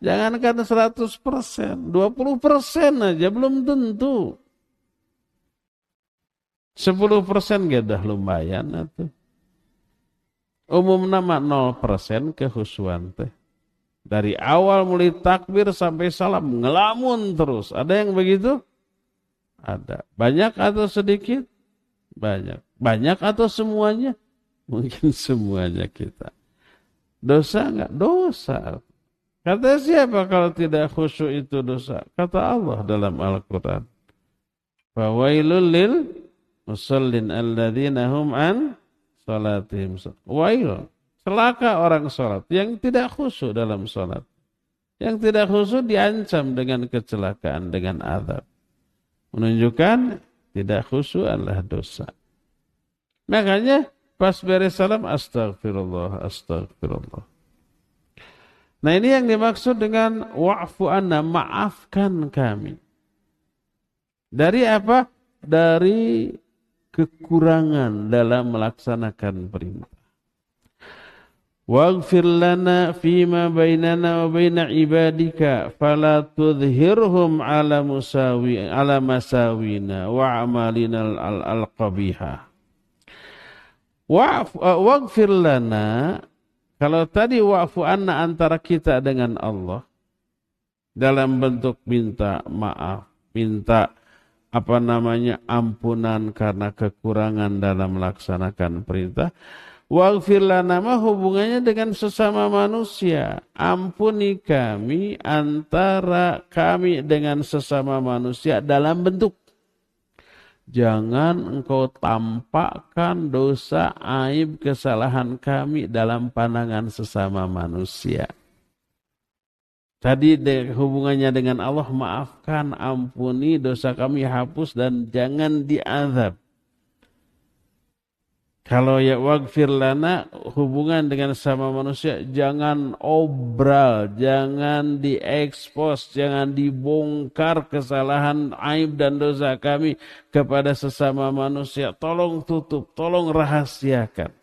Jangankan 0.00 0.64
100%, 0.64 1.92
20% 1.92 3.04
aja 3.04 3.28
belum 3.28 3.68
tentu. 3.68 4.40
10% 6.72 7.68
gak 7.68 7.84
dah 7.84 8.02
lumayan 8.08 8.88
atau. 8.88 9.12
Umum 10.70 11.04
nama 11.04 11.36
0% 11.36 12.32
kehusuan 12.32 13.12
teh. 13.12 13.28
Dari 14.00 14.32
awal 14.40 14.88
mulai 14.88 15.12
takbir 15.12 15.68
sampai 15.76 16.08
salam 16.08 16.64
ngelamun 16.64 17.36
terus. 17.36 17.68
Ada 17.68 18.00
yang 18.00 18.16
begitu? 18.16 18.64
Ada. 19.60 20.08
Banyak 20.16 20.56
atau 20.56 20.88
sedikit? 20.88 21.44
Banyak. 22.16 22.64
Banyak 22.80 23.18
atau 23.20 23.50
semuanya? 23.52 24.16
Mungkin 24.64 25.12
semuanya 25.26 25.84
kita. 25.90 26.32
Dosa 27.20 27.68
enggak? 27.68 27.92
Dosa. 27.92 28.80
Kata 29.50 29.82
siapa 29.82 30.30
kalau 30.30 30.54
tidak 30.54 30.94
khusyuk 30.94 31.42
itu 31.42 31.58
dosa? 31.58 32.06
Kata 32.14 32.54
Allah 32.54 32.86
dalam 32.86 33.18
Al-Quran. 33.18 33.82
Fawailul 34.94 35.66
lil 35.74 35.94
musallin 36.70 37.34
alladzina 37.34 38.06
hum 38.14 38.30
an 38.30 38.78
salatihim. 39.26 39.98
Wail. 40.22 40.86
Celaka 41.26 41.82
orang 41.82 42.06
sholat 42.06 42.46
yang 42.46 42.78
tidak 42.78 43.10
khusyuk 43.18 43.50
dalam 43.50 43.90
sholat. 43.90 44.22
Yang 45.02 45.18
tidak 45.18 45.50
khusyuk 45.50 45.82
diancam 45.82 46.54
dengan 46.54 46.86
kecelakaan, 46.86 47.74
dengan 47.74 48.06
azab. 48.06 48.46
Menunjukkan 49.34 50.22
tidak 50.54 50.86
khusyuk 50.86 51.26
adalah 51.26 51.58
dosa. 51.66 52.06
Makanya 53.26 53.90
pas 54.14 54.38
beres 54.46 54.78
salam 54.78 55.10
astagfirullah, 55.10 56.22
astagfirullah. 56.22 57.29
Nah 58.80 58.92
ini 58.96 59.12
yang 59.12 59.28
dimaksud 59.28 59.76
dengan 59.76 60.32
wa'fu 60.32 60.88
anna, 60.88 61.20
maafkan 61.20 62.32
kami. 62.32 62.80
Dari 64.32 64.64
apa? 64.64 65.04
Dari 65.40 66.32
kekurangan 66.88 68.08
dalam 68.08 68.56
melaksanakan 68.56 69.52
perintah. 69.52 70.00
Waghfir 71.70 72.26
lana 72.26 72.90
fima 72.98 73.46
bainana 73.46 74.26
wa 74.26 74.28
baina 74.34 74.66
ibadika 74.74 75.70
fala 75.78 76.26
tudhhirhum 76.26 77.38
ala 77.38 77.86
musawi 77.86 78.58
ala 78.58 78.98
masawina 78.98 80.10
wa 80.10 80.42
amalina 80.42 81.14
al-qabiha. 81.46 82.50
Uh, 84.10 84.42
waghfir 84.82 85.30
lana 85.30 86.18
kalau 86.80 87.04
tadi 87.04 87.44
wa'fu 87.44 87.84
anna 87.84 88.24
antara 88.24 88.56
kita 88.56 89.04
dengan 89.04 89.36
Allah 89.36 89.84
dalam 90.96 91.36
bentuk 91.36 91.76
minta 91.84 92.40
maaf, 92.48 93.04
minta 93.36 93.92
apa 94.50 94.76
namanya 94.82 95.38
ampunan 95.46 96.34
karena 96.34 96.74
kekurangan 96.74 97.62
dalam 97.62 98.00
melaksanakan 98.00 98.82
perintah. 98.82 99.30
Waghfir 99.90 100.38
lana 100.38 100.78
hubungannya 101.02 101.66
dengan 101.66 101.90
sesama 101.90 102.46
manusia. 102.46 103.42
Ampuni 103.58 104.38
kami 104.38 105.18
antara 105.18 106.46
kami 106.46 107.02
dengan 107.02 107.42
sesama 107.42 107.98
manusia 107.98 108.62
dalam 108.62 109.02
bentuk. 109.02 109.34
Jangan 110.70 111.58
engkau 111.58 111.90
tampakkan 111.90 113.26
dosa, 113.26 113.90
aib, 113.98 114.62
kesalahan 114.62 115.34
kami 115.34 115.90
dalam 115.90 116.30
pandangan 116.30 116.86
sesama 116.86 117.50
manusia. 117.50 118.30
Tadi 120.00 120.40
hubungannya 120.72 121.28
dengan 121.28 121.60
Allah, 121.60 121.84
maafkan, 121.92 122.72
ampuni 122.78 123.60
dosa 123.60 123.92
kami, 123.92 124.24
hapus 124.24 124.72
dan 124.72 125.10
jangan 125.12 125.66
diazab. 125.68 126.39
Kalau 128.60 129.00
ya 129.00 129.16
wagfir 129.16 129.66
lana 129.66 130.28
hubungan 130.54 131.08
dengan 131.08 131.32
sama 131.34 131.72
manusia 131.74 132.22
jangan 132.22 132.94
obral, 133.00 134.12
jangan 134.14 135.00
diekspos, 135.00 136.12
jangan 136.12 136.52
dibongkar 136.54 137.66
kesalahan, 137.66 138.52
aib 138.60 138.94
dan 139.00 139.18
dosa 139.18 139.56
kami 139.56 139.96
kepada 140.30 140.76
sesama 140.76 141.32
manusia. 141.34 141.90
Tolong 141.96 142.44
tutup, 142.46 142.92
tolong 142.94 143.32
rahasiakan. 143.32 144.36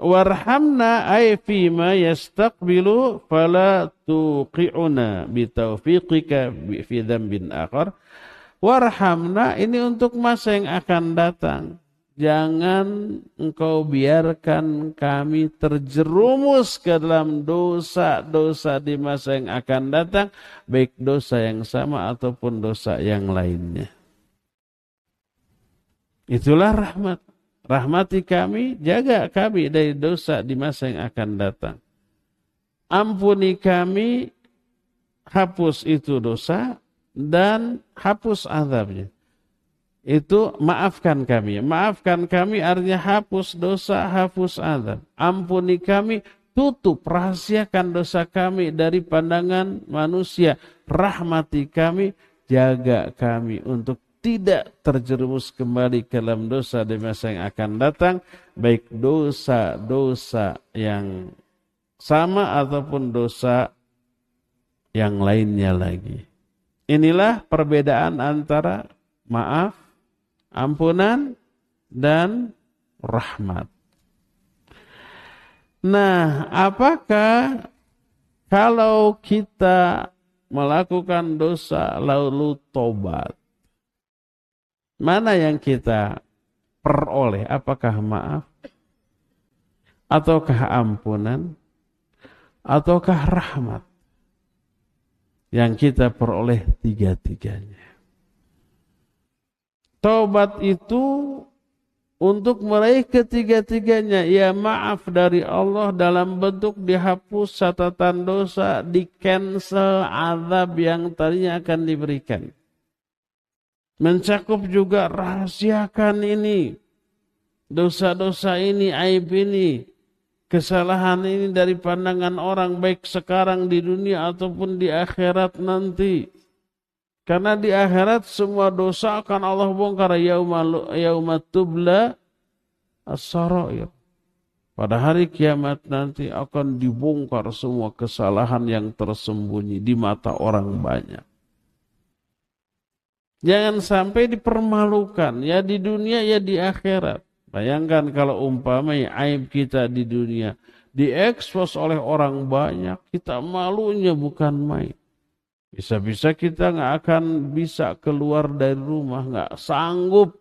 Warhamna 0.00 1.12
ay 1.12 1.36
fima 1.36 1.92
yastaqbilu 1.92 3.20
fala 3.28 3.92
tuqi'una 4.08 5.28
bitaufiqika 5.28 6.48
fi 6.88 7.04
dzambin 7.04 7.52
akhar 7.52 7.92
Warhamna 8.60 9.56
ini 9.56 9.80
untuk 9.80 10.12
masa 10.20 10.52
yang 10.52 10.68
akan 10.68 11.04
datang. 11.16 11.80
Jangan 12.20 13.16
engkau 13.40 13.80
biarkan 13.88 14.92
kami 14.92 15.48
terjerumus 15.56 16.76
ke 16.76 17.00
dalam 17.00 17.48
dosa-dosa 17.48 18.76
di 18.76 19.00
masa 19.00 19.40
yang 19.40 19.48
akan 19.48 19.82
datang, 19.88 20.28
baik 20.68 20.92
dosa 21.00 21.40
yang 21.40 21.64
sama 21.64 22.12
ataupun 22.12 22.60
dosa 22.60 23.00
yang 23.00 23.32
lainnya. 23.32 23.88
Itulah 26.28 26.76
rahmat. 26.76 27.18
Rahmati 27.64 28.20
kami, 28.26 28.76
jaga 28.82 29.30
kami 29.32 29.72
dari 29.72 29.96
dosa 29.96 30.44
di 30.44 30.58
masa 30.58 30.92
yang 30.92 31.06
akan 31.08 31.28
datang. 31.40 31.76
Ampuni 32.90 33.56
kami, 33.56 34.28
hapus 35.24 35.86
itu 35.86 36.18
dosa, 36.18 36.76
dan 37.14 37.82
hapus 37.98 38.46
azabnya. 38.46 39.10
Itu 40.00 40.56
maafkan 40.56 41.28
kami. 41.28 41.60
Maafkan 41.60 42.24
kami 42.24 42.64
artinya 42.64 42.96
hapus 42.96 43.52
dosa, 43.52 44.08
hapus 44.08 44.56
azab. 44.56 45.04
Ampuni 45.12 45.76
kami, 45.76 46.24
tutup, 46.56 47.04
rahasiakan 47.04 47.92
dosa 47.92 48.24
kami 48.24 48.72
dari 48.72 49.04
pandangan 49.04 49.84
manusia. 49.84 50.56
Rahmati 50.88 51.68
kami, 51.68 52.16
jaga 52.48 53.12
kami 53.12 53.60
untuk 53.62 54.00
tidak 54.20 54.84
terjerumus 54.84 55.52
kembali 55.52 56.04
ke 56.04 56.20
dalam 56.20 56.48
dosa 56.48 56.84
di 56.84 56.96
masa 57.00 57.32
yang 57.32 57.44
akan 57.48 57.70
datang, 57.80 58.16
baik 58.52 58.88
dosa-dosa 58.92 60.60
yang 60.76 61.32
sama 61.96 62.60
ataupun 62.60 63.12
dosa 63.12 63.72
yang 64.92 65.20
lainnya 65.20 65.72
lagi. 65.72 66.29
Inilah 66.90 67.46
perbedaan 67.46 68.18
antara 68.18 68.82
maaf, 69.30 69.78
ampunan, 70.50 71.38
dan 71.86 72.50
rahmat. 72.98 73.70
Nah, 75.86 76.50
apakah 76.50 77.70
kalau 78.50 79.14
kita 79.22 80.10
melakukan 80.50 81.38
dosa 81.38 81.94
lalu 82.02 82.58
tobat, 82.74 83.38
mana 84.98 85.38
yang 85.38 85.62
kita 85.62 86.18
peroleh? 86.82 87.46
Apakah 87.46 88.02
maaf? 88.02 88.44
Ataukah 90.10 90.74
ampunan? 90.74 91.54
Ataukah 92.66 93.30
rahmat? 93.30 93.89
Yang 95.50 95.74
kita 95.74 96.14
peroleh 96.14 96.62
tiga-tiganya. 96.78 97.82
Taubat 100.00 100.64
itu 100.64 101.36
untuk 102.20 102.60
meraih 102.64 103.04
ketiga-tiganya 103.04 104.24
ya 104.24 104.54
maaf 104.54 105.04
dari 105.10 105.44
Allah 105.44 105.92
dalam 105.92 106.36
bentuk 106.40 106.78
dihapus 106.78 107.48
catatan 107.60 108.24
dosa, 108.24 108.80
di 108.80 109.04
cancel 109.20 110.06
azab 110.06 110.76
yang 110.78 111.12
tadinya 111.12 111.60
akan 111.60 111.80
diberikan. 111.84 112.42
Mencakup 114.00 114.64
juga 114.68 115.12
rahasiakan 115.12 116.24
ini, 116.24 116.72
dosa-dosa 117.68 118.56
ini, 118.56 118.88
aib 118.92 119.28
ini, 119.28 119.84
kesalahan 120.50 121.22
ini 121.22 121.54
dari 121.54 121.78
pandangan 121.78 122.34
orang 122.42 122.82
baik 122.82 123.06
sekarang 123.06 123.70
di 123.70 123.78
dunia 123.78 124.34
ataupun 124.34 124.82
di 124.82 124.90
akhirat 124.90 125.62
nanti. 125.62 126.26
Karena 127.22 127.54
di 127.54 127.70
akhirat 127.70 128.26
semua 128.26 128.74
dosa 128.74 129.22
akan 129.22 129.46
Allah 129.46 129.70
bongkar 129.70 130.18
yauma 130.18 131.38
tubla 131.38 132.18
as-sarair. 133.06 133.86
Pada 134.74 134.98
hari 134.98 135.30
kiamat 135.30 135.86
nanti 135.86 136.26
akan 136.26 136.82
dibongkar 136.82 137.46
semua 137.54 137.94
kesalahan 137.94 138.66
yang 138.66 138.90
tersembunyi 138.90 139.78
di 139.78 139.94
mata 139.94 140.34
orang 140.34 140.74
banyak. 140.82 141.22
Jangan 143.46 143.78
sampai 143.78 144.26
dipermalukan 144.34 145.44
ya 145.46 145.62
di 145.62 145.78
dunia 145.78 146.26
ya 146.26 146.42
di 146.42 146.58
akhirat. 146.58 147.22
Bayangkan 147.50 148.14
kalau 148.14 148.46
umpama 148.46 148.94
aib 148.94 149.50
kita 149.50 149.90
di 149.90 150.06
dunia 150.06 150.54
diekspos 150.90 151.78
oleh 151.78 151.98
orang 151.98 152.50
banyak, 152.50 152.98
kita 153.14 153.38
malunya 153.38 154.14
bukan 154.14 154.54
main. 154.54 154.96
Bisa-bisa 155.70 156.34
kita 156.34 156.74
nggak 156.74 156.92
akan 157.02 157.54
bisa 157.54 157.94
keluar 158.02 158.50
dari 158.50 158.78
rumah, 158.78 159.22
nggak 159.22 159.52
sanggup 159.54 160.34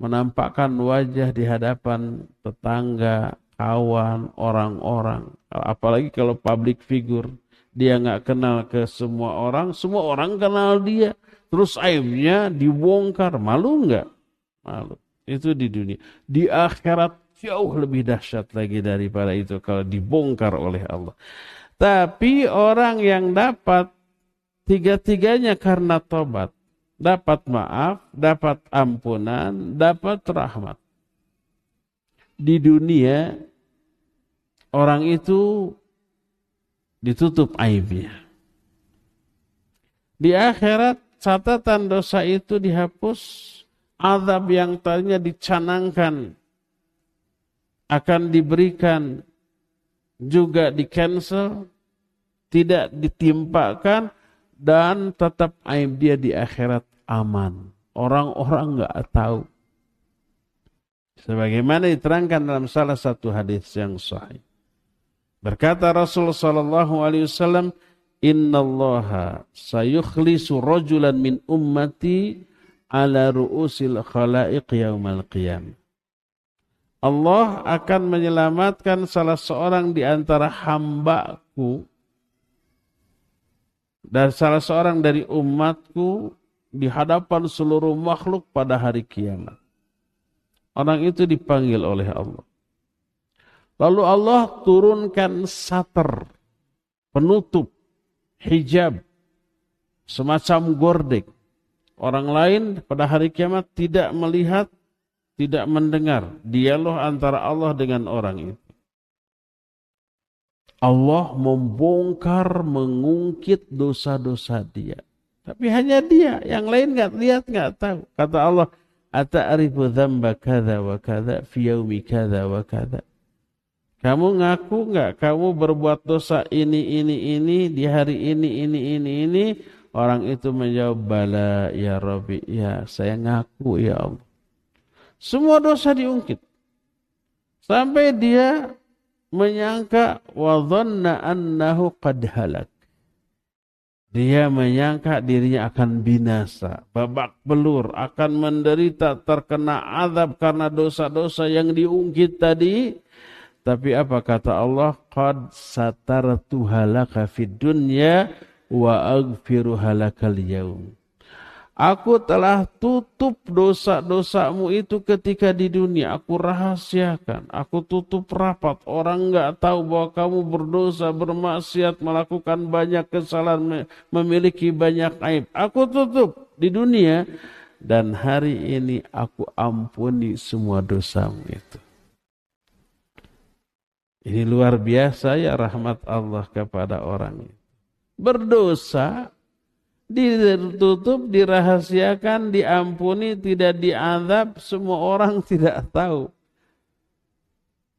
menampakkan 0.00 0.72
wajah 0.78 1.34
di 1.36 1.44
hadapan 1.44 2.24
tetangga, 2.40 3.36
kawan, 3.60 4.32
orang-orang. 4.40 5.28
Apalagi 5.52 6.08
kalau 6.08 6.32
public 6.38 6.80
figure, 6.80 7.28
dia 7.76 8.00
nggak 8.00 8.24
kenal 8.24 8.64
ke 8.64 8.88
semua 8.88 9.36
orang, 9.36 9.76
semua 9.76 10.16
orang 10.16 10.40
kenal 10.40 10.80
dia. 10.80 11.12
Terus 11.52 11.76
aibnya 11.76 12.48
dibongkar, 12.48 13.36
malu 13.36 13.84
nggak? 13.84 14.08
Malu. 14.64 14.96
Itu 15.28 15.52
di 15.52 15.68
dunia. 15.68 16.00
Di 16.24 16.48
akhirat 16.48 17.36
jauh 17.44 17.76
lebih 17.76 18.02
dahsyat 18.08 18.50
lagi 18.56 18.80
daripada 18.80 19.36
itu 19.36 19.60
kalau 19.60 19.84
dibongkar 19.84 20.56
oleh 20.56 20.82
Allah. 20.88 21.12
Tapi 21.78 22.48
orang 22.48 22.98
yang 22.98 23.30
dapat 23.36 23.92
tiga-tiganya 24.66 25.54
karena 25.54 26.02
tobat, 26.02 26.50
dapat 26.98 27.46
maaf, 27.46 28.02
dapat 28.10 28.58
ampunan, 28.72 29.78
dapat 29.78 30.24
rahmat. 30.26 30.80
Di 32.34 32.58
dunia 32.58 33.38
orang 34.74 35.06
itu 35.06 35.70
ditutup 36.98 37.54
aibnya. 37.58 38.10
Di 40.18 40.34
akhirat 40.34 40.98
catatan 41.22 41.86
dosa 41.86 42.26
itu 42.26 42.58
dihapus, 42.58 43.20
azab 43.98 44.46
yang 44.48 44.78
tadinya 44.78 45.18
dicanangkan 45.18 46.38
akan 47.88 48.22
diberikan 48.30 49.20
juga 50.18 50.70
di 50.70 50.84
cancel, 50.86 51.66
tidak 52.50 52.90
ditimpakan 52.94 54.10
dan 54.58 55.14
tetap 55.14 55.54
aib 55.66 55.98
dia 55.98 56.14
di 56.18 56.34
akhirat 56.34 56.82
aman. 57.06 57.70
Orang-orang 57.94 58.82
nggak 58.82 58.96
tahu. 59.10 59.40
Sebagaimana 61.18 61.90
diterangkan 61.90 62.42
dalam 62.46 62.66
salah 62.70 62.94
satu 62.94 63.34
hadis 63.34 63.66
yang 63.74 63.98
sahih. 63.98 64.38
Berkata 65.42 65.90
Rasulullah 65.90 66.34
sallallahu 66.34 66.94
alaihi 67.02 67.26
wasallam, 67.26 67.74
innallaha 68.22 69.46
sayukhlisu 69.54 70.62
rajulan 70.62 71.14
min 71.18 71.42
ummati 71.46 72.47
ala 72.88 73.30
ru'usil 73.32 74.00
khalaiq 74.04 74.68
yaumal 74.72 75.24
qiyam. 75.28 75.76
Allah 76.98 77.62
akan 77.62 78.02
menyelamatkan 78.10 79.06
salah 79.06 79.38
seorang 79.38 79.94
di 79.94 80.02
antara 80.02 80.50
hambaku 80.50 81.86
dan 84.02 84.34
salah 84.34 84.58
seorang 84.58 84.98
dari 84.98 85.22
umatku 85.22 86.34
di 86.74 86.90
hadapan 86.90 87.46
seluruh 87.46 87.94
makhluk 87.94 88.50
pada 88.50 88.74
hari 88.74 89.06
kiamat. 89.06 89.54
Orang 90.74 91.06
itu 91.06 91.22
dipanggil 91.22 91.82
oleh 91.82 92.10
Allah. 92.10 92.44
Lalu 93.78 94.02
Allah 94.02 94.42
turunkan 94.66 95.46
sater, 95.46 96.26
penutup 97.14 97.70
hijab, 98.42 99.02
semacam 100.02 100.60
gordek. 100.74 101.26
Orang 101.98 102.30
lain 102.30 102.62
pada 102.86 103.10
hari 103.10 103.28
kiamat 103.34 103.66
tidak 103.74 104.14
melihat, 104.14 104.70
tidak 105.34 105.66
mendengar 105.66 106.30
dialog 106.46 106.94
antara 106.94 107.42
Allah 107.42 107.74
dengan 107.74 108.06
orang 108.06 108.54
itu. 108.54 108.68
Allah 110.78 111.34
membongkar, 111.34 112.62
mengungkit 112.62 113.66
dosa-dosa 113.66 114.62
dia. 114.62 115.02
Tapi 115.42 115.66
hanya 115.66 115.98
dia, 115.98 116.38
yang 116.46 116.70
lain 116.70 116.94
nggak 116.94 117.12
lihat, 117.18 117.42
nggak 117.50 117.70
tahu. 117.82 118.06
Kata 118.14 118.38
Allah, 118.38 118.68
Ata'arifu 119.08 119.88
dzamba 119.88 120.36
kada 120.36 120.84
wa 120.84 121.00
kada 121.00 121.40
fi 121.48 121.72
yaumi 121.72 122.04
kada 122.04 122.44
wa 122.44 122.60
kada. 122.60 123.00
Kamu 124.04 124.38
ngaku 124.38 124.94
nggak 124.94 125.18
kamu 125.18 125.56
berbuat 125.56 126.04
dosa 126.04 126.44
ini 126.52 127.02
ini 127.02 127.34
ini 127.34 127.58
di 127.72 127.88
hari 127.88 128.30
ini 128.30 128.62
ini 128.62 128.80
ini 128.94 129.10
ini 129.26 129.44
orang 129.92 130.26
itu 130.28 130.52
menjawab 130.52 130.98
bala 131.04 131.70
ya 131.72 132.00
Rabbi 132.00 132.44
ya 132.48 132.84
saya 132.84 133.14
ngaku 133.16 133.80
ya 133.82 133.96
Allah. 133.96 134.24
Semua 135.18 135.58
dosa 135.58 135.92
diungkit. 135.92 136.38
Sampai 137.62 138.14
dia 138.16 138.72
menyangka 139.28 140.24
wa 140.32 140.62
annahu 141.04 141.92
qad 141.98 142.22
halak. 142.32 142.70
Dia 144.08 144.48
menyangka 144.48 145.20
dirinya 145.20 145.68
akan 145.68 146.00
binasa, 146.00 146.80
babak 146.96 147.36
belur, 147.44 147.92
akan 147.92 148.40
menderita, 148.40 149.20
terkena 149.20 149.84
azab 150.00 150.40
karena 150.40 150.72
dosa-dosa 150.72 151.44
yang 151.44 151.76
diungkit 151.76 152.40
tadi 152.40 152.96
tapi 153.68 153.92
apa 153.92 154.24
kata 154.24 154.64
Allah? 154.64 154.96
Qad 155.12 155.52
satartu 155.52 156.64
halaka 156.64 157.28
fid 157.28 157.60
dunya 157.60 158.32
wa 158.68 159.16
aghfiru 159.16 159.76
halakal 159.76 160.36
yaum. 160.36 160.92
Aku 161.78 162.18
telah 162.18 162.66
tutup 162.82 163.38
dosa-dosamu 163.46 164.74
itu 164.74 164.98
ketika 164.98 165.54
di 165.54 165.70
dunia. 165.70 166.18
Aku 166.18 166.34
rahasiakan. 166.34 167.46
Aku 167.54 167.86
tutup 167.86 168.26
rapat. 168.34 168.82
Orang 168.82 169.30
nggak 169.30 169.62
tahu 169.62 169.86
bahwa 169.86 170.10
kamu 170.10 170.38
berdosa, 170.42 171.14
bermaksiat, 171.14 172.02
melakukan 172.02 172.66
banyak 172.66 173.06
kesalahan, 173.06 173.86
memiliki 174.10 174.74
banyak 174.74 175.22
aib. 175.22 175.46
Aku 175.54 175.86
tutup 175.86 176.50
di 176.58 176.66
dunia. 176.66 177.22
Dan 177.78 178.10
hari 178.10 178.58
ini 178.74 178.98
aku 179.14 179.46
ampuni 179.54 180.34
semua 180.34 180.82
dosamu 180.82 181.46
itu. 181.46 181.78
Ini 184.26 184.42
luar 184.42 184.82
biasa 184.82 185.38
ya 185.38 185.54
rahmat 185.54 186.02
Allah 186.10 186.42
kepada 186.50 187.06
orang 187.06 187.46
itu. 187.46 187.57
Berdosa, 188.18 189.30
ditutup, 190.08 191.28
dirahasiakan, 191.28 192.50
diampuni, 192.50 193.36
tidak 193.38 193.78
diazab, 193.78 194.58
semua 194.58 194.98
orang 194.98 195.38
tidak 195.50 195.86
tahu. 195.92 196.32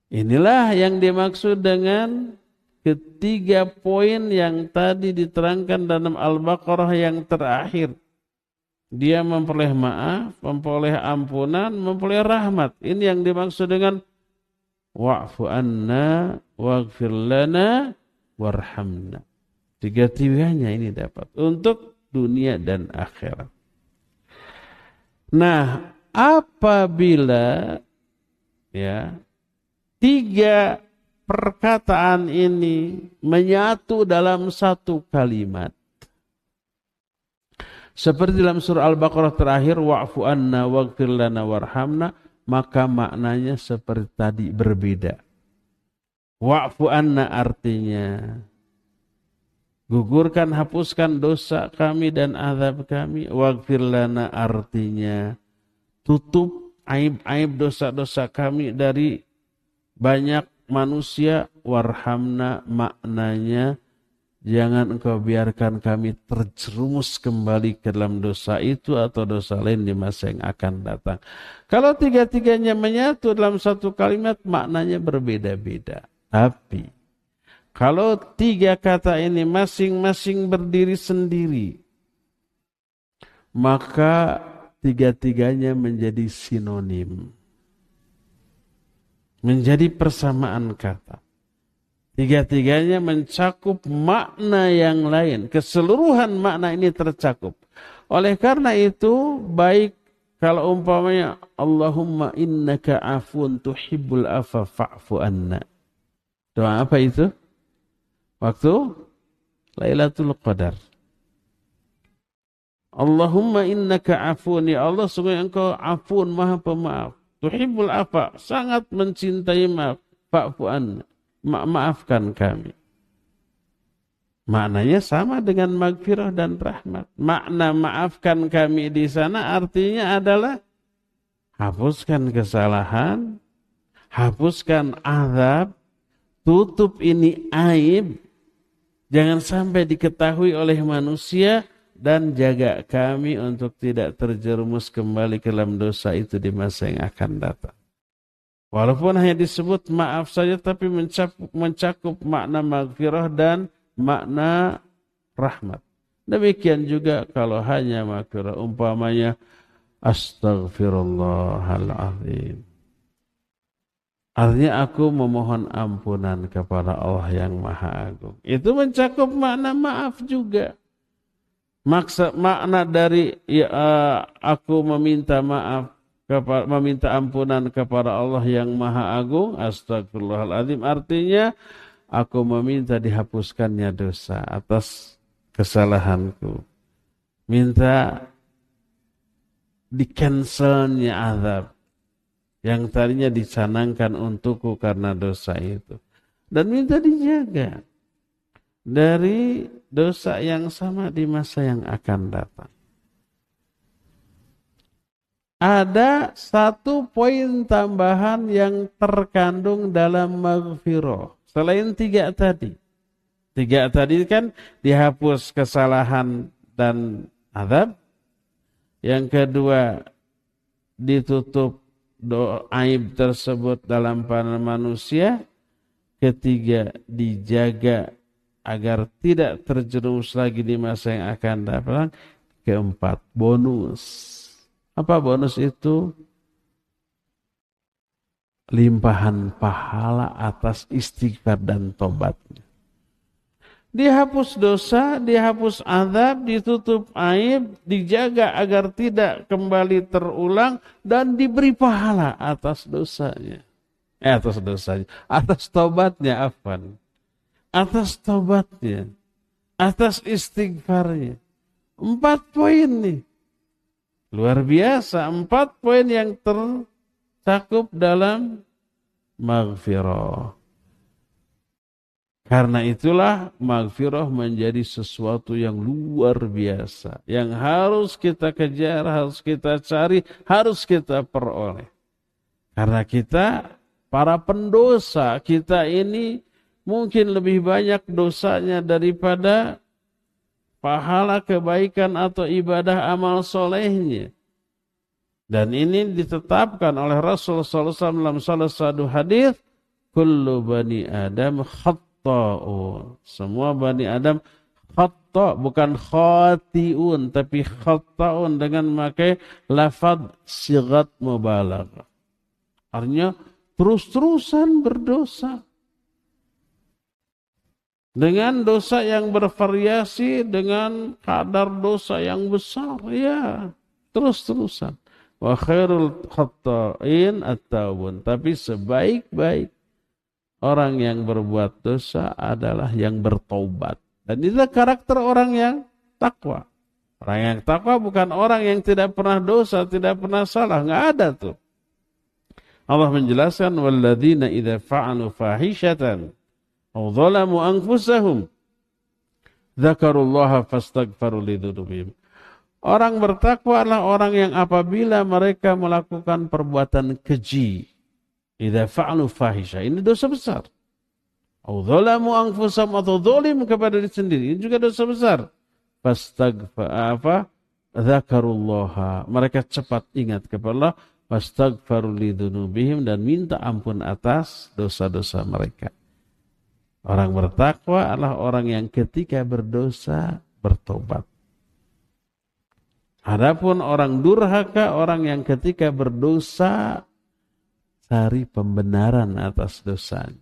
Inilah 0.10 0.74
yang 0.74 0.98
dimaksud 0.98 1.62
dengan 1.62 2.34
ketiga 2.82 3.70
poin 3.70 4.34
yang 4.34 4.66
tadi 4.74 5.14
diterangkan 5.14 5.86
dalam 5.86 6.18
Al-Baqarah 6.18 6.90
yang 6.98 7.22
terakhir. 7.30 7.94
Dia 8.90 9.22
memperoleh 9.22 9.70
maaf, 9.70 10.34
memperoleh 10.42 10.98
ampunan, 10.98 11.70
memperoleh 11.70 12.26
rahmat. 12.26 12.74
Ini 12.82 13.14
yang 13.14 13.22
dimaksud 13.22 13.70
dengan 13.70 14.02
wa'fu 14.98 15.46
anna 15.46 16.42
waghfir 16.58 17.14
lana 17.14 17.94
warhamna. 18.42 19.29
Tiga-tiganya 19.80 20.76
ini 20.76 20.92
dapat 20.92 21.32
untuk 21.40 21.96
dunia 22.12 22.60
dan 22.60 22.92
akhirat. 22.92 23.48
Nah, 25.32 25.96
apabila 26.12 27.80
ya 28.76 29.16
tiga 30.04 30.84
perkataan 31.24 32.28
ini 32.28 33.08
menyatu 33.24 34.04
dalam 34.04 34.52
satu 34.52 35.06
kalimat, 35.08 35.72
Seperti 38.00 38.40
dalam 38.40 38.64
surah 38.64 38.88
Al-Baqarah 38.88 39.36
terakhir, 39.36 39.76
wa'fu 39.76 40.24
anna 40.24 40.64
waghfir 40.72 41.12
lana 41.12 41.44
warhamna, 41.44 42.16
maka 42.48 42.88
maknanya 42.88 43.60
seperti 43.60 44.08
tadi 44.16 44.48
berbeda. 44.56 45.20
Wa'fu 46.40 46.88
anna 46.88 47.28
artinya 47.28 48.40
gugurkan 49.90 50.54
hapuskan 50.54 51.18
dosa 51.18 51.68
kami 51.74 52.14
dan 52.14 52.38
azab 52.38 52.86
kami. 52.86 53.28
Waghfir 53.28 53.82
lana 53.82 54.30
artinya 54.30 55.34
tutup 56.06 56.78
aib-aib 56.86 57.58
dosa-dosa 57.58 58.30
kami 58.30 58.72
dari 58.72 59.26
banyak 59.98 60.46
manusia 60.70 61.50
warhamna 61.66 62.64
maknanya 62.70 63.76
Jangan 64.40 64.96
engkau 64.96 65.20
biarkan 65.20 65.84
kami 65.84 66.16
terjerumus 66.24 67.20
kembali 67.20 67.76
ke 67.76 67.92
dalam 67.92 68.24
dosa 68.24 68.64
itu 68.64 68.96
atau 68.96 69.28
dosa 69.28 69.60
lain 69.60 69.84
di 69.84 69.92
masa 69.92 70.32
yang 70.32 70.40
akan 70.40 70.74
datang. 70.80 71.20
Kalau 71.68 71.92
tiga-tiganya 71.92 72.72
menyatu 72.72 73.36
dalam 73.36 73.60
satu 73.60 73.92
kalimat, 73.92 74.40
maknanya 74.48 74.96
berbeda-beda. 75.04 76.08
Tapi, 76.32 76.88
kalau 77.72 78.18
tiga 78.36 78.76
kata 78.76 79.22
ini 79.22 79.46
masing-masing 79.46 80.50
berdiri 80.50 80.98
sendiri, 81.00 81.80
maka 83.56 84.44
tiga-tiganya 84.84 85.76
menjadi 85.76 86.28
sinonim. 86.28 87.32
Menjadi 89.40 89.88
persamaan 89.88 90.76
kata. 90.76 91.24
Tiga-tiganya 92.20 93.00
mencakup 93.00 93.88
makna 93.88 94.68
yang 94.68 95.08
lain. 95.08 95.48
Keseluruhan 95.48 96.36
makna 96.36 96.76
ini 96.76 96.92
tercakup. 96.92 97.56
Oleh 98.12 98.36
karena 98.36 98.76
itu, 98.76 99.40
baik 99.40 99.96
kalau 100.44 100.76
umpamanya 100.76 101.40
Allahumma 101.56 102.36
innaka 102.36 103.00
afun 103.00 103.64
tuhibbul 103.64 104.28
afa 104.28 104.68
fa'fu 104.68 105.24
anna. 105.24 105.64
Doa 106.52 106.84
apa 106.84 107.00
itu? 107.00 107.32
Waktu 108.40 108.96
Lailatul 109.76 110.36
Qadar. 110.40 110.76
Allahumma 112.90 113.64
innaka 113.64 114.34
afun 114.34 114.68
ya 114.68 114.88
Allah 114.88 115.06
sungguh 115.06 115.38
engkau 115.38 115.76
afun 115.76 116.32
maha 116.34 116.58
pemaaf. 116.60 117.16
Tuhibbul 117.40 117.88
afa 117.88 118.36
sangat 118.36 118.88
mencintai 118.92 119.70
maaf. 119.72 120.00
Fa'fu 120.30 120.70
anna 120.70 121.04
ma 121.42 121.66
maafkan 121.66 122.36
kami. 122.38 122.76
Maknanya 124.50 125.02
sama 125.02 125.42
dengan 125.46 125.78
magfirah 125.78 126.34
dan 126.34 126.58
rahmat. 126.58 127.06
Makna 127.18 127.70
maafkan 127.70 128.50
kami 128.50 128.90
di 128.90 129.06
sana 129.06 129.58
artinya 129.58 130.18
adalah 130.18 130.58
hapuskan 131.62 132.34
kesalahan, 132.34 133.38
hapuskan 134.10 134.98
azab, 135.06 135.78
tutup 136.42 136.98
ini 136.98 137.46
aib, 137.54 138.18
jangan 139.10 139.44
sampai 139.44 139.90
diketahui 139.90 140.56
oleh 140.56 140.80
manusia 140.86 141.66
dan 142.00 142.32
jaga 142.32 142.80
kami 142.88 143.36
untuk 143.36 143.76
tidak 143.76 144.16
terjerumus 144.16 144.88
kembali 144.88 145.44
ke 145.44 145.52
dalam 145.52 145.76
dosa 145.76 146.16
itu 146.16 146.40
di 146.40 146.48
masa 146.48 146.88
yang 146.88 147.04
akan 147.04 147.44
datang. 147.44 147.76
Walaupun 148.70 149.18
hanya 149.18 149.34
disebut 149.34 149.90
maaf 149.90 150.30
saja 150.30 150.54
tapi 150.62 150.86
mencakup, 150.88 151.50
mencakup 151.52 152.22
makna 152.22 152.62
maghfirah 152.62 153.26
dan 153.28 153.68
makna 153.98 154.78
rahmat. 155.34 155.82
Demikian 156.30 156.86
juga 156.86 157.26
kalau 157.34 157.66
hanya 157.66 158.06
maghfirah 158.06 158.54
umpamanya 158.62 159.34
astaghfirullahalazim. 160.06 162.69
Artinya 164.40 164.88
aku 164.88 165.12
memohon 165.12 165.68
ampunan 165.68 166.48
kepada 166.48 166.96
Allah 166.96 167.28
yang 167.28 167.60
Maha 167.60 168.08
Agung. 168.08 168.40
Itu 168.40 168.72
mencakup 168.72 169.28
makna 169.28 169.76
maaf 169.76 170.24
juga. 170.24 170.80
Maksud 171.84 172.40
makna 172.40 172.88
dari 172.88 173.36
ya, 173.44 173.68
uh, 173.68 174.18
aku 174.40 174.80
meminta 174.96 175.44
maaf 175.44 175.92
meminta 176.72 177.12
ampunan 177.12 177.68
kepada 177.68 178.16
Allah 178.16 178.40
yang 178.48 178.72
Maha 178.80 179.20
Agung. 179.20 179.60
Astagfirullahaladzim. 179.60 180.88
Artinya 180.88 181.52
aku 182.08 182.40
meminta 182.48 182.96
dihapuskannya 182.96 183.92
dosa 183.92 184.40
atas 184.48 185.20
kesalahanku. 185.52 186.64
Minta 187.44 188.24
di 189.92 190.08
cancelnya 190.08 191.28
azab 191.28 191.79
yang 192.66 192.92
tadinya 192.92 193.32
dicanangkan 193.32 194.16
untukku 194.16 194.76
karena 194.76 195.16
dosa 195.16 195.56
itu. 195.60 195.98
Dan 196.50 196.74
minta 196.74 196.98
dijaga 196.98 197.86
dari 198.82 199.70
dosa 199.88 200.42
yang 200.42 200.68
sama 200.74 201.14
di 201.14 201.24
masa 201.30 201.62
yang 201.62 201.86
akan 201.86 202.22
datang 202.34 202.72
ada 205.60 206.32
satu 206.40 207.12
poin 207.12 207.68
tambahan 207.68 208.48
yang 208.48 208.88
terkandung 208.96 209.92
dalam 209.92 210.40
maghfirah. 210.40 211.36
Selain 211.52 211.92
tiga 211.92 212.32
tadi. 212.32 212.80
Tiga 213.52 213.92
tadi 213.92 214.24
kan 214.24 214.56
dihapus 214.80 215.52
kesalahan 215.52 216.48
dan 216.80 217.28
azab. 217.52 217.92
Yang 219.04 219.24
kedua 219.36 220.08
ditutup 220.96 221.84
doa 222.20 222.68
aib 222.70 223.16
tersebut 223.16 223.82
dalam 223.88 224.28
pandangan 224.28 224.78
manusia. 224.78 225.42
Ketiga 226.20 226.92
dijaga 227.08 228.12
agar 228.60 229.08
tidak 229.24 229.64
terjerumus 229.64 230.36
lagi 230.36 230.60
di 230.60 230.76
masa 230.76 231.16
yang 231.16 231.32
akan 231.32 231.58
datang. 231.64 232.08
Keempat 232.68 233.24
bonus 233.32 234.04
apa 235.00 235.16
bonus 235.24 235.56
itu? 235.56 236.12
Limpahan 238.70 239.56
pahala 239.58 240.36
atas 240.36 240.86
istighfar 240.92 241.58
dan 241.58 241.96
tobatnya. 241.96 242.69
Dihapus 243.90 244.54
dosa, 244.54 245.18
dihapus 245.18 245.82
azab, 245.82 246.46
ditutup 246.46 247.10
aib, 247.18 247.74
dijaga 247.82 248.54
agar 248.54 248.94
tidak 248.94 249.50
kembali 249.50 250.06
terulang 250.06 250.78
dan 251.02 251.34
diberi 251.34 251.74
pahala 251.74 252.38
atas 252.38 252.86
dosanya. 252.86 253.66
Eh, 254.22 254.30
atas 254.30 254.62
dosanya, 254.62 255.10
atas 255.26 255.74
tobatnya 255.74 256.46
afan. 256.46 257.02
Atas 257.74 258.22
tobatnya, 258.22 259.10
atas 259.74 260.22
istighfarnya. 260.22 261.42
Empat 261.98 262.46
poin 262.54 262.90
nih. 262.90 263.20
Luar 264.30 264.62
biasa, 264.62 265.26
empat 265.26 265.82
poin 265.82 266.06
yang 266.06 266.38
tercakup 266.38 267.90
dalam 267.90 268.62
maghfirah. 269.42 270.59
Karena 272.50 272.82
itulah 272.82 273.54
maghfirah 273.62 274.26
menjadi 274.26 274.82
sesuatu 274.82 275.54
yang 275.54 275.78
luar 275.78 276.50
biasa. 276.50 277.22
Yang 277.30 277.50
harus 277.54 278.10
kita 278.18 278.50
kejar, 278.50 279.06
harus 279.06 279.38
kita 279.38 279.78
cari, 279.78 280.26
harus 280.50 280.82
kita 280.82 281.22
peroleh. 281.22 281.86
Karena 282.74 283.06
kita, 283.06 283.78
para 284.10 284.42
pendosa, 284.42 285.38
kita 285.46 285.86
ini 285.86 286.42
mungkin 286.90 287.38
lebih 287.38 287.62
banyak 287.62 288.02
dosanya 288.10 288.82
daripada 288.82 289.78
pahala 290.82 291.46
kebaikan 291.46 292.18
atau 292.18 292.50
ibadah 292.50 293.14
amal 293.14 293.46
solehnya. 293.46 294.34
Dan 295.46 295.70
ini 295.78 296.18
ditetapkan 296.18 296.98
oleh 296.98 297.22
Rasul 297.22 297.62
SAW 297.62 297.94
dalam 297.94 298.42
salah 298.42 298.74
satu 298.74 299.06
hadis, 299.06 299.54
kullu 300.18 300.66
bani 300.66 301.06
Adam 301.06 301.62
khatta'un. 302.30 303.18
Semua 303.26 303.74
bani 303.74 304.06
Adam 304.06 304.38
khatta' 304.94 305.58
bukan 305.58 305.98
khati'un 305.98 307.34
tapi 307.34 307.66
khatta'un 307.66 308.62
dengan 308.62 308.86
memakai 308.86 309.42
lafad 309.70 310.34
sigat 310.46 311.10
mubalagh. 311.18 311.90
Artinya 312.90 313.38
terus-terusan 313.78 314.82
berdosa 314.82 315.62
dengan 318.18 318.66
dosa 318.66 319.06
yang 319.06 319.30
bervariasi 319.30 320.44
dengan 320.44 321.16
kadar 321.22 321.70
dosa 321.70 322.18
yang 322.20 322.50
besar 322.50 322.98
ya 323.14 323.70
terus-terusan 324.12 324.98
wa 325.40 325.54
khairul 325.56 326.26
khata'in 326.28 327.46
at-taubun 327.46 328.20
tapi 328.26 328.58
sebaik-baik 328.58 329.72
orang 330.60 331.00
yang 331.00 331.24
berbuat 331.24 331.84
dosa 331.84 332.36
adalah 332.36 332.92
yang 332.96 333.24
bertobat 333.24 334.00
dan 334.28 334.38
inilah 334.44 334.70
karakter 334.70 335.18
orang 335.18 335.52
yang 335.56 335.76
takwa 336.20 336.70
Orang 337.20 337.40
yang 337.44 337.58
takwa 337.68 338.00
bukan 338.00 338.32
orang 338.32 338.64
yang 338.64 338.80
tidak 338.80 339.12
pernah 339.12 339.44
dosa, 339.44 339.84
tidak 339.84 340.24
pernah 340.24 340.48
salah, 340.48 340.80
nggak 340.88 341.04
ada 341.16 341.28
tuh. 341.36 341.56
Allah 342.88 343.12
menjelaskan 343.12 343.76
walladzina 343.76 344.48
idza 344.48 344.80
fa'alu 344.80 345.28
fahishatan 345.30 346.32
aw 346.96 347.04
zalamu 347.14 347.60
anfusahum 347.62 348.48
dzakarullaha 349.76 350.64
fastaghfaru 350.66 351.44
lidzunubihim. 351.44 352.16
Orang 352.80 353.20
bertakwa 353.20 353.84
adalah 353.84 354.08
orang 354.08 354.34
yang 354.34 354.52
apabila 354.56 355.20
mereka 355.28 355.76
melakukan 355.76 356.48
perbuatan 356.48 357.20
keji, 357.20 357.92
idza 358.60 358.86
fa'alu 358.86 359.26
fahisha, 359.32 359.80
ini 359.80 360.04
dosa 360.04 360.28
besar. 360.28 360.68
Au 361.64 361.82
dzalamu 361.82 362.36
anfusahum 362.36 363.00
atau 363.00 363.18
zalim 363.24 363.64
kepada 363.64 363.98
diri 363.98 364.12
sendiri, 364.12 364.46
ini 364.54 364.60
juga 364.60 364.78
dosa 364.78 365.04
besar. 365.08 365.40
Fastaghfar 366.04 366.90
apa? 366.92 367.36
Dzakarullaha. 367.96 369.28
Mereka 369.28 369.66
cepat 369.68 370.08
ingat 370.16 370.48
kepada 370.48 370.74
Allah. 370.76 370.94
Fastaghfaru 371.30 372.16
lidzunubihim 372.16 373.06
dan 373.06 373.22
minta 373.22 373.62
ampun 373.62 374.02
atas 374.02 374.74
dosa-dosa 374.74 375.46
mereka. 375.46 375.94
Orang 377.06 377.38
bertakwa 377.38 378.12
adalah 378.12 378.34
orang 378.42 378.66
yang 378.66 378.86
ketika 378.90 379.46
berdosa 379.46 380.42
bertobat. 380.60 381.24
Adapun 383.22 383.78
orang 383.84 384.26
durhaka, 384.26 384.96
orang 384.98 385.30
yang 385.30 385.42
ketika 385.46 385.94
berdosa 385.94 387.06
cari 388.10 388.50
pembenaran 388.50 389.38
atas 389.38 389.86
dosanya. 389.86 390.42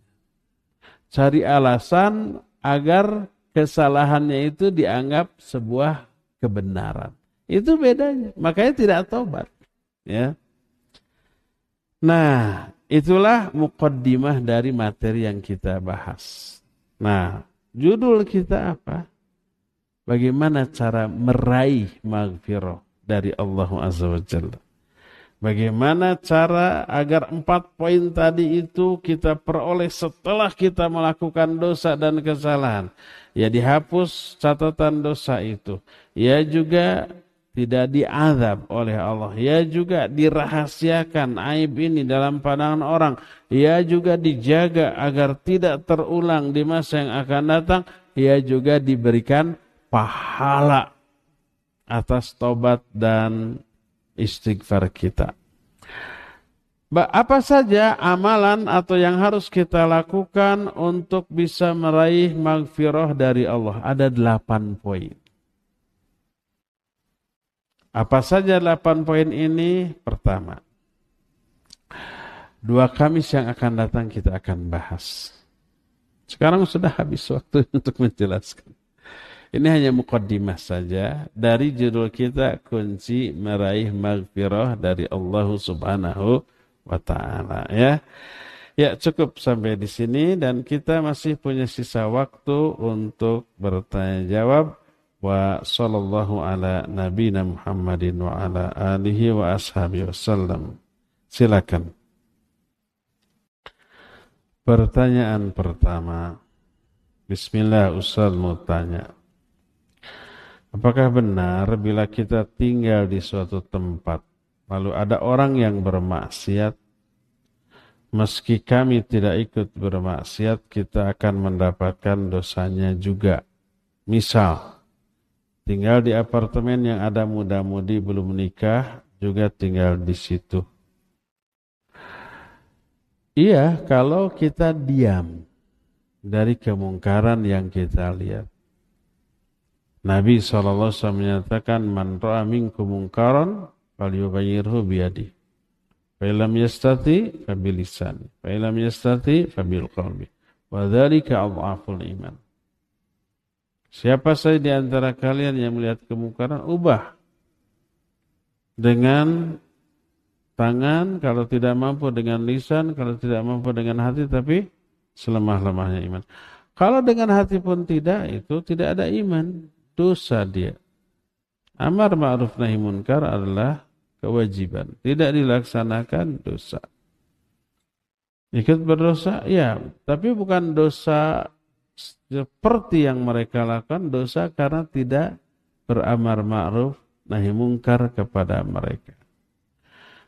Cari 1.11 1.43
alasan 1.43 2.39
agar 2.63 3.28
kesalahannya 3.51 4.55
itu 4.55 4.72
dianggap 4.72 5.36
sebuah 5.36 6.07
kebenaran. 6.39 7.11
Itu 7.47 7.76
bedanya. 7.76 8.32
Makanya 8.39 8.74
tidak 8.76 8.99
tobat. 9.11 9.47
Ya. 10.07 10.36
Nah, 12.03 12.72
itulah 12.88 13.51
mukaddimah 13.51 14.39
dari 14.39 14.72
materi 14.72 15.28
yang 15.28 15.43
kita 15.43 15.80
bahas. 15.84 16.59
Nah, 16.99 17.43
judul 17.76 18.24
kita 18.24 18.76
apa? 18.76 19.07
Bagaimana 20.07 20.72
cara 20.72 21.07
meraih 21.11 21.91
maghfirah 22.03 22.80
dari 23.03 23.32
Allah 23.36 23.72
Azza 23.84 24.07
wa 24.07 24.22
Jalla. 24.24 24.66
Bagaimana 25.38 26.17
cara 26.17 26.81
agar 26.89 27.29
empat 27.29 27.77
poin 27.77 28.09
tadi 28.09 28.57
itu 28.57 28.97
kita 28.97 29.38
peroleh 29.38 29.85
setelah 29.85 30.49
kita 30.49 30.89
melakukan 30.89 31.61
dosa 31.61 31.93
dan 31.93 32.17
kesalahan. 32.25 32.89
Ya 33.38 33.45
dihapus 33.45 34.41
catatan 34.41 35.05
dosa 35.05 35.38
itu. 35.45 35.77
Ya 36.17 36.41
juga 36.41 37.05
tidak 37.53 37.93
diazab 37.93 38.65
oleh 38.65 38.97
Allah. 38.97 39.38
Ya 39.38 39.61
juga 39.61 40.09
dirahasiakan 40.09 41.38
aib 41.53 41.73
ini 41.77 42.01
dalam 42.01 42.41
pandangan 42.41 42.81
orang. 42.81 43.13
Ya 43.45 43.77
juga 43.85 44.17
dijaga 44.17 44.97
agar 44.97 45.38
tidak 45.38 45.85
terulang 45.85 46.49
di 46.49 46.65
masa 46.65 47.05
yang 47.05 47.13
akan 47.13 47.43
datang. 47.45 47.81
Ya 48.17 48.41
juga 48.41 48.81
diberikan 48.81 49.53
pahala 49.93 50.97
atas 51.85 52.33
tobat 52.33 52.81
dan 52.89 53.61
istighfar 54.18 54.89
kita. 54.91 55.38
Apa 56.88 57.43
saja 57.43 57.99
amalan 57.99 58.63
atau 58.72 58.95
yang 58.95 59.20
harus 59.20 59.51
kita 59.51 59.84
lakukan 59.84 60.72
untuk 60.72 61.28
bisa 61.28 61.76
meraih 61.76 62.32
maghfirah 62.32 63.11
dari 63.11 63.43
Allah? 63.43 63.84
Ada 63.84 64.07
delapan 64.07 64.80
poin. 64.80 65.11
Apa 67.91 68.24
saja 68.24 68.61
delapan 68.61 69.03
poin 69.03 69.28
ini? 69.36 69.91
Pertama, 69.99 70.63
dua 72.63 72.88
Kamis 72.88 73.36
yang 73.36 73.51
akan 73.51 73.72
datang 73.74 74.05
kita 74.07 74.38
akan 74.38 74.72
bahas. 74.72 75.36
Sekarang 76.24 76.61
sudah 76.63 76.93
habis 76.93 77.26
waktu 77.28 77.65
untuk 77.78 77.99
menjelaskan. 77.99 78.76
Ini 79.48 79.68
hanya 79.72 79.91
mukaddimah 79.95 80.60
saja 80.60 81.32
dari 81.32 81.72
judul 81.72 82.12
kita 82.12 82.60
kunci 82.68 83.32
meraih 83.32 83.95
maghfirah 83.95 84.76
dari 84.76 85.08
Allah 85.08 85.48
Subhanahu 85.56 86.43
wa 86.84 87.00
taala 87.00 87.64
ya. 87.72 88.04
Ya 88.78 88.93
cukup 88.93 89.41
sampai 89.41 89.74
di 89.74 89.89
sini 89.89 90.38
dan 90.38 90.62
kita 90.62 91.02
masih 91.02 91.34
punya 91.34 91.66
sisa 91.66 92.06
waktu 92.06 92.78
untuk 92.78 93.50
bertanya 93.58 94.22
jawab 94.30 94.78
wa 95.18 95.66
sallallahu 95.66 96.45
ala 96.45 96.86
nabiyina 96.86 97.41
Muhammadin 97.41 98.22
wa 98.22 98.38
ala 98.38 98.70
alihi 98.70 99.34
wa 99.34 99.58
ashabihi 99.58 100.14
wasallam. 100.14 100.78
Silakan. 101.26 101.89
Pertanyaan 104.62 105.50
pertama. 105.56 106.38
Bismillah 107.26 107.98
Ustaz 107.98 108.30
mau 108.38 108.54
tanya. 108.62 109.16
Apakah 110.78 111.09
benar 111.09 111.73
bila 111.82 112.05
kita 112.05 112.45
tinggal 112.45 113.09
di 113.09 113.17
suatu 113.17 113.65
tempat, 113.65 114.21
lalu 114.69 114.93
ada 114.93 115.17
orang 115.25 115.57
yang 115.57 115.82
bermaksiat, 115.82 116.78
meski 118.13 118.61
kami 118.61 119.01
tidak 119.01 119.49
ikut 119.49 119.73
bermaksiat, 119.73 120.69
kita 120.69 121.09
akan 121.17 121.49
mendapatkan 121.49 122.30
dosanya 122.30 122.93
juga. 122.93 123.41
Misal, 124.05 124.78
tinggal 125.65 126.05
di 126.05 126.13
apartemen 126.13 126.86
yang 126.86 127.01
ada 127.01 127.25
muda-mudi 127.25 127.97
belum 127.97 128.38
menikah, 128.38 129.01
juga 129.17 129.49
tinggal 129.49 129.97
di 129.97 130.13
situ. 130.13 130.61
Iya, 133.34 133.82
kalau 133.89 134.30
kita 134.30 134.78
diam 134.78 135.41
dari 136.21 136.53
kemungkaran 136.53 137.41
yang 137.41 137.65
kita 137.73 138.13
lihat. 138.13 138.45
Nabi 140.06 140.38
SAW 140.38 140.93
menyatakan 141.14 141.82
man 141.82 142.22
ra'a 142.22 142.45
minkum 142.45 142.86
munkaran 142.86 143.72
falyughayyirhu 143.98 144.86
biyadi. 144.86 145.34
Fa 146.18 146.26
illam 146.26 146.54
yastati 146.58 147.45
fa 147.45 147.54
bilisani. 147.58 148.26
Fa 148.41 148.50
illam 148.54 148.76
yastati 148.78 149.50
fa 149.50 149.62
bil 149.66 149.89
qalbi. 149.89 150.26
Wa 150.70 150.86
dzalika 150.86 151.41
adhaful 151.41 152.02
iman. 152.02 152.36
Siapa 153.88 154.38
saja 154.38 154.60
di 154.62 154.70
antara 154.70 155.16
kalian 155.16 155.58
yang 155.58 155.74
melihat 155.74 156.04
kemungkaran 156.06 156.62
ubah 156.68 157.18
dengan 158.78 159.58
tangan, 160.54 161.18
kalau 161.18 161.50
tidak 161.50 161.74
mampu 161.74 162.14
dengan 162.14 162.45
lisan, 162.45 162.93
kalau 162.93 163.18
tidak 163.18 163.41
mampu 163.41 163.74
dengan 163.74 164.06
hati, 164.06 164.30
tapi 164.30 164.70
selemah-lemahnya 165.18 166.06
iman. 166.06 166.22
Kalau 166.78 167.02
dengan 167.02 167.34
hati 167.34 167.58
pun 167.58 167.89
tidak, 167.89 168.30
itu 168.30 168.62
tidak 168.62 168.93
ada 168.93 169.10
iman 169.10 169.66
dosa 169.98 170.45
dia. 170.45 170.78
Amar 171.78 172.14
ma'ruf 172.14 172.54
nahi 172.62 172.78
munkar 172.78 173.26
adalah 173.26 173.86
kewajiban. 174.22 174.93
Tidak 175.02 175.30
dilaksanakan 175.34 176.45
dosa. 176.45 176.82
Ikut 178.54 178.80
berdosa, 178.86 179.43
ya, 179.45 179.76
tapi 180.08 180.32
bukan 180.32 180.72
dosa 180.72 181.52
seperti 182.30 183.10
yang 183.10 183.26
mereka 183.26 183.66
lakukan, 183.68 184.10
dosa 184.14 184.54
karena 184.54 184.86
tidak 184.88 185.41
beramar 185.89 186.41
ma'ruf 186.45 186.95
nahi 187.28 187.52
munkar 187.52 188.14
kepada 188.16 188.64
mereka. 188.64 189.18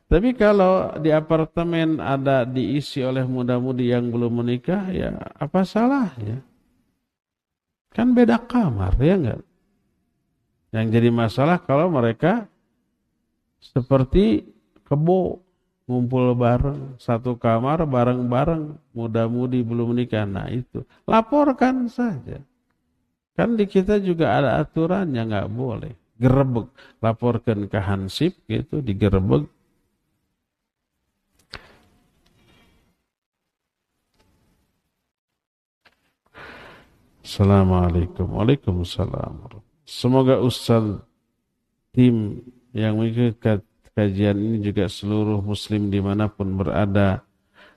Tapi 0.10 0.34
kalau 0.34 0.98
di 0.98 1.14
apartemen 1.14 2.02
ada 2.02 2.42
diisi 2.42 3.06
oleh 3.06 3.22
muda-mudi 3.30 3.94
yang 3.94 4.10
belum 4.10 4.42
menikah, 4.42 4.90
ya 4.90 5.14
apa 5.38 5.62
salahnya? 5.62 6.42
Kan 7.94 8.18
beda 8.18 8.42
kamar, 8.50 8.98
ya 8.98 9.16
enggak? 9.18 9.49
Yang 10.70 10.86
jadi 10.94 11.10
masalah 11.10 11.58
kalau 11.62 11.90
mereka 11.90 12.46
seperti 13.58 14.46
kebo 14.86 15.42
ngumpul 15.90 16.38
bareng 16.38 17.02
satu 17.02 17.34
kamar 17.34 17.82
bareng-bareng 17.90 18.78
muda-mudi 18.94 19.66
belum 19.66 19.98
menikah. 19.98 20.30
Nah 20.30 20.46
itu 20.54 20.86
laporkan 21.10 21.90
saja. 21.90 22.38
Kan 23.34 23.58
di 23.58 23.66
kita 23.66 23.98
juga 23.98 24.38
ada 24.38 24.62
aturan 24.62 25.10
yang 25.16 25.34
nggak 25.34 25.50
boleh. 25.50 25.94
Gerebek, 26.20 26.68
laporkan 27.00 27.72
ke 27.72 27.80
Hansip 27.80 28.36
gitu, 28.46 28.84
digerebek. 28.84 29.48
Assalamualaikum. 37.24 38.28
Waalaikumsalam. 38.36 39.69
Semoga 39.90 40.38
Ustaz 40.38 41.02
tim 41.90 42.46
yang 42.78 43.02
mengikuti 43.02 43.58
kajian 43.98 44.38
ini 44.38 44.62
juga 44.62 44.86
seluruh 44.86 45.42
muslim 45.42 45.90
di 45.90 45.98
mana 45.98 46.30
pun 46.30 46.54
berada 46.54 47.26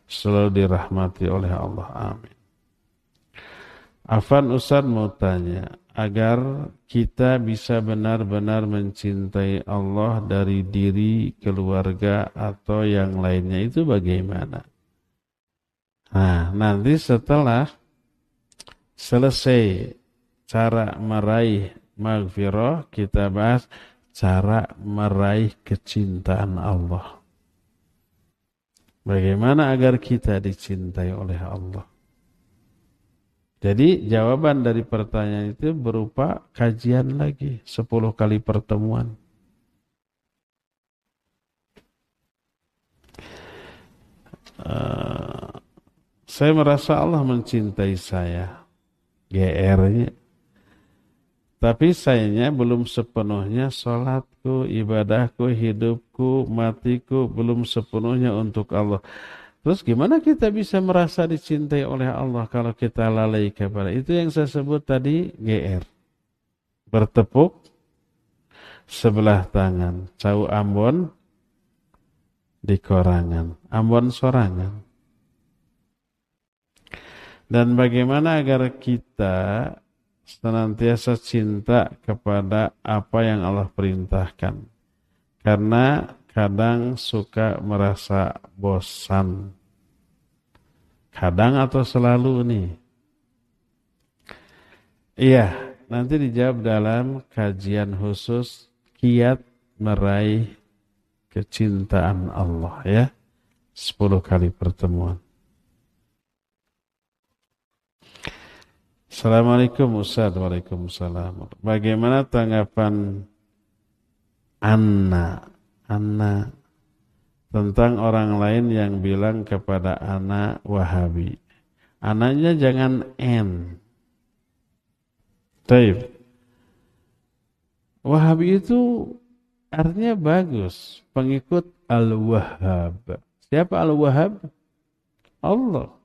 selalu 0.05 0.61
dirahmati 0.61 1.25
oleh 1.33 1.49
Allah. 1.49 1.89
Amin. 2.13 2.37
Afan 4.05 4.53
Ustaz 4.53 4.85
mau 4.85 5.09
tanya, 5.17 5.73
agar 5.97 6.69
kita 6.85 7.41
bisa 7.41 7.81
benar-benar 7.81 8.69
mencintai 8.69 9.65
Allah 9.65 10.21
dari 10.21 10.69
diri, 10.69 11.33
keluarga, 11.41 12.29
atau 12.37 12.85
yang 12.85 13.25
lainnya 13.25 13.65
itu 13.65 13.89
bagaimana? 13.89 14.61
Nah, 16.13 16.53
nanti 16.53 16.93
setelah 17.01 17.73
selesai 18.93 19.97
cara 20.45 20.93
meraih 21.01 21.82
maghfirah, 21.97 22.89
kita 22.89 23.29
bahas 23.33 23.67
cara 24.13 24.69
meraih 24.79 25.57
kecintaan 25.65 26.61
Allah. 26.61 27.23
Bagaimana 29.03 29.75
agar 29.75 29.99
kita 29.99 30.39
dicintai 30.39 31.11
oleh 31.11 31.41
Allah? 31.43 31.83
Jadi 33.63 34.11
jawaban 34.11 34.67
dari 34.67 34.83
pertanyaan 34.83 35.55
itu 35.55 35.71
berupa 35.71 36.43
kajian 36.51 37.15
lagi 37.15 37.63
10 37.63 37.87
kali 38.15 38.43
pertemuan. 38.43 39.15
Uh, 44.63 45.51
saya 46.27 46.55
merasa 46.55 46.99
Allah 46.99 47.23
mencintai 47.23 47.95
saya. 47.99 48.67
GR-nya. 49.31 50.22
Tapi 51.63 51.95
sayangnya 51.95 52.51
belum 52.51 52.91
sepenuhnya 52.91 53.71
sholatku, 53.71 54.67
ibadahku, 54.67 55.47
hidupku, 55.47 56.51
matiku 56.51 57.31
belum 57.31 57.63
sepenuhnya 57.63 58.35
untuk 58.35 58.75
Allah. 58.75 58.99
Terus 59.63 59.87
gimana 59.87 60.19
kita 60.19 60.51
bisa 60.51 60.83
merasa 60.83 61.23
dicintai 61.23 61.87
oleh 61.87 62.11
Allah 62.11 62.51
kalau 62.51 62.75
kita 62.75 63.07
lalai 63.07 63.55
kepada 63.55 63.95
itu 63.95 64.11
yang 64.11 64.35
saya 64.35 64.51
sebut 64.51 64.83
tadi 64.83 65.31
GR. 65.39 65.87
Bertepuk 66.91 67.63
sebelah 68.91 69.47
tangan, 69.47 70.11
cau 70.19 70.51
Ambon 70.51 71.15
di 72.59 72.75
korangan, 72.75 73.55
Ambon 73.71 74.11
sorangan. 74.11 74.83
Dan 77.47 77.79
bagaimana 77.79 78.43
agar 78.43 78.83
kita 78.83 79.71
senantiasa 80.41 81.21
cinta 81.21 81.93
kepada 82.01 82.73
apa 82.81 83.19
yang 83.27 83.45
Allah 83.45 83.69
perintahkan. 83.69 84.65
Karena 85.43 86.17
kadang 86.33 86.97
suka 86.97 87.61
merasa 87.61 88.41
bosan. 88.57 89.53
Kadang 91.13 91.61
atau 91.61 91.85
selalu 91.85 92.35
nih. 92.47 92.69
Iya, 95.13 95.77
nanti 95.93 96.17
dijawab 96.17 96.65
dalam 96.65 97.07
kajian 97.29 97.93
khusus 98.01 98.73
kiat 98.97 99.45
meraih 99.77 100.49
kecintaan 101.29 102.33
Allah 102.33 102.77
ya. 102.89 103.05
sepuluh 103.73 104.21
kali 104.21 104.53
pertemuan. 104.53 105.22
Assalamualaikum 109.13 110.01
Ustaz 110.01 110.33
Waalaikumsalam 110.33 111.61
Bagaimana 111.61 112.25
tanggapan 112.25 113.21
Anna 114.57 115.45
anak 115.85 116.57
tentang 117.53 118.01
orang 118.01 118.41
lain 118.41 118.73
yang 118.73 119.05
bilang 119.05 119.45
kepada 119.45 120.01
anak 120.01 120.65
Wahabi. 120.65 121.37
Anaknya 122.01 122.57
jangan 122.57 123.13
N. 123.21 123.77
Taib. 125.69 126.09
Wahabi 128.01 128.65
itu 128.65 129.13
artinya 129.69 130.17
bagus, 130.17 131.05
pengikut 131.13 131.69
Al-Wahhab. 131.85 132.97
Siapa 133.53 133.77
Al-Wahhab? 133.77 134.41
Allah. 135.45 136.02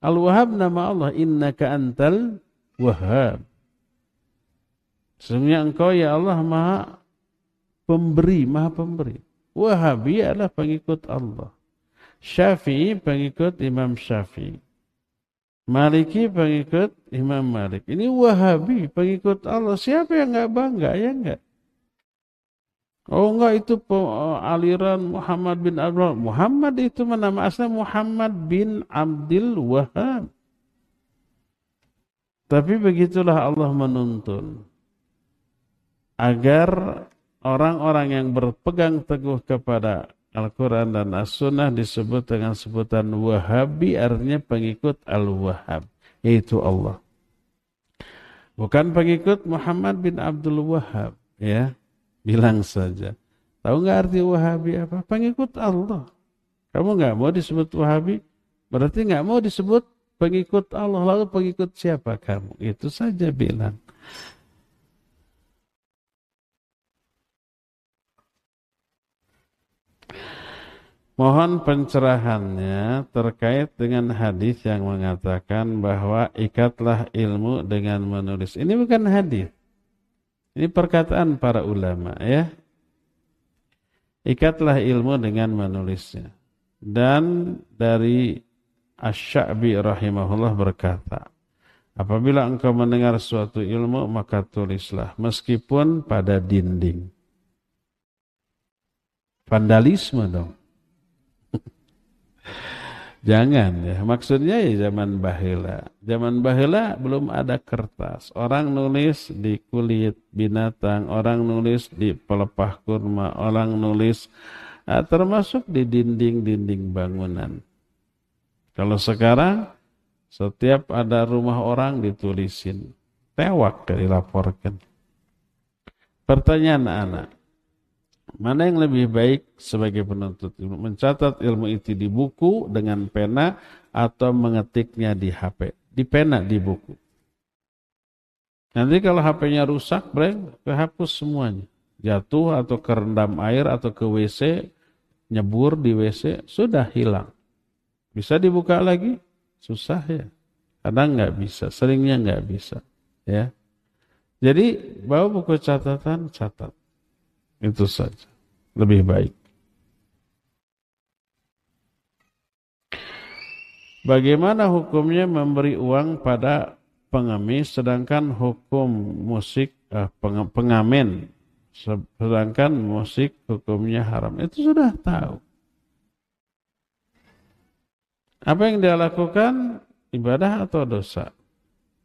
Al-Wahhab 0.00 0.56
nama 0.56 0.80
Allah, 0.92 1.10
innaka 1.12 1.76
antal 1.76 2.40
Wahhab. 2.80 3.44
Sesungguhnya 5.20 5.60
engkau 5.60 5.92
ya 5.92 6.16
Allah 6.16 6.40
maha 6.40 6.78
pemberi, 7.84 8.48
maha 8.48 8.72
pemberi. 8.72 9.20
Wahabi 9.52 10.24
adalah 10.24 10.48
pengikut 10.48 11.04
Allah. 11.04 11.52
Syafi'i 12.24 12.96
pengikut 12.96 13.60
Imam 13.60 13.92
Syafi'i. 14.00 14.56
Maliki 15.68 16.26
pengikut 16.32 16.96
Imam 17.12 17.44
Malik. 17.44 17.84
Ini 17.84 18.08
Wahabi 18.08 18.88
pengikut 18.88 19.44
Allah. 19.44 19.76
Siapa 19.76 20.16
yang 20.16 20.32
nggak 20.32 20.50
bangga 20.50 20.90
ya 20.96 21.10
enggak? 21.12 21.40
Oh 23.10 23.34
enggak 23.34 23.66
itu 23.66 23.74
aliran 24.38 25.18
Muhammad 25.18 25.58
bin 25.58 25.82
Abdul 25.82 26.14
Muhammad 26.14 26.78
itu 26.78 27.02
nama 27.02 27.50
asli 27.50 27.66
Muhammad 27.66 28.30
bin 28.46 28.86
Abdul 28.86 29.58
Wahab. 29.58 30.30
Tapi 32.46 32.78
begitulah 32.78 33.50
Allah 33.50 33.70
menuntun 33.74 34.62
agar 36.14 36.70
orang-orang 37.42 38.14
yang 38.14 38.26
berpegang 38.30 39.02
teguh 39.02 39.42
kepada 39.42 40.14
Al-Quran 40.30 40.94
dan 40.94 41.10
As-Sunnah 41.10 41.74
disebut 41.74 42.30
dengan 42.30 42.54
sebutan 42.54 43.10
Wahabi 43.10 43.98
artinya 43.98 44.38
pengikut 44.38 45.02
Al-Wahhab 45.02 45.82
yaitu 46.22 46.62
Allah. 46.62 47.02
Bukan 48.54 48.94
pengikut 48.94 49.42
Muhammad 49.50 49.98
bin 49.98 50.22
Abdul 50.22 50.62
Wahhab 50.62 51.18
ya 51.42 51.74
bilang 52.24 52.64
saja. 52.64 53.16
Tahu 53.60 53.76
nggak 53.84 53.98
arti 54.08 54.20
Wahabi 54.24 54.72
apa? 54.80 55.04
Pengikut 55.04 55.52
Allah. 55.60 56.08
Kamu 56.72 56.96
nggak 56.96 57.14
mau 57.18 57.28
disebut 57.28 57.68
Wahabi? 57.76 58.24
Berarti 58.72 59.04
nggak 59.04 59.24
mau 59.26 59.38
disebut 59.42 59.84
pengikut 60.16 60.72
Allah. 60.72 61.02
Lalu 61.04 61.24
pengikut 61.28 61.76
siapa 61.76 62.16
kamu? 62.16 62.56
Itu 62.56 62.88
saja 62.88 63.28
bilang. 63.28 63.76
Mohon 71.20 71.60
pencerahannya 71.68 73.04
terkait 73.12 73.68
dengan 73.76 74.08
hadis 74.08 74.64
yang 74.64 74.88
mengatakan 74.88 75.84
bahwa 75.84 76.32
ikatlah 76.32 77.12
ilmu 77.12 77.60
dengan 77.60 78.00
menulis. 78.00 78.56
Ini 78.56 78.72
bukan 78.72 79.04
hadis. 79.04 79.52
Ini 80.54 80.66
perkataan 80.66 81.38
para 81.38 81.62
ulama 81.62 82.14
ya. 82.18 82.50
Ikatlah 84.26 84.82
ilmu 84.82 85.16
dengan 85.16 85.54
menulisnya. 85.54 86.28
Dan 86.80 87.56
dari 87.72 88.36
Asy-Sya'bi 89.00 89.80
rahimahullah 89.80 90.52
berkata, 90.52 91.32
apabila 91.96 92.44
engkau 92.44 92.76
mendengar 92.76 93.16
suatu 93.16 93.64
ilmu 93.64 94.04
maka 94.08 94.44
tulislah 94.44 95.16
meskipun 95.16 96.04
pada 96.04 96.36
dinding. 96.36 97.08
Vandalisme 99.48 100.24
dong. 100.28 100.59
Jangan 103.20 103.84
ya, 103.84 104.00
maksudnya 104.00 104.64
ya 104.64 104.88
zaman 104.88 105.20
bahila. 105.20 105.84
Zaman 106.00 106.40
bahila 106.40 106.96
belum 106.96 107.28
ada 107.28 107.60
kertas. 107.60 108.32
Orang 108.32 108.72
nulis 108.72 109.28
di 109.28 109.60
kulit 109.60 110.16
binatang, 110.32 111.04
orang 111.12 111.44
nulis 111.44 111.92
di 111.92 112.16
pelepah 112.16 112.80
kurma, 112.80 113.36
orang 113.36 113.76
nulis 113.76 114.24
nah, 114.88 115.04
termasuk 115.04 115.68
di 115.68 115.84
dinding-dinding 115.84 116.96
bangunan. 116.96 117.60
Kalau 118.72 118.96
sekarang 118.96 119.68
setiap 120.32 120.88
ada 120.88 121.28
rumah 121.28 121.60
orang 121.60 122.00
ditulisin, 122.00 122.96
tewak 123.36 123.84
dilaporkan. 123.84 124.80
Pertanyaan 126.24 126.88
anak, 126.88 127.28
Mana 128.36 128.70
yang 128.70 128.78
lebih 128.78 129.10
baik 129.10 129.40
sebagai 129.58 130.06
penuntut 130.06 130.54
ilmu? 130.60 130.76
Mencatat 130.90 131.42
ilmu 131.42 131.66
itu 131.72 131.96
di 131.96 132.06
buku 132.06 132.70
dengan 132.70 133.08
pena 133.10 133.58
atau 133.90 134.30
mengetiknya 134.30 135.16
di 135.16 135.32
HP? 135.32 135.74
Di 135.90 136.04
pena, 136.06 136.44
di 136.44 136.60
buku. 136.62 136.94
Nanti 138.70 139.02
kalau 139.02 139.18
HP-nya 139.18 139.66
rusak, 139.66 140.14
breng, 140.14 140.54
kehapus 140.62 141.10
semuanya. 141.10 141.66
Jatuh 142.00 142.62
atau 142.62 142.78
kerendam 142.78 143.42
air 143.42 143.66
atau 143.66 143.90
ke 143.90 144.06
WC, 144.06 144.70
nyebur 145.26 145.74
di 145.74 145.92
WC, 145.92 146.46
sudah 146.46 146.86
hilang. 146.94 147.34
Bisa 148.14 148.38
dibuka 148.38 148.78
lagi? 148.78 149.18
Susah 149.58 150.00
ya. 150.06 150.24
Kadang 150.80 151.18
nggak 151.18 151.34
bisa, 151.36 151.68
seringnya 151.68 152.16
nggak 152.16 152.42
bisa. 152.48 152.80
Ya. 153.28 153.52
Jadi 154.40 154.96
bawa 155.04 155.28
buku 155.28 155.60
catatan, 155.60 156.32
catat. 156.32 156.72
Itu 157.60 157.84
saja. 157.84 158.26
Lebih 158.72 159.04
baik. 159.04 159.32
Bagaimana 164.00 164.64
hukumnya 164.72 165.28
memberi 165.28 165.76
uang 165.76 166.24
pada 166.24 166.80
pengemis 167.12 167.76
sedangkan 167.76 168.32
hukum 168.32 168.88
musik 169.28 169.76
uh, 169.92 170.08
pengamen 170.56 171.28
sedangkan 172.16 172.72
musik 172.72 173.36
hukumnya 173.44 174.00
haram? 174.00 174.40
Itu 174.40 174.72
sudah 174.72 174.96
tahu. 175.04 175.36
Apa 178.40 178.62
yang 178.72 178.80
dia 178.80 178.96
lakukan? 178.96 179.84
Ibadah 180.10 180.64
atau 180.64 180.88
dosa? 180.88 181.30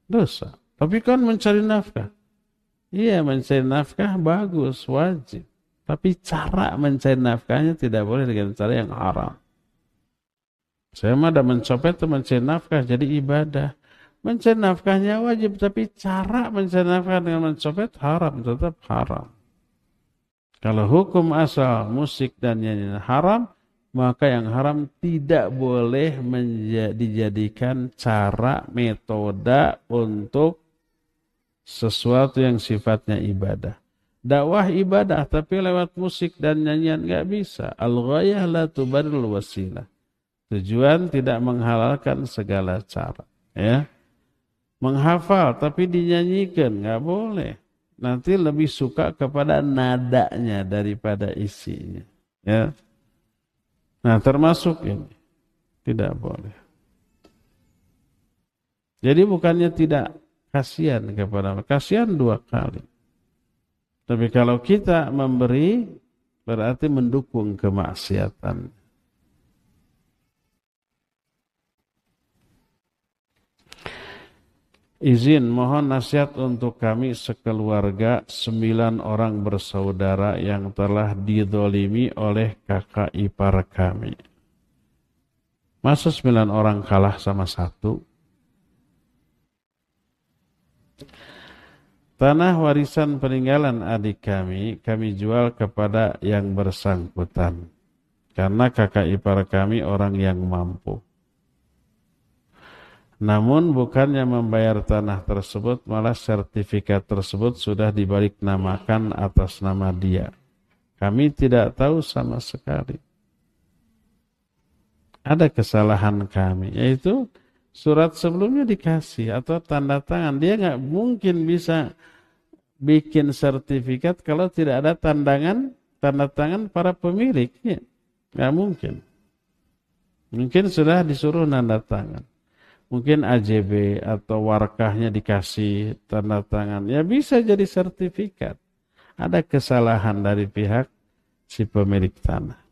Dosa. 0.06 0.51
Tapi 0.76 0.99
kan 0.99 1.24
mencari 1.24 1.64
nafkah 1.64 2.12
iya 2.96 3.20
mencari 3.20 3.68
nafkah 3.68 4.16
bagus 4.16 4.88
wajib 4.88 5.43
tapi 5.84 6.16
cara 6.16 6.80
mencari 6.80 7.20
nafkahnya 7.20 7.76
tidak 7.76 8.08
boleh 8.08 8.24
dengan 8.24 8.56
cara 8.56 8.72
yang 8.72 8.96
haram 8.96 9.36
saya 10.96 11.12
mah 11.20 11.28
ada 11.28 11.43
mencopet 11.43 12.00
itu 12.00 12.08
mencari 12.08 12.39
nafkah 12.39 12.82
jadi 12.88 13.04
ibadah. 13.20 13.76
Mencari 14.24 14.58
nafkahnya 14.58 15.20
wajib, 15.20 15.60
tapi 15.60 15.91
cara 15.91 16.48
mencari 16.48 16.88
nafkah 16.88 17.20
dengan 17.20 17.52
mencopet 17.52 17.91
haram, 18.00 18.39
tetap 18.39 18.80
haram. 18.88 19.28
Kalau 20.64 20.88
hukum 20.88 21.36
asal 21.36 21.91
musik 21.91 22.39
dan 22.39 22.64
nyanyian 22.64 22.98
haram, 23.04 23.52
maka 23.91 24.26
yang 24.32 24.50
haram 24.50 24.88
tidak 25.04 25.52
boleh 25.52 26.16
dijadikan 26.96 27.91
cara 27.93 28.64
metode 28.72 29.78
untuk 29.91 30.64
sesuatu 31.66 32.38
yang 32.38 32.61
sifatnya 32.61 33.18
ibadah. 33.18 33.76
Dakwah 34.26 34.70
ibadah 34.70 35.26
tapi 35.26 35.61
lewat 35.61 35.97
musik 35.97 36.38
dan 36.38 36.61
nyanyian 36.61 37.01
nggak 37.05 37.26
bisa. 37.30 37.74
Al-ghayah 37.78 38.45
la 38.45 38.63
tubaril 38.70 39.26
wasilah. 39.34 39.86
Tujuan 40.49 41.09
tidak 41.09 41.41
menghalalkan 41.41 42.30
segala 42.30 42.82
cara. 42.86 43.26
Ya, 43.57 43.89
menghafal 44.82 45.57
tapi 45.57 45.89
dinyanyikan 45.89 46.86
nggak 46.86 47.01
boleh. 47.01 47.53
Nanti 47.95 48.36
lebih 48.36 48.70
suka 48.70 49.13
kepada 49.13 49.61
nadanya 49.61 50.61
daripada 50.61 51.34
isinya. 51.34 52.03
Ya, 52.45 52.74
nah 54.05 54.18
termasuk 54.22 54.86
ini 54.86 55.09
tidak 55.82 56.13
boleh. 56.18 56.53
Jadi 59.05 59.22
bukannya 59.22 59.70
tidak 59.70 60.25
kasihan 60.56 61.03
kepada 61.12 61.60
kasihan 61.68 62.08
dua 62.08 62.39
kali. 62.39 62.80
Tapi 64.08 64.32
kalau 64.32 64.64
kita 64.64 65.12
memberi 65.12 65.84
berarti 66.47 66.88
mendukung 66.88 67.60
kemaksiatan. 67.60 68.72
Izin 75.06 75.51
mohon 75.51 75.91
nasihat 75.91 76.39
untuk 76.39 76.80
kami 76.80 77.12
sekeluarga 77.12 78.24
sembilan 78.26 79.03
orang 79.03 79.43
bersaudara 79.43 80.39
yang 80.39 80.72
telah 80.72 81.12
didolimi 81.12 82.16
oleh 82.16 82.64
kakak 82.64 83.12
ipar 83.12 83.68
kami. 83.68 84.16
Masa 85.84 86.10
sembilan 86.10 86.49
orang 86.49 86.80
kalah 86.82 87.20
sama 87.20 87.43
satu? 87.45 88.14
Tanah 92.16 92.55
warisan 92.55 93.20
peninggalan 93.20 93.84
adik 93.84 94.24
kami, 94.24 94.80
kami 94.80 95.20
jual 95.20 95.51
kepada 95.51 96.16
yang 96.24 96.55
bersangkutan. 96.55 97.68
Karena 98.32 98.72
kakak 98.72 99.07
ipar 99.11 99.43
kami 99.43 99.84
orang 99.84 100.16
yang 100.16 100.39
mampu. 100.39 101.03
Namun 103.20 103.72
bukannya 103.72 104.28
membayar 104.28 104.80
tanah 104.84 105.24
tersebut, 105.24 105.84
malah 105.88 106.16
sertifikat 106.16 107.03
tersebut 107.07 107.55
sudah 107.59 107.91
dibalik 107.91 108.39
namakan 108.43 109.16
atas 109.16 109.63
nama 109.63 109.91
dia. 109.91 110.36
Kami 110.99 111.32
tidak 111.32 111.76
tahu 111.76 111.99
sama 111.99 112.39
sekali. 112.39 112.99
Ada 115.24 115.51
kesalahan 115.51 116.28
kami, 116.28 116.76
yaitu 116.76 117.28
surat 117.76 118.16
sebelumnya 118.16 118.64
dikasih 118.64 119.36
atau 119.36 119.60
tanda 119.60 120.00
tangan. 120.00 120.40
Dia 120.40 120.56
nggak 120.56 120.80
mungkin 120.80 121.44
bisa 121.44 121.92
bikin 122.80 123.36
sertifikat 123.36 124.24
kalau 124.24 124.48
tidak 124.48 124.80
ada 124.80 124.96
tandangan 124.96 125.76
tanda 126.00 126.32
tangan 126.32 126.72
para 126.72 126.96
pemiliknya. 126.96 127.84
Nggak 128.32 128.52
mungkin. 128.56 128.94
Mungkin 130.32 130.72
sudah 130.72 131.04
disuruh 131.04 131.44
nanda 131.44 131.84
tangan 131.84 132.24
mungkin 132.90 133.26
AJB 133.26 134.02
atau 134.02 134.48
warkahnya 134.48 135.10
dikasih 135.10 136.00
tanda 136.06 136.40
tangan. 136.46 136.86
Ya 136.88 137.02
bisa 137.02 137.42
jadi 137.42 137.66
sertifikat. 137.66 138.56
Ada 139.16 139.44
kesalahan 139.44 140.20
dari 140.20 140.48
pihak 140.48 140.92
si 141.48 141.64
pemilik 141.64 142.12
tanah. 142.20 142.64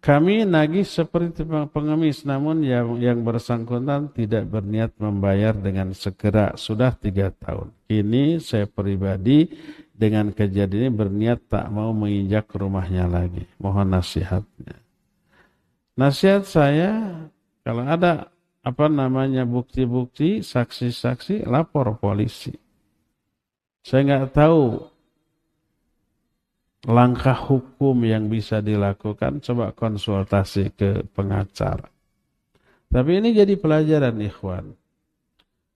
Kami 0.00 0.48
nagih 0.48 0.88
seperti 0.88 1.44
pengemis, 1.44 2.24
namun 2.24 2.64
yang, 2.64 2.96
yang 2.96 3.20
bersangkutan 3.20 4.08
tidak 4.16 4.48
berniat 4.48 4.96
membayar 4.96 5.52
dengan 5.52 5.92
segera. 5.92 6.56
Sudah 6.56 6.96
tiga 6.96 7.28
tahun. 7.28 7.68
Ini 7.84 8.40
saya 8.40 8.64
pribadi 8.64 9.52
dengan 9.92 10.32
kejadian 10.32 10.88
ini 10.88 10.90
berniat 10.96 11.44
tak 11.52 11.68
mau 11.68 11.92
menginjak 11.92 12.48
rumahnya 12.48 13.04
lagi. 13.04 13.44
Mohon 13.60 14.00
nasihatnya. 14.00 14.80
Nasihat 16.00 16.48
saya 16.48 17.20
kalau 17.60 17.84
ada 17.84 18.32
apa 18.64 18.88
namanya 18.88 19.44
bukti-bukti, 19.44 20.40
saksi-saksi, 20.40 21.44
lapor 21.44 21.92
polisi. 22.00 22.56
Saya 23.84 24.24
nggak 24.24 24.32
tahu 24.32 24.89
langkah 26.84 27.36
hukum 27.36 27.96
yang 28.08 28.32
bisa 28.32 28.64
dilakukan, 28.64 29.44
coba 29.44 29.72
konsultasi 29.76 30.72
ke 30.72 31.04
pengacara. 31.12 31.88
Tapi 32.90 33.10
ini 33.22 33.36
jadi 33.36 33.54
pelajaran 33.54 34.16
ikhwan. 34.18 34.74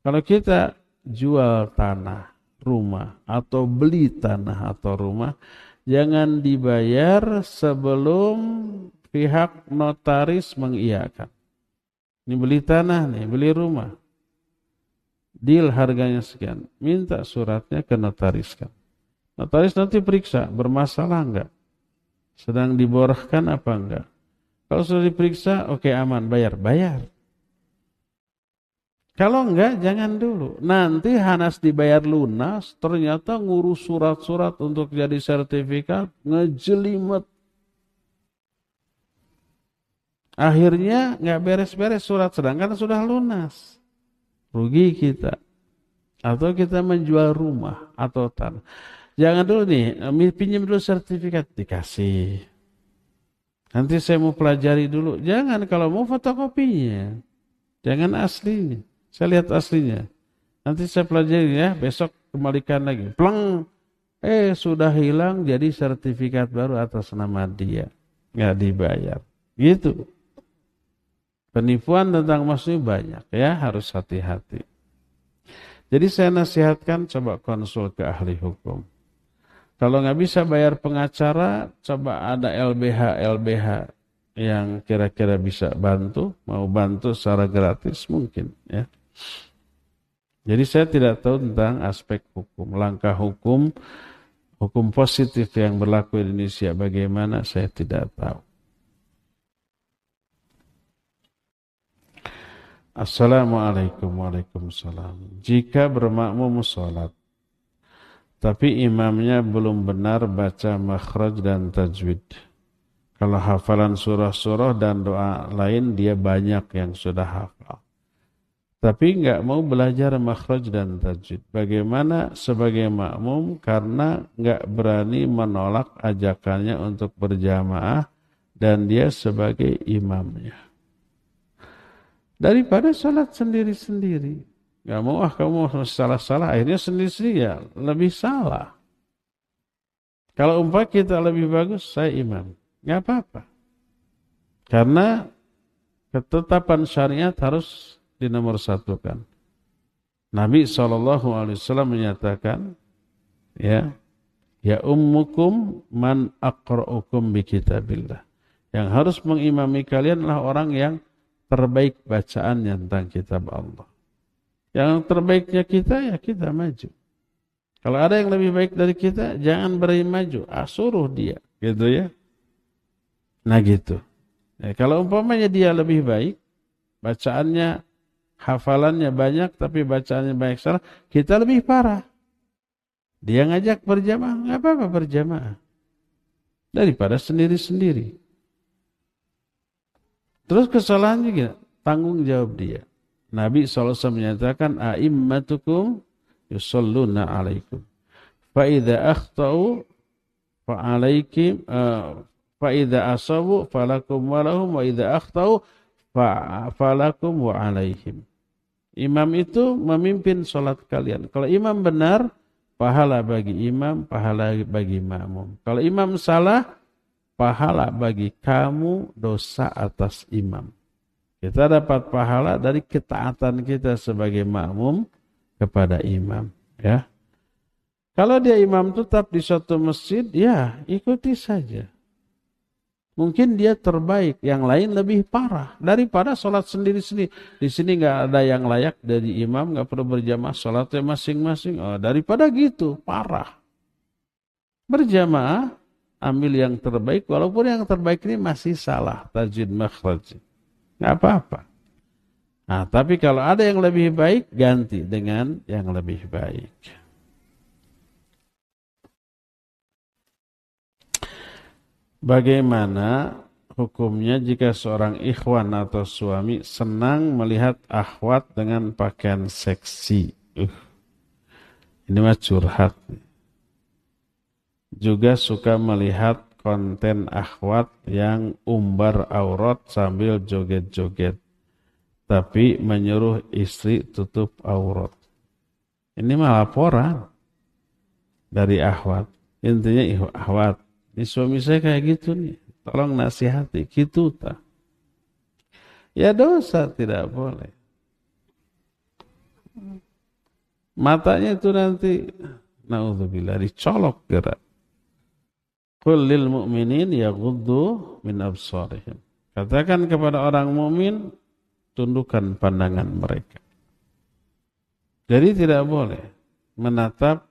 Kalau 0.02 0.20
kita 0.24 0.74
jual 1.04 1.70
tanah, 1.76 2.32
rumah, 2.64 3.20
atau 3.28 3.68
beli 3.68 4.08
tanah 4.08 4.74
atau 4.74 4.92
rumah, 4.96 5.32
jangan 5.84 6.40
dibayar 6.40 7.44
sebelum 7.44 8.36
pihak 9.12 9.68
notaris 9.70 10.56
mengiyakan. 10.56 11.30
Ini 12.24 12.34
beli 12.40 12.58
tanah 12.64 13.04
nih, 13.04 13.24
beli 13.28 13.52
rumah. 13.52 13.92
Deal 15.36 15.68
harganya 15.68 16.24
sekian. 16.24 16.64
Minta 16.80 17.20
suratnya 17.20 17.84
ke 17.84 18.00
notaris 18.00 18.56
kan. 18.56 18.72
Notaris 19.34 19.74
nanti 19.74 19.98
periksa, 19.98 20.46
bermasalah 20.46 21.20
enggak? 21.26 21.50
Sedang 22.38 22.78
diborahkan 22.78 23.44
apa 23.50 23.72
enggak? 23.74 24.06
Kalau 24.70 24.82
sudah 24.82 25.04
diperiksa, 25.06 25.70
oke 25.70 25.86
okay, 25.86 25.92
aman, 25.94 26.26
bayar. 26.30 26.54
Bayar. 26.54 27.02
Kalau 29.14 29.46
enggak, 29.46 29.78
jangan 29.78 30.18
dulu. 30.18 30.58
Nanti 30.58 31.14
Hanas 31.14 31.62
dibayar 31.62 32.02
lunas, 32.02 32.74
ternyata 32.82 33.38
ngurus 33.38 33.86
surat-surat 33.86 34.58
untuk 34.58 34.90
jadi 34.90 35.18
sertifikat, 35.22 36.10
ngejelimet 36.26 37.26
Akhirnya 40.34 41.14
nggak 41.22 41.40
beres-beres 41.46 42.02
surat 42.02 42.34
sedangkan 42.34 42.74
sudah 42.74 43.06
lunas. 43.06 43.78
Rugi 44.50 44.94
kita. 44.94 45.38
Atau 46.24 46.56
kita 46.58 46.82
menjual 46.82 47.36
rumah 47.36 47.94
atau 47.94 48.26
tanah. 48.26 48.62
Jangan 49.14 49.46
dulu 49.46 49.62
nih, 49.70 49.94
pinjam 50.34 50.66
dulu 50.66 50.82
sertifikat 50.82 51.46
dikasih. 51.54 52.42
Nanti 53.74 53.98
saya 53.98 54.22
mau 54.22 54.30
pelajari 54.30 54.86
dulu. 54.86 55.18
Jangan 55.18 55.66
kalau 55.66 55.90
mau 55.90 56.06
fotokopinya. 56.06 57.18
Jangan 57.82 58.10
aslinya. 58.22 58.78
Saya 59.10 59.38
lihat 59.38 59.50
aslinya. 59.50 60.06
Nanti 60.62 60.86
saya 60.86 61.02
pelajari 61.06 61.58
ya, 61.58 61.74
besok 61.74 62.14
kembalikan 62.30 62.86
lagi. 62.86 63.14
Pleng. 63.18 63.66
Eh, 64.24 64.56
sudah 64.56 64.88
hilang 64.88 65.44
jadi 65.44 65.68
sertifikat 65.68 66.48
baru 66.48 66.80
atas 66.80 67.12
nama 67.12 67.44
dia. 67.44 67.92
Nggak 68.32 68.54
dibayar. 68.56 69.20
Gitu. 69.58 70.06
Penipuan 71.54 72.10
tentang 72.10 72.42
emas 72.42 72.66
ini 72.66 72.80
banyak 72.82 73.22
ya, 73.30 73.54
harus 73.54 73.92
hati-hati. 73.94 74.64
Jadi 75.92 76.06
saya 76.10 76.30
nasihatkan 76.32 77.06
coba 77.06 77.38
konsul 77.38 77.94
ke 77.94 78.02
ahli 78.02 78.34
hukum. 78.40 78.82
Kalau 79.74 79.98
nggak 80.00 80.18
bisa 80.18 80.46
bayar 80.46 80.78
pengacara, 80.78 81.66
coba 81.82 82.32
ada 82.34 82.48
LBH 82.50 83.00
LBH 83.26 83.66
yang 84.34 84.82
kira-kira 84.82 85.38
bisa 85.38 85.70
bantu, 85.74 86.34
mau 86.46 86.66
bantu 86.66 87.14
secara 87.14 87.46
gratis 87.46 88.06
mungkin 88.10 88.54
ya. 88.66 88.86
Jadi 90.44 90.64
saya 90.68 90.86
tidak 90.86 91.24
tahu 91.24 91.40
tentang 91.40 91.80
aspek 91.82 92.20
hukum, 92.36 92.76
langkah 92.76 93.16
hukum, 93.16 93.72
hukum 94.60 94.92
positif 94.92 95.48
yang 95.56 95.80
berlaku 95.80 96.20
di 96.20 96.28
Indonesia 96.28 96.70
bagaimana 96.76 97.42
saya 97.42 97.70
tidak 97.72 98.12
tahu. 98.12 98.38
Assalamualaikum 102.94 104.06
Waalaikumsalam. 104.06 105.42
Jika 105.42 105.90
bermakmum 105.90 106.62
sholat, 106.62 107.10
tapi 108.38 108.84
imamnya 108.84 109.40
belum 109.40 109.84
benar 109.88 110.26
baca 110.30 110.78
makhraj 110.78 111.40
dan 111.42 111.74
tajwid. 111.74 112.22
Kalau 113.14 113.38
hafalan 113.38 113.94
surah-surah 113.94 114.76
dan 114.76 115.06
doa 115.06 115.48
lain 115.48 115.94
dia 115.94 116.18
banyak 116.18 116.66
yang 116.74 116.92
sudah 116.92 117.24
hafal. 117.24 117.80
Tapi 118.84 119.24
nggak 119.24 119.40
mau 119.46 119.64
belajar 119.64 120.12
makhraj 120.20 120.68
dan 120.68 121.00
tajwid. 121.00 121.40
Bagaimana 121.48 122.36
sebagai 122.36 122.90
makmum 122.92 123.56
karena 123.62 124.28
nggak 124.36 124.68
berani 124.68 125.24
menolak 125.24 125.94
ajakannya 126.04 126.76
untuk 126.76 127.16
berjamaah 127.16 128.06
dan 128.52 128.84
dia 128.84 129.08
sebagai 129.08 129.80
imamnya 129.88 130.64
daripada 132.44 132.92
sholat 132.92 133.32
sendiri-sendiri. 133.32 134.53
Gak 134.84 135.00
mau 135.00 135.24
ah 135.24 135.32
kamu 135.32 135.88
salah-salah, 135.88 136.52
akhirnya 136.52 136.76
sendiri-sendiri 136.76 137.40
ya 137.40 137.56
lebih 137.72 138.12
salah. 138.12 138.76
Kalau 140.36 140.60
umpah 140.60 140.84
kita 140.84 141.16
lebih 141.24 141.48
bagus, 141.48 141.88
saya 141.88 142.12
imam. 142.12 142.52
Gak 142.84 143.00
apa-apa. 143.00 143.42
Karena 144.68 145.24
ketetapan 146.12 146.84
syariat 146.84 147.32
harus 147.40 147.96
dinomor 148.20 148.60
satukan. 148.60 149.24
Nabi 150.34 150.66
SAW 150.66 151.56
menyatakan, 151.86 152.74
ya, 153.54 153.94
ya 154.60 154.82
ummukum 154.82 155.80
man 155.88 156.34
aqra'ukum 156.42 157.30
bi 157.32 157.46
kitabillah. 157.46 158.20
Yang 158.74 158.88
harus 158.90 159.16
mengimami 159.22 159.86
kalian 159.86 160.26
adalah 160.26 160.42
orang 160.42 160.68
yang 160.74 160.94
terbaik 161.46 162.02
bacaannya 162.02 162.74
tentang 162.84 163.06
kitab 163.06 163.46
Allah. 163.48 163.93
Yang 164.74 165.06
terbaiknya 165.06 165.62
kita 165.62 165.96
ya 166.02 166.16
kita 166.18 166.50
maju. 166.50 166.90
Kalau 167.84 167.98
ada 168.00 168.18
yang 168.18 168.32
lebih 168.32 168.50
baik 168.50 168.72
dari 168.74 168.96
kita, 168.96 169.36
jangan 169.38 169.76
beri 169.76 170.02
maju, 170.02 170.48
ah, 170.48 170.64
suruh 170.64 171.04
dia, 171.04 171.36
gitu 171.60 171.84
ya. 171.84 172.08
Nah 173.44 173.60
gitu. 173.60 174.00
Ya, 174.56 174.72
kalau 174.72 175.04
umpamanya 175.04 175.52
dia 175.52 175.68
lebih 175.76 176.00
baik, 176.00 176.40
bacaannya, 177.04 177.84
hafalannya 178.40 179.12
banyak, 179.12 179.52
tapi 179.60 179.84
bacaannya 179.84 180.32
banyak 180.32 180.58
salah, 180.58 180.80
kita 181.12 181.36
lebih 181.36 181.60
parah. 181.60 182.08
Dia 183.20 183.44
ngajak 183.52 183.84
berjamaah, 183.84 184.36
nggak 184.48 184.58
apa-apa 184.64 184.86
berjamaah. 184.88 185.56
Daripada 186.72 187.20
sendiri-sendiri. 187.20 188.16
Terus 190.48 190.72
kesalahan 190.72 191.20
juga 191.20 191.48
tanggung 191.84 192.24
jawab 192.24 192.56
dia. 192.56 192.80
Nabi 193.34 193.66
SAW 193.66 194.14
menyatakan 194.14 194.78
a'immatukum 194.78 195.98
yusalluna 196.46 197.26
alaikum. 197.26 197.82
Fa 198.54 198.70
idza 198.70 199.10
akhtau 199.10 199.82
fa 200.62 200.94
alaikum 200.94 201.58
uh, 201.66 202.22
fa 202.62 202.68
idza 202.70 203.10
asabu 203.10 203.66
falakum 203.74 204.22
wa 204.30 204.40
lahum 204.46 204.78
wa 204.78 204.82
idza 204.86 205.18
akhtau 205.18 205.66
fa 206.14 206.70
falakum 206.78 207.50
wa 207.50 207.58
alaihim. 207.58 208.22
Imam 208.94 209.26
itu 209.34 209.74
memimpin 209.74 210.46
sholat 210.46 210.78
kalian. 210.86 211.26
Kalau 211.26 211.50
imam 211.50 211.82
benar, 211.82 212.30
pahala 212.78 213.26
bagi 213.26 213.66
imam, 213.66 214.06
pahala 214.06 214.54
bagi 214.62 215.02
makmum. 215.02 215.58
Kalau 215.66 215.82
imam 215.82 216.14
salah, 216.14 216.78
pahala 217.34 217.90
bagi 217.90 218.30
kamu 218.38 219.10
dosa 219.18 219.66
atas 219.74 220.22
imam. 220.30 220.70
Kita 221.44 221.68
dapat 221.68 222.08
pahala 222.08 222.56
dari 222.56 222.80
ketaatan 222.80 223.60
kita 223.68 224.00
sebagai 224.00 224.48
makmum 224.48 225.04
kepada 225.60 226.00
imam. 226.00 226.48
Ya. 226.80 227.04
Kalau 228.16 228.40
dia 228.40 228.56
imam 228.56 228.96
tetap 228.96 229.28
di 229.28 229.44
suatu 229.44 229.76
masjid, 229.76 230.24
ya 230.32 230.80
ikuti 230.88 231.36
saja. 231.36 231.84
Mungkin 233.12 233.60
dia 233.60 233.76
terbaik, 233.76 234.40
yang 234.40 234.64
lain 234.64 234.96
lebih 234.96 235.20
parah 235.28 235.76
daripada 235.76 236.32
sholat 236.32 236.64
sendiri-sendiri. 236.64 237.28
Di 237.60 237.68
sini 237.68 238.00
nggak 238.00 238.32
ada 238.32 238.40
yang 238.40 238.64
layak 238.64 238.96
dari 239.04 239.44
imam, 239.44 239.76
nggak 239.76 239.84
perlu 239.84 240.16
berjamaah 240.16 240.56
sholatnya 240.56 241.04
masing-masing. 241.04 241.76
Oh, 241.76 242.00
daripada 242.00 242.48
gitu, 242.48 242.96
parah. 243.04 243.60
Berjamaah 244.88 245.76
ambil 246.24 246.56
yang 246.56 246.74
terbaik 246.80 247.28
walaupun 247.28 247.68
yang 247.68 247.84
terbaik 247.84 248.24
ini 248.24 248.40
masih 248.40 248.72
salah 248.80 249.28
tajwid 249.28 249.68
makhraj. 249.68 250.40
Enggak 250.98 251.14
apa-apa. 251.20 251.60
Nah, 252.64 252.88
tapi 252.88 253.20
kalau 253.20 253.44
ada 253.44 253.60
yang 253.60 253.84
lebih 253.84 254.14
baik 254.16 254.48
ganti 254.48 255.04
dengan 255.04 255.60
yang 255.68 255.92
lebih 255.92 256.24
baik. 256.32 256.72
Bagaimana 262.24 263.36
hukumnya 263.76 264.40
jika 264.40 264.72
seorang 264.72 265.20
ikhwan 265.20 265.76
atau 265.76 266.08
suami 266.08 266.64
senang 266.64 267.36
melihat 267.36 267.76
akhwat 267.84 268.48
dengan 268.56 268.96
pakaian 268.96 269.44
seksi? 269.44 270.32
Uh, 270.56 270.72
ini 272.08 272.18
mah 272.24 272.32
curhat. 272.40 272.96
Juga 274.88 275.36
suka 275.36 275.76
melihat 275.76 276.43
konten 276.64 277.28
akhwat 277.28 277.92
yang 278.08 278.56
umbar 278.64 279.28
aurat 279.28 279.84
sambil 279.84 280.40
joget-joget. 280.40 281.36
Tapi 282.24 282.80
menyuruh 282.80 283.44
istri 283.52 284.00
tutup 284.00 284.56
aurat. 284.64 285.12
Ini 286.16 286.32
mah 286.40 286.64
laporan 286.64 287.28
dari 288.48 288.80
akhwat. 288.80 289.28
Intinya 289.60 290.32
akhwat, 290.32 290.80
ini 291.12 291.24
suami 291.28 291.60
saya 291.60 291.84
kayak 291.84 292.02
gitu 292.16 292.32
nih. 292.32 292.56
Tolong 292.84 293.12
nasihati, 293.16 293.84
gitu 293.88 294.32
tak. 294.32 294.60
Ya 296.16 296.32
dosa 296.32 296.88
tidak 296.88 297.28
boleh. 297.32 297.72
Matanya 300.94 301.56
itu 301.58 301.68
nanti, 301.74 302.12
naudzubillah, 302.86 303.58
dicolok 303.58 304.22
gerak. 304.30 304.60
Qul 306.04 306.28
lil 306.28 306.52
mu'minin 306.52 307.08
yaghuddu 307.16 308.20
min 308.20 308.44
absarihim. 308.44 309.16
Katakan 309.56 310.04
kepada 310.04 310.44
orang 310.44 310.68
mukmin 310.76 311.32
tundukkan 311.96 312.60
pandangan 312.60 313.08
mereka. 313.08 313.56
Jadi 315.24 315.64
tidak 315.64 315.88
boleh 315.88 316.20
menatap 316.76 317.48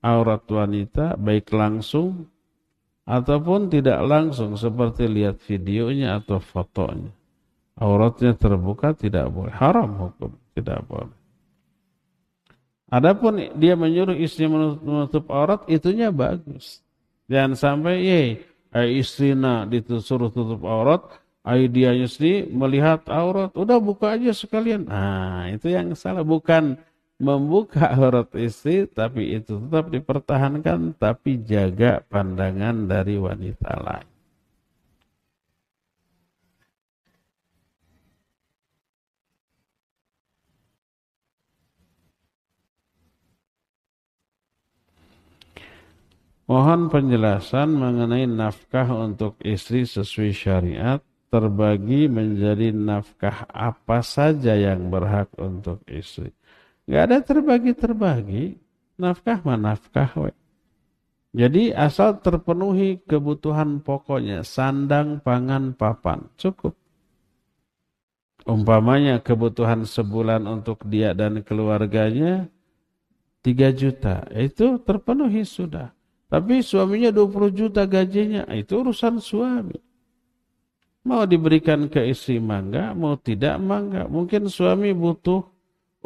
aurat 0.00 0.40
wanita 0.48 1.20
baik 1.20 1.52
langsung 1.52 2.24
ataupun 3.04 3.68
tidak 3.68 4.00
langsung 4.00 4.56
seperti 4.56 5.04
lihat 5.04 5.36
videonya 5.44 6.22
atau 6.24 6.40
fotonya. 6.40 7.12
Auratnya 7.76 8.32
terbuka 8.32 8.96
tidak 8.96 9.28
boleh. 9.28 9.52
Haram 9.52 9.90
hukum, 9.96 10.32
tidak 10.56 10.84
boleh. 10.88 11.16
Adapun 12.90 13.52
dia 13.60 13.76
menyuruh 13.76 14.16
istri 14.16 14.48
menutup 14.48 15.28
aurat, 15.28 15.68
itunya 15.68 16.08
bagus. 16.08 16.80
Jangan 17.30 17.54
sampai 17.54 17.94
ye, 18.02 18.22
ay 18.74 18.98
istrina 18.98 19.62
disuruh 19.62 20.34
tutup 20.34 20.66
aurat, 20.66 20.98
ay 21.46 21.70
dianya 21.70 22.10
sendiri 22.10 22.50
melihat 22.50 23.06
aurat, 23.06 23.54
udah 23.54 23.78
buka 23.78 24.18
aja 24.18 24.34
sekalian. 24.34 24.90
Nah, 24.90 25.46
itu 25.46 25.70
yang 25.70 25.94
salah 25.94 26.26
bukan 26.26 26.74
membuka 27.20 27.86
aurat 27.94 28.32
istri 28.34 28.88
tapi 28.88 29.36
itu 29.36 29.60
tetap 29.60 29.92
dipertahankan 29.92 30.96
tapi 30.96 31.38
jaga 31.44 32.00
pandangan 32.08 32.88
dari 32.88 33.20
wanita 33.20 33.78
lain. 33.78 34.09
Mohon 46.50 46.90
penjelasan 46.90 47.78
mengenai 47.78 48.26
nafkah 48.26 48.90
untuk 48.90 49.38
istri 49.38 49.86
sesuai 49.86 50.34
syariat 50.34 50.98
terbagi 51.30 52.10
menjadi 52.10 52.74
nafkah 52.74 53.46
apa 53.46 54.02
saja 54.02 54.58
yang 54.58 54.90
berhak 54.90 55.30
untuk 55.38 55.78
istri. 55.86 56.34
Gak 56.90 57.02
ada 57.06 57.18
terbagi-terbagi, 57.22 58.58
nafkah 58.98 59.38
mana 59.46 59.78
nafkah 59.78 60.10
we. 60.26 60.34
Jadi 61.38 61.70
asal 61.70 62.18
terpenuhi 62.18 62.98
kebutuhan 63.06 63.78
pokoknya, 63.78 64.42
sandang, 64.42 65.22
pangan, 65.22 65.78
papan, 65.78 66.26
cukup. 66.34 66.74
Umpamanya 68.42 69.22
kebutuhan 69.22 69.86
sebulan 69.86 70.50
untuk 70.50 70.82
dia 70.90 71.14
dan 71.14 71.46
keluarganya 71.46 72.50
3 73.46 73.70
juta, 73.70 74.26
itu 74.34 74.82
terpenuhi 74.82 75.46
sudah. 75.46 75.99
Tapi 76.30 76.62
suaminya 76.62 77.10
20 77.10 77.50
juta 77.50 77.82
gajinya, 77.90 78.46
itu 78.54 78.78
urusan 78.78 79.18
suami. 79.18 79.74
Mau 81.02 81.26
diberikan 81.26 81.90
ke 81.90 82.06
istri 82.06 82.38
mangga, 82.38 82.94
mau 82.94 83.18
tidak 83.18 83.58
mangga. 83.58 84.06
Mungkin 84.06 84.46
suami 84.46 84.94
butuh 84.94 85.42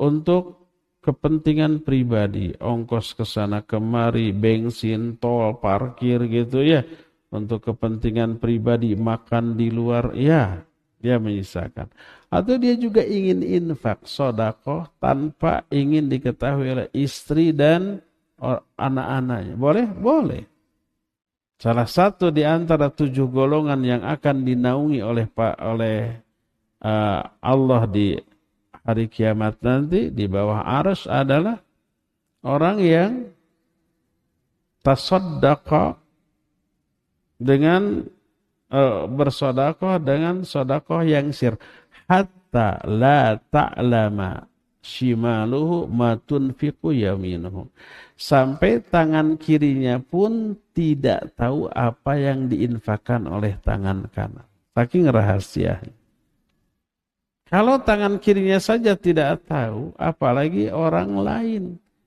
untuk 0.01 0.65
kepentingan 1.05 1.85
pribadi, 1.85 2.57
ongkos 2.57 3.13
ke 3.13 3.29
sana 3.29 3.61
kemari, 3.61 4.33
bensin, 4.33 5.21
tol, 5.21 5.61
parkir 5.61 6.25
gitu 6.33 6.65
ya. 6.65 6.81
Untuk 7.29 7.69
kepentingan 7.69 8.41
pribadi, 8.41 8.97
makan 8.97 9.61
di 9.61 9.69
luar, 9.69 10.17
ya 10.17 10.65
dia 11.05 11.21
menyisakan. 11.21 11.93
Atau 12.33 12.57
dia 12.57 12.73
juga 12.81 13.05
ingin 13.05 13.45
infak, 13.45 14.09
sodakoh 14.09 14.89
tanpa 14.97 15.69
ingin 15.69 16.09
diketahui 16.09 16.67
oleh 16.73 16.89
istri 16.97 17.53
dan 17.53 18.01
anak-anaknya. 18.77 19.55
Boleh? 19.57 19.87
Boleh. 19.89 20.43
Salah 21.57 21.89
satu 21.89 22.29
di 22.35 22.43
antara 22.43 22.91
tujuh 22.91 23.31
golongan 23.31 23.81
yang 23.87 24.03
akan 24.05 24.45
dinaungi 24.45 25.01
oleh 25.01 25.25
Pak 25.31 25.55
oleh 25.63 26.13
uh, 26.85 27.21
Allah 27.41 27.83
di 27.89 28.19
hari 28.85 29.09
kiamat 29.09 29.63
nanti 29.65 30.13
di 30.13 30.29
bawah 30.29 30.61
arus 30.83 31.09
adalah 31.09 31.57
orang 32.45 32.77
yang 32.85 33.13
tasaddaqa 34.85 35.97
dengan 37.41 38.05
uh, 38.69 39.09
bersodakoh 39.09 39.97
dengan 40.05 40.45
sodakoh 40.45 41.01
yang 41.01 41.33
sir 41.33 41.57
hatta 42.05 42.85
la 42.85 43.41
ta'lama 43.41 44.45
shimaluhu 44.85 45.89
matun 45.89 46.53
fiku 46.53 46.93
yaminuhu 46.93 47.73
sampai 48.15 48.85
tangan 48.85 49.41
kirinya 49.41 49.99
pun 49.99 50.55
tidak 50.77 51.33
tahu 51.35 51.67
apa 51.73 52.21
yang 52.21 52.47
diinfakkan 52.47 53.27
oleh 53.27 53.57
tangan 53.65 54.07
kanan. 54.13 54.47
Saking 54.75 55.07
rahasianya. 55.09 55.95
Kalau 57.47 57.79
tangan 57.79 58.19
kirinya 58.19 58.59
saja 58.59 58.99
tidak 58.99 59.47
tahu, 59.47 59.95
apalagi 59.95 60.75
orang 60.75 61.15
lain. 61.23 61.65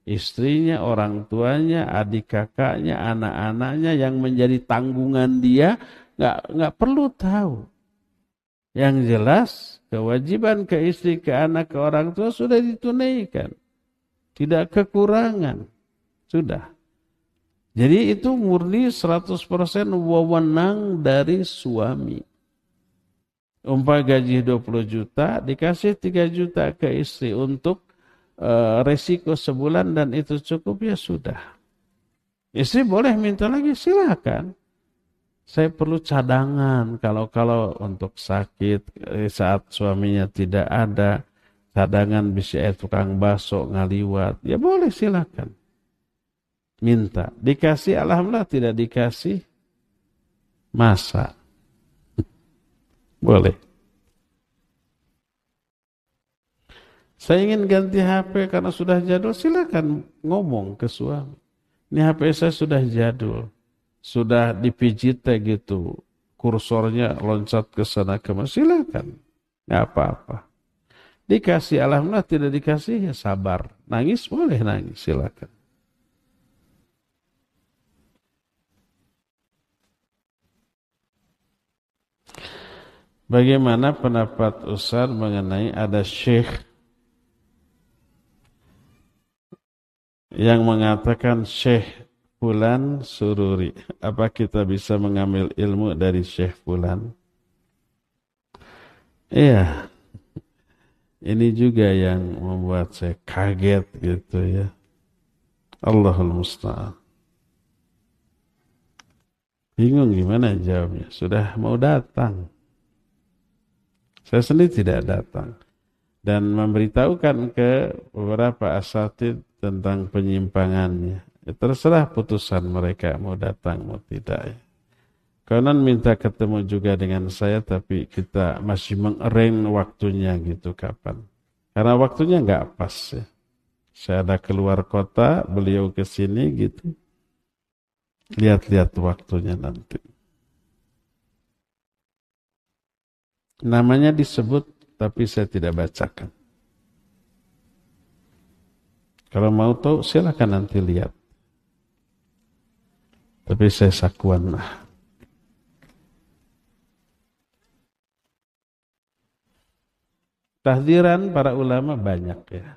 Istrinya, 0.07 0.83
orang 0.83 1.27
tuanya, 1.27 1.87
adik 1.91 2.31
kakaknya, 2.31 2.95
anak-anaknya 3.11 3.91
yang 3.95 4.23
menjadi 4.23 4.59
tanggungan 4.63 5.43
dia, 5.43 5.75
nggak 6.15 6.37
nggak 6.51 6.73
perlu 6.79 7.11
tahu. 7.11 7.67
Yang 8.71 8.95
jelas, 9.03 9.51
kewajiban 9.87 10.67
ke 10.67 10.77
istri, 10.87 11.19
ke 11.19 11.31
anak, 11.31 11.71
ke 11.71 11.77
orang 11.79 12.11
tua 12.11 12.31
sudah 12.31 12.59
ditunaikan. 12.59 13.51
Tidak 14.37 14.69
kekurangan. 14.69 15.65
Sudah. 16.27 16.69
Jadi 17.77 18.17
itu 18.17 18.33
murni 18.33 18.89
100% 18.89 19.37
wewenang 19.93 20.99
dari 21.05 21.45
suami. 21.45 22.19
Umpah 23.67 24.01
gaji 24.01 24.41
20 24.41 24.63
juta, 24.87 25.43
dikasih 25.43 25.93
3 25.93 26.25
juta 26.31 26.71
ke 26.73 26.87
istri 26.97 27.35
untuk 27.35 27.85
uh, 28.41 28.81
resiko 28.81 29.37
sebulan 29.37 29.93
dan 29.93 30.09
itu 30.15 30.39
cukup 30.41 30.89
ya 30.89 30.97
sudah. 30.97 31.37
Istri 32.55 32.87
boleh 32.87 33.13
minta 33.13 33.45
lagi 33.45 33.77
silakan. 33.77 34.57
Saya 35.47 35.71
perlu 35.71 36.03
cadangan 36.03 36.99
kalau 36.99 37.31
kalau 37.31 37.71
untuk 37.79 38.19
sakit 38.19 38.83
eh, 39.15 39.31
saat 39.31 39.71
suaminya 39.71 40.27
tidak 40.27 40.67
ada 40.67 41.23
cadangan 41.71 42.35
bisa 42.35 42.59
eh, 42.59 42.75
tukang 42.75 43.15
baso 43.15 43.63
ngaliwat 43.71 44.43
ya 44.43 44.59
boleh 44.59 44.91
silakan 44.91 45.55
minta. 46.83 47.31
Dikasih 47.39 47.95
alhamdulillah 47.95 48.43
tidak 48.43 48.73
dikasih 48.75 49.39
masa. 50.75 51.33
Boleh. 53.17 53.55
Saya 57.17 57.49
ingin 57.49 57.65
ganti 57.65 57.97
HP 57.97 58.45
karena 58.47 58.69
sudah 58.69 59.01
jadul, 59.01 59.33
silakan 59.33 60.05
ngomong 60.21 60.77
ke 60.77 60.85
suami. 60.85 61.33
Ini 61.89 62.13
HP 62.13 62.29
saya 62.29 62.53
sudah 62.53 62.77
jadul, 62.85 63.49
sudah 63.99 64.55
dipijit 64.55 65.25
gitu, 65.25 65.99
kursornya 66.39 67.17
loncat 67.19 67.67
ke 67.73 67.83
sana 67.83 68.21
ke 68.21 68.31
mana, 68.31 68.47
silakan, 68.47 69.19
nggak 69.67 69.83
apa-apa. 69.91 70.47
Dikasih 71.27 71.83
alhamdulillah, 71.83 72.23
tidak 72.23 72.51
dikasih 72.55 73.11
ya 73.11 73.13
sabar, 73.13 73.67
nangis 73.83 74.31
boleh 74.31 74.63
nangis, 74.63 75.03
silakan. 75.03 75.51
Bagaimana 83.27 83.91
pendapat 83.91 84.63
Ustaz 84.71 85.11
mengenai 85.11 85.75
ada 85.75 85.99
syekh 85.99 86.47
yang 90.31 90.63
mengatakan 90.63 91.43
syekh 91.43 92.06
Fulan 92.37 93.01
sururi. 93.01 93.73
Apa 93.97 94.29
kita 94.29 94.61
bisa 94.61 94.95
mengambil 95.01 95.49
ilmu 95.57 95.97
dari 95.97 96.21
syekh 96.21 96.53
Fulan? 96.61 97.13
Iya. 99.33 99.89
Ini 101.17 101.47
juga 101.51 101.89
yang 101.89 102.21
membuat 102.37 102.93
saya 102.93 103.17
kaget 103.25 103.89
gitu 103.99 104.39
ya. 104.45 104.67
Allahul 105.81 106.41
Musta'an. 106.41 106.93
Bingung 109.77 110.13
gimana 110.13 110.53
jawabnya. 110.57 111.09
Sudah 111.09 111.57
mau 111.57 111.77
datang. 111.77 112.49
Saya 114.25 114.45
sendiri 114.45 114.73
tidak 114.73 115.05
datang 115.05 115.57
dan 116.25 116.43
memberitahukan 116.51 117.55
ke 117.55 117.95
beberapa 118.11 118.75
asatid 118.75 119.39
tentang 119.63 120.11
penyimpangannya. 120.11 121.26
Ya, 121.47 121.55
terserah 121.55 122.11
putusan 122.11 122.67
mereka 122.67 123.15
mau 123.15 123.39
datang 123.39 123.79
mau 123.79 124.03
tidak. 124.03 124.51
Ya. 124.51 124.57
Konon 125.47 125.79
minta 125.79 126.11
ketemu 126.19 126.67
juga 126.67 126.99
dengan 126.99 127.31
saya 127.31 127.63
tapi 127.63 128.03
kita 128.03 128.59
masih 128.59 128.99
mengereng 128.99 129.63
waktunya 129.71 130.35
gitu 130.43 130.75
kapan. 130.75 131.23
Karena 131.71 131.95
waktunya 131.95 132.43
nggak 132.43 132.75
pas 132.75 132.91
ya. 133.15 133.23
Saya 133.95 134.27
ada 134.27 134.35
keluar 134.37 134.83
kota, 134.83 135.47
beliau 135.47 135.87
ke 135.87 136.03
sini 136.03 136.51
gitu. 136.51 136.91
Lihat-lihat 138.35 138.91
waktunya 138.99 139.55
nanti. 139.55 140.03
Namanya 143.63 144.11
disebut 144.11 144.67
tapi 144.99 145.23
saya 145.31 145.47
tidak 145.47 145.79
bacakan. 145.79 146.27
Kalau 149.31 149.47
mau 149.47 149.71
tahu 149.79 150.03
silakan 150.03 150.59
nanti 150.59 150.83
lihat. 150.83 151.16
Tapi 153.47 153.65
saya 153.71 153.95
sakuan 153.95 154.59
lah. 154.59 154.67
Tahdiran 160.67 161.31
para 161.31 161.55
ulama 161.55 161.95
banyak 161.95 162.43
ya. 162.51 162.75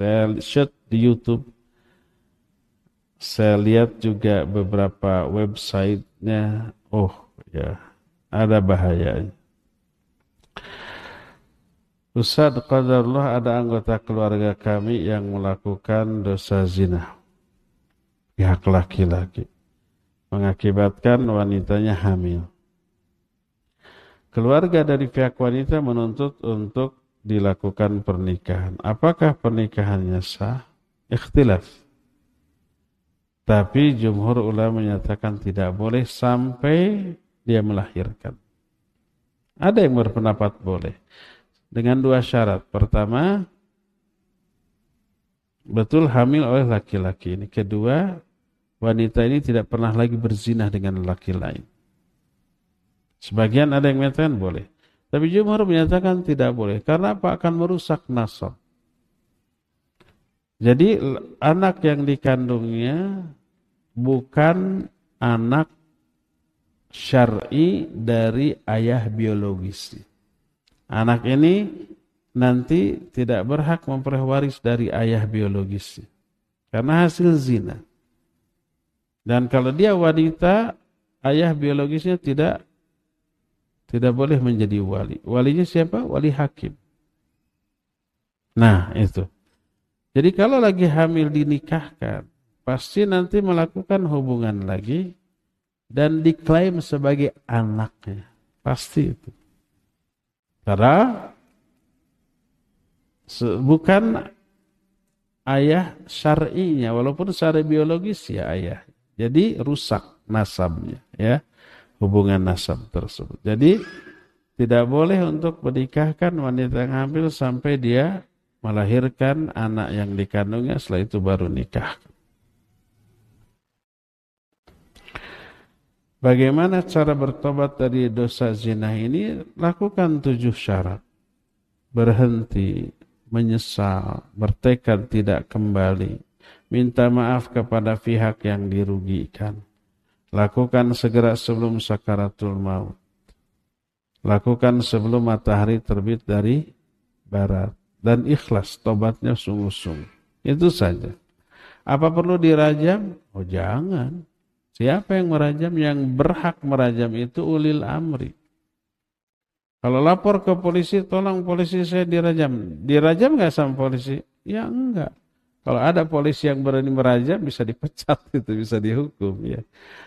Saya 0.00 0.20
shoot 0.40 0.72
di 0.88 1.04
YouTube. 1.04 1.44
Saya 3.20 3.60
lihat 3.60 4.00
juga 4.00 4.48
beberapa 4.48 5.28
websitenya. 5.28 6.72
Oh 6.88 7.12
ya, 7.52 7.76
ada 8.32 8.56
bahayanya. 8.64 9.36
Ustaz 12.16 12.56
qadarullah 12.64 13.36
ada 13.36 13.60
anggota 13.60 14.00
keluarga 14.00 14.56
kami 14.56 15.04
yang 15.04 15.28
melakukan 15.28 16.24
dosa 16.24 16.64
zina. 16.64 17.20
Pihak 18.32 18.64
laki-laki. 18.64 19.59
Mengakibatkan 20.30 21.18
wanitanya 21.26 21.94
hamil. 21.94 22.46
Keluarga 24.30 24.86
dari 24.86 25.10
pihak 25.10 25.34
wanita 25.34 25.82
menuntut 25.82 26.38
untuk 26.46 27.02
dilakukan 27.26 28.06
pernikahan. 28.06 28.78
Apakah 28.78 29.34
pernikahannya 29.34 30.22
sah? 30.22 30.70
Ikhtilaf. 31.10 31.66
Tapi 33.42 33.98
jumhur 33.98 34.38
ulama 34.46 34.78
menyatakan 34.78 35.42
tidak 35.42 35.74
boleh 35.74 36.06
sampai 36.06 37.10
dia 37.42 37.58
melahirkan. 37.58 38.38
Ada 39.58 39.82
yang 39.82 39.98
berpendapat 39.98 40.62
boleh 40.62 40.94
dengan 41.66 41.98
dua 41.98 42.22
syarat. 42.22 42.62
Pertama, 42.70 43.42
betul 45.66 46.06
hamil 46.06 46.46
oleh 46.46 46.62
laki-laki 46.62 47.34
ini. 47.34 47.50
Kedua, 47.50 48.22
wanita 48.80 49.20
ini 49.28 49.38
tidak 49.44 49.68
pernah 49.68 49.92
lagi 49.92 50.16
berzina 50.16 50.72
dengan 50.72 51.04
laki 51.04 51.36
lain. 51.36 51.62
Sebagian 53.20 53.76
ada 53.76 53.92
yang 53.92 54.00
menyatakan 54.00 54.40
boleh. 54.40 54.64
Tapi 55.12 55.28
jumhur 55.28 55.68
menyatakan 55.68 56.24
tidak 56.24 56.56
boleh. 56.56 56.80
Karena 56.80 57.12
apa? 57.12 57.36
Akan 57.36 57.60
merusak 57.60 58.08
nasab. 58.08 58.56
Jadi 60.60 60.96
anak 61.40 61.80
yang 61.84 62.04
dikandungnya 62.04 63.28
bukan 63.96 64.88
anak 65.20 65.68
syar'i 66.92 67.88
dari 67.88 68.56
ayah 68.68 69.08
biologis. 69.08 69.96
Anak 70.90 71.24
ini 71.24 71.64
nanti 72.36 72.98
tidak 73.10 73.46
berhak 73.46 73.88
memperoleh 73.88 74.52
dari 74.62 74.86
ayah 74.90 75.24
biologis 75.26 76.02
karena 76.70 77.06
hasil 77.06 77.34
zina. 77.40 77.82
Dan 79.20 79.46
kalau 79.52 79.70
dia 79.70 79.92
wanita, 79.92 80.74
ayah 81.24 81.52
biologisnya 81.52 82.16
tidak 82.16 82.64
tidak 83.90 84.14
boleh 84.14 84.38
menjadi 84.38 84.78
wali. 84.78 85.18
Walinya 85.26 85.66
siapa? 85.66 86.06
Wali 86.06 86.30
hakim. 86.30 86.78
Nah, 88.54 88.94
itu. 88.94 89.26
Jadi 90.14 90.30
kalau 90.34 90.58
lagi 90.58 90.86
hamil 90.86 91.30
dinikahkan, 91.30 92.26
pasti 92.62 93.06
nanti 93.06 93.42
melakukan 93.42 94.06
hubungan 94.06 94.66
lagi 94.66 95.14
dan 95.90 96.22
diklaim 96.22 96.78
sebagai 96.78 97.34
anaknya. 97.46 98.30
Pasti 98.62 99.10
itu. 99.10 99.30
Karena 100.62 101.30
bukan 103.58 104.22
ayah 105.46 105.94
syar'inya 106.06 106.94
walaupun 106.94 107.34
secara 107.34 107.62
biologis 107.62 108.22
ya 108.30 108.50
ayah. 108.54 108.86
Jadi 109.20 109.60
rusak 109.60 110.24
nasabnya 110.24 111.04
ya. 111.20 111.44
Hubungan 112.00 112.40
nasab 112.40 112.88
tersebut. 112.88 113.36
Jadi 113.44 113.76
tidak 114.56 114.88
boleh 114.88 115.20
untuk 115.20 115.60
menikahkan 115.60 116.32
wanita 116.32 116.88
yang 116.88 116.94
hamil 116.96 117.28
sampai 117.28 117.76
dia 117.76 118.24
melahirkan 118.64 119.52
anak 119.52 119.92
yang 119.92 120.16
dikandungnya 120.16 120.80
setelah 120.80 121.04
itu 121.04 121.20
baru 121.20 121.52
nikah. 121.52 122.00
Bagaimana 126.20 126.84
cara 126.84 127.16
bertobat 127.16 127.80
dari 127.80 128.12
dosa 128.12 128.52
zina 128.52 128.92
ini? 128.92 129.40
Lakukan 129.56 130.20
tujuh 130.20 130.52
syarat. 130.52 131.00
Berhenti, 131.92 132.92
menyesal, 133.32 134.28
bertekad 134.36 135.08
tidak 135.08 135.48
kembali, 135.48 136.20
minta 136.70 137.10
maaf 137.10 137.50
kepada 137.50 137.98
pihak 137.98 138.46
yang 138.46 138.70
dirugikan. 138.70 139.58
Lakukan 140.30 140.94
segera 140.94 141.34
sebelum 141.34 141.82
sakaratul 141.82 142.54
maut. 142.54 142.96
Lakukan 144.22 144.78
sebelum 144.80 145.26
matahari 145.26 145.82
terbit 145.82 146.22
dari 146.22 146.70
barat. 147.26 147.74
Dan 148.00 148.24
ikhlas, 148.24 148.80
tobatnya 148.80 149.36
sungguh-sungguh. 149.36 150.08
Itu 150.46 150.72
saja. 150.72 151.12
Apa 151.84 152.08
perlu 152.08 152.40
dirajam? 152.40 153.18
Oh 153.36 153.44
jangan. 153.44 154.24
Siapa 154.72 155.20
yang 155.20 155.36
merajam? 155.36 155.72
Yang 155.76 155.98
berhak 156.16 156.56
merajam 156.64 157.12
itu 157.12 157.44
ulil 157.44 157.84
amri. 157.84 158.32
Kalau 159.80 160.00
lapor 160.00 160.44
ke 160.44 160.52
polisi, 160.56 161.04
tolong 161.04 161.44
polisi 161.44 161.84
saya 161.84 162.08
dirajam. 162.08 162.80
Dirajam 162.84 163.36
nggak 163.36 163.52
sama 163.52 163.76
polisi? 163.76 164.20
Ya 164.44 164.68
enggak. 164.68 165.12
Kalau 165.60 165.76
ada 165.76 166.08
polisi 166.08 166.48
yang 166.48 166.64
berani 166.64 166.88
merajam 166.88 167.36
bisa 167.44 167.60
dipecat 167.68 168.16
itu 168.38 168.50
bisa 168.56 168.80
dihukum 168.80 169.44
ya. 169.44 169.60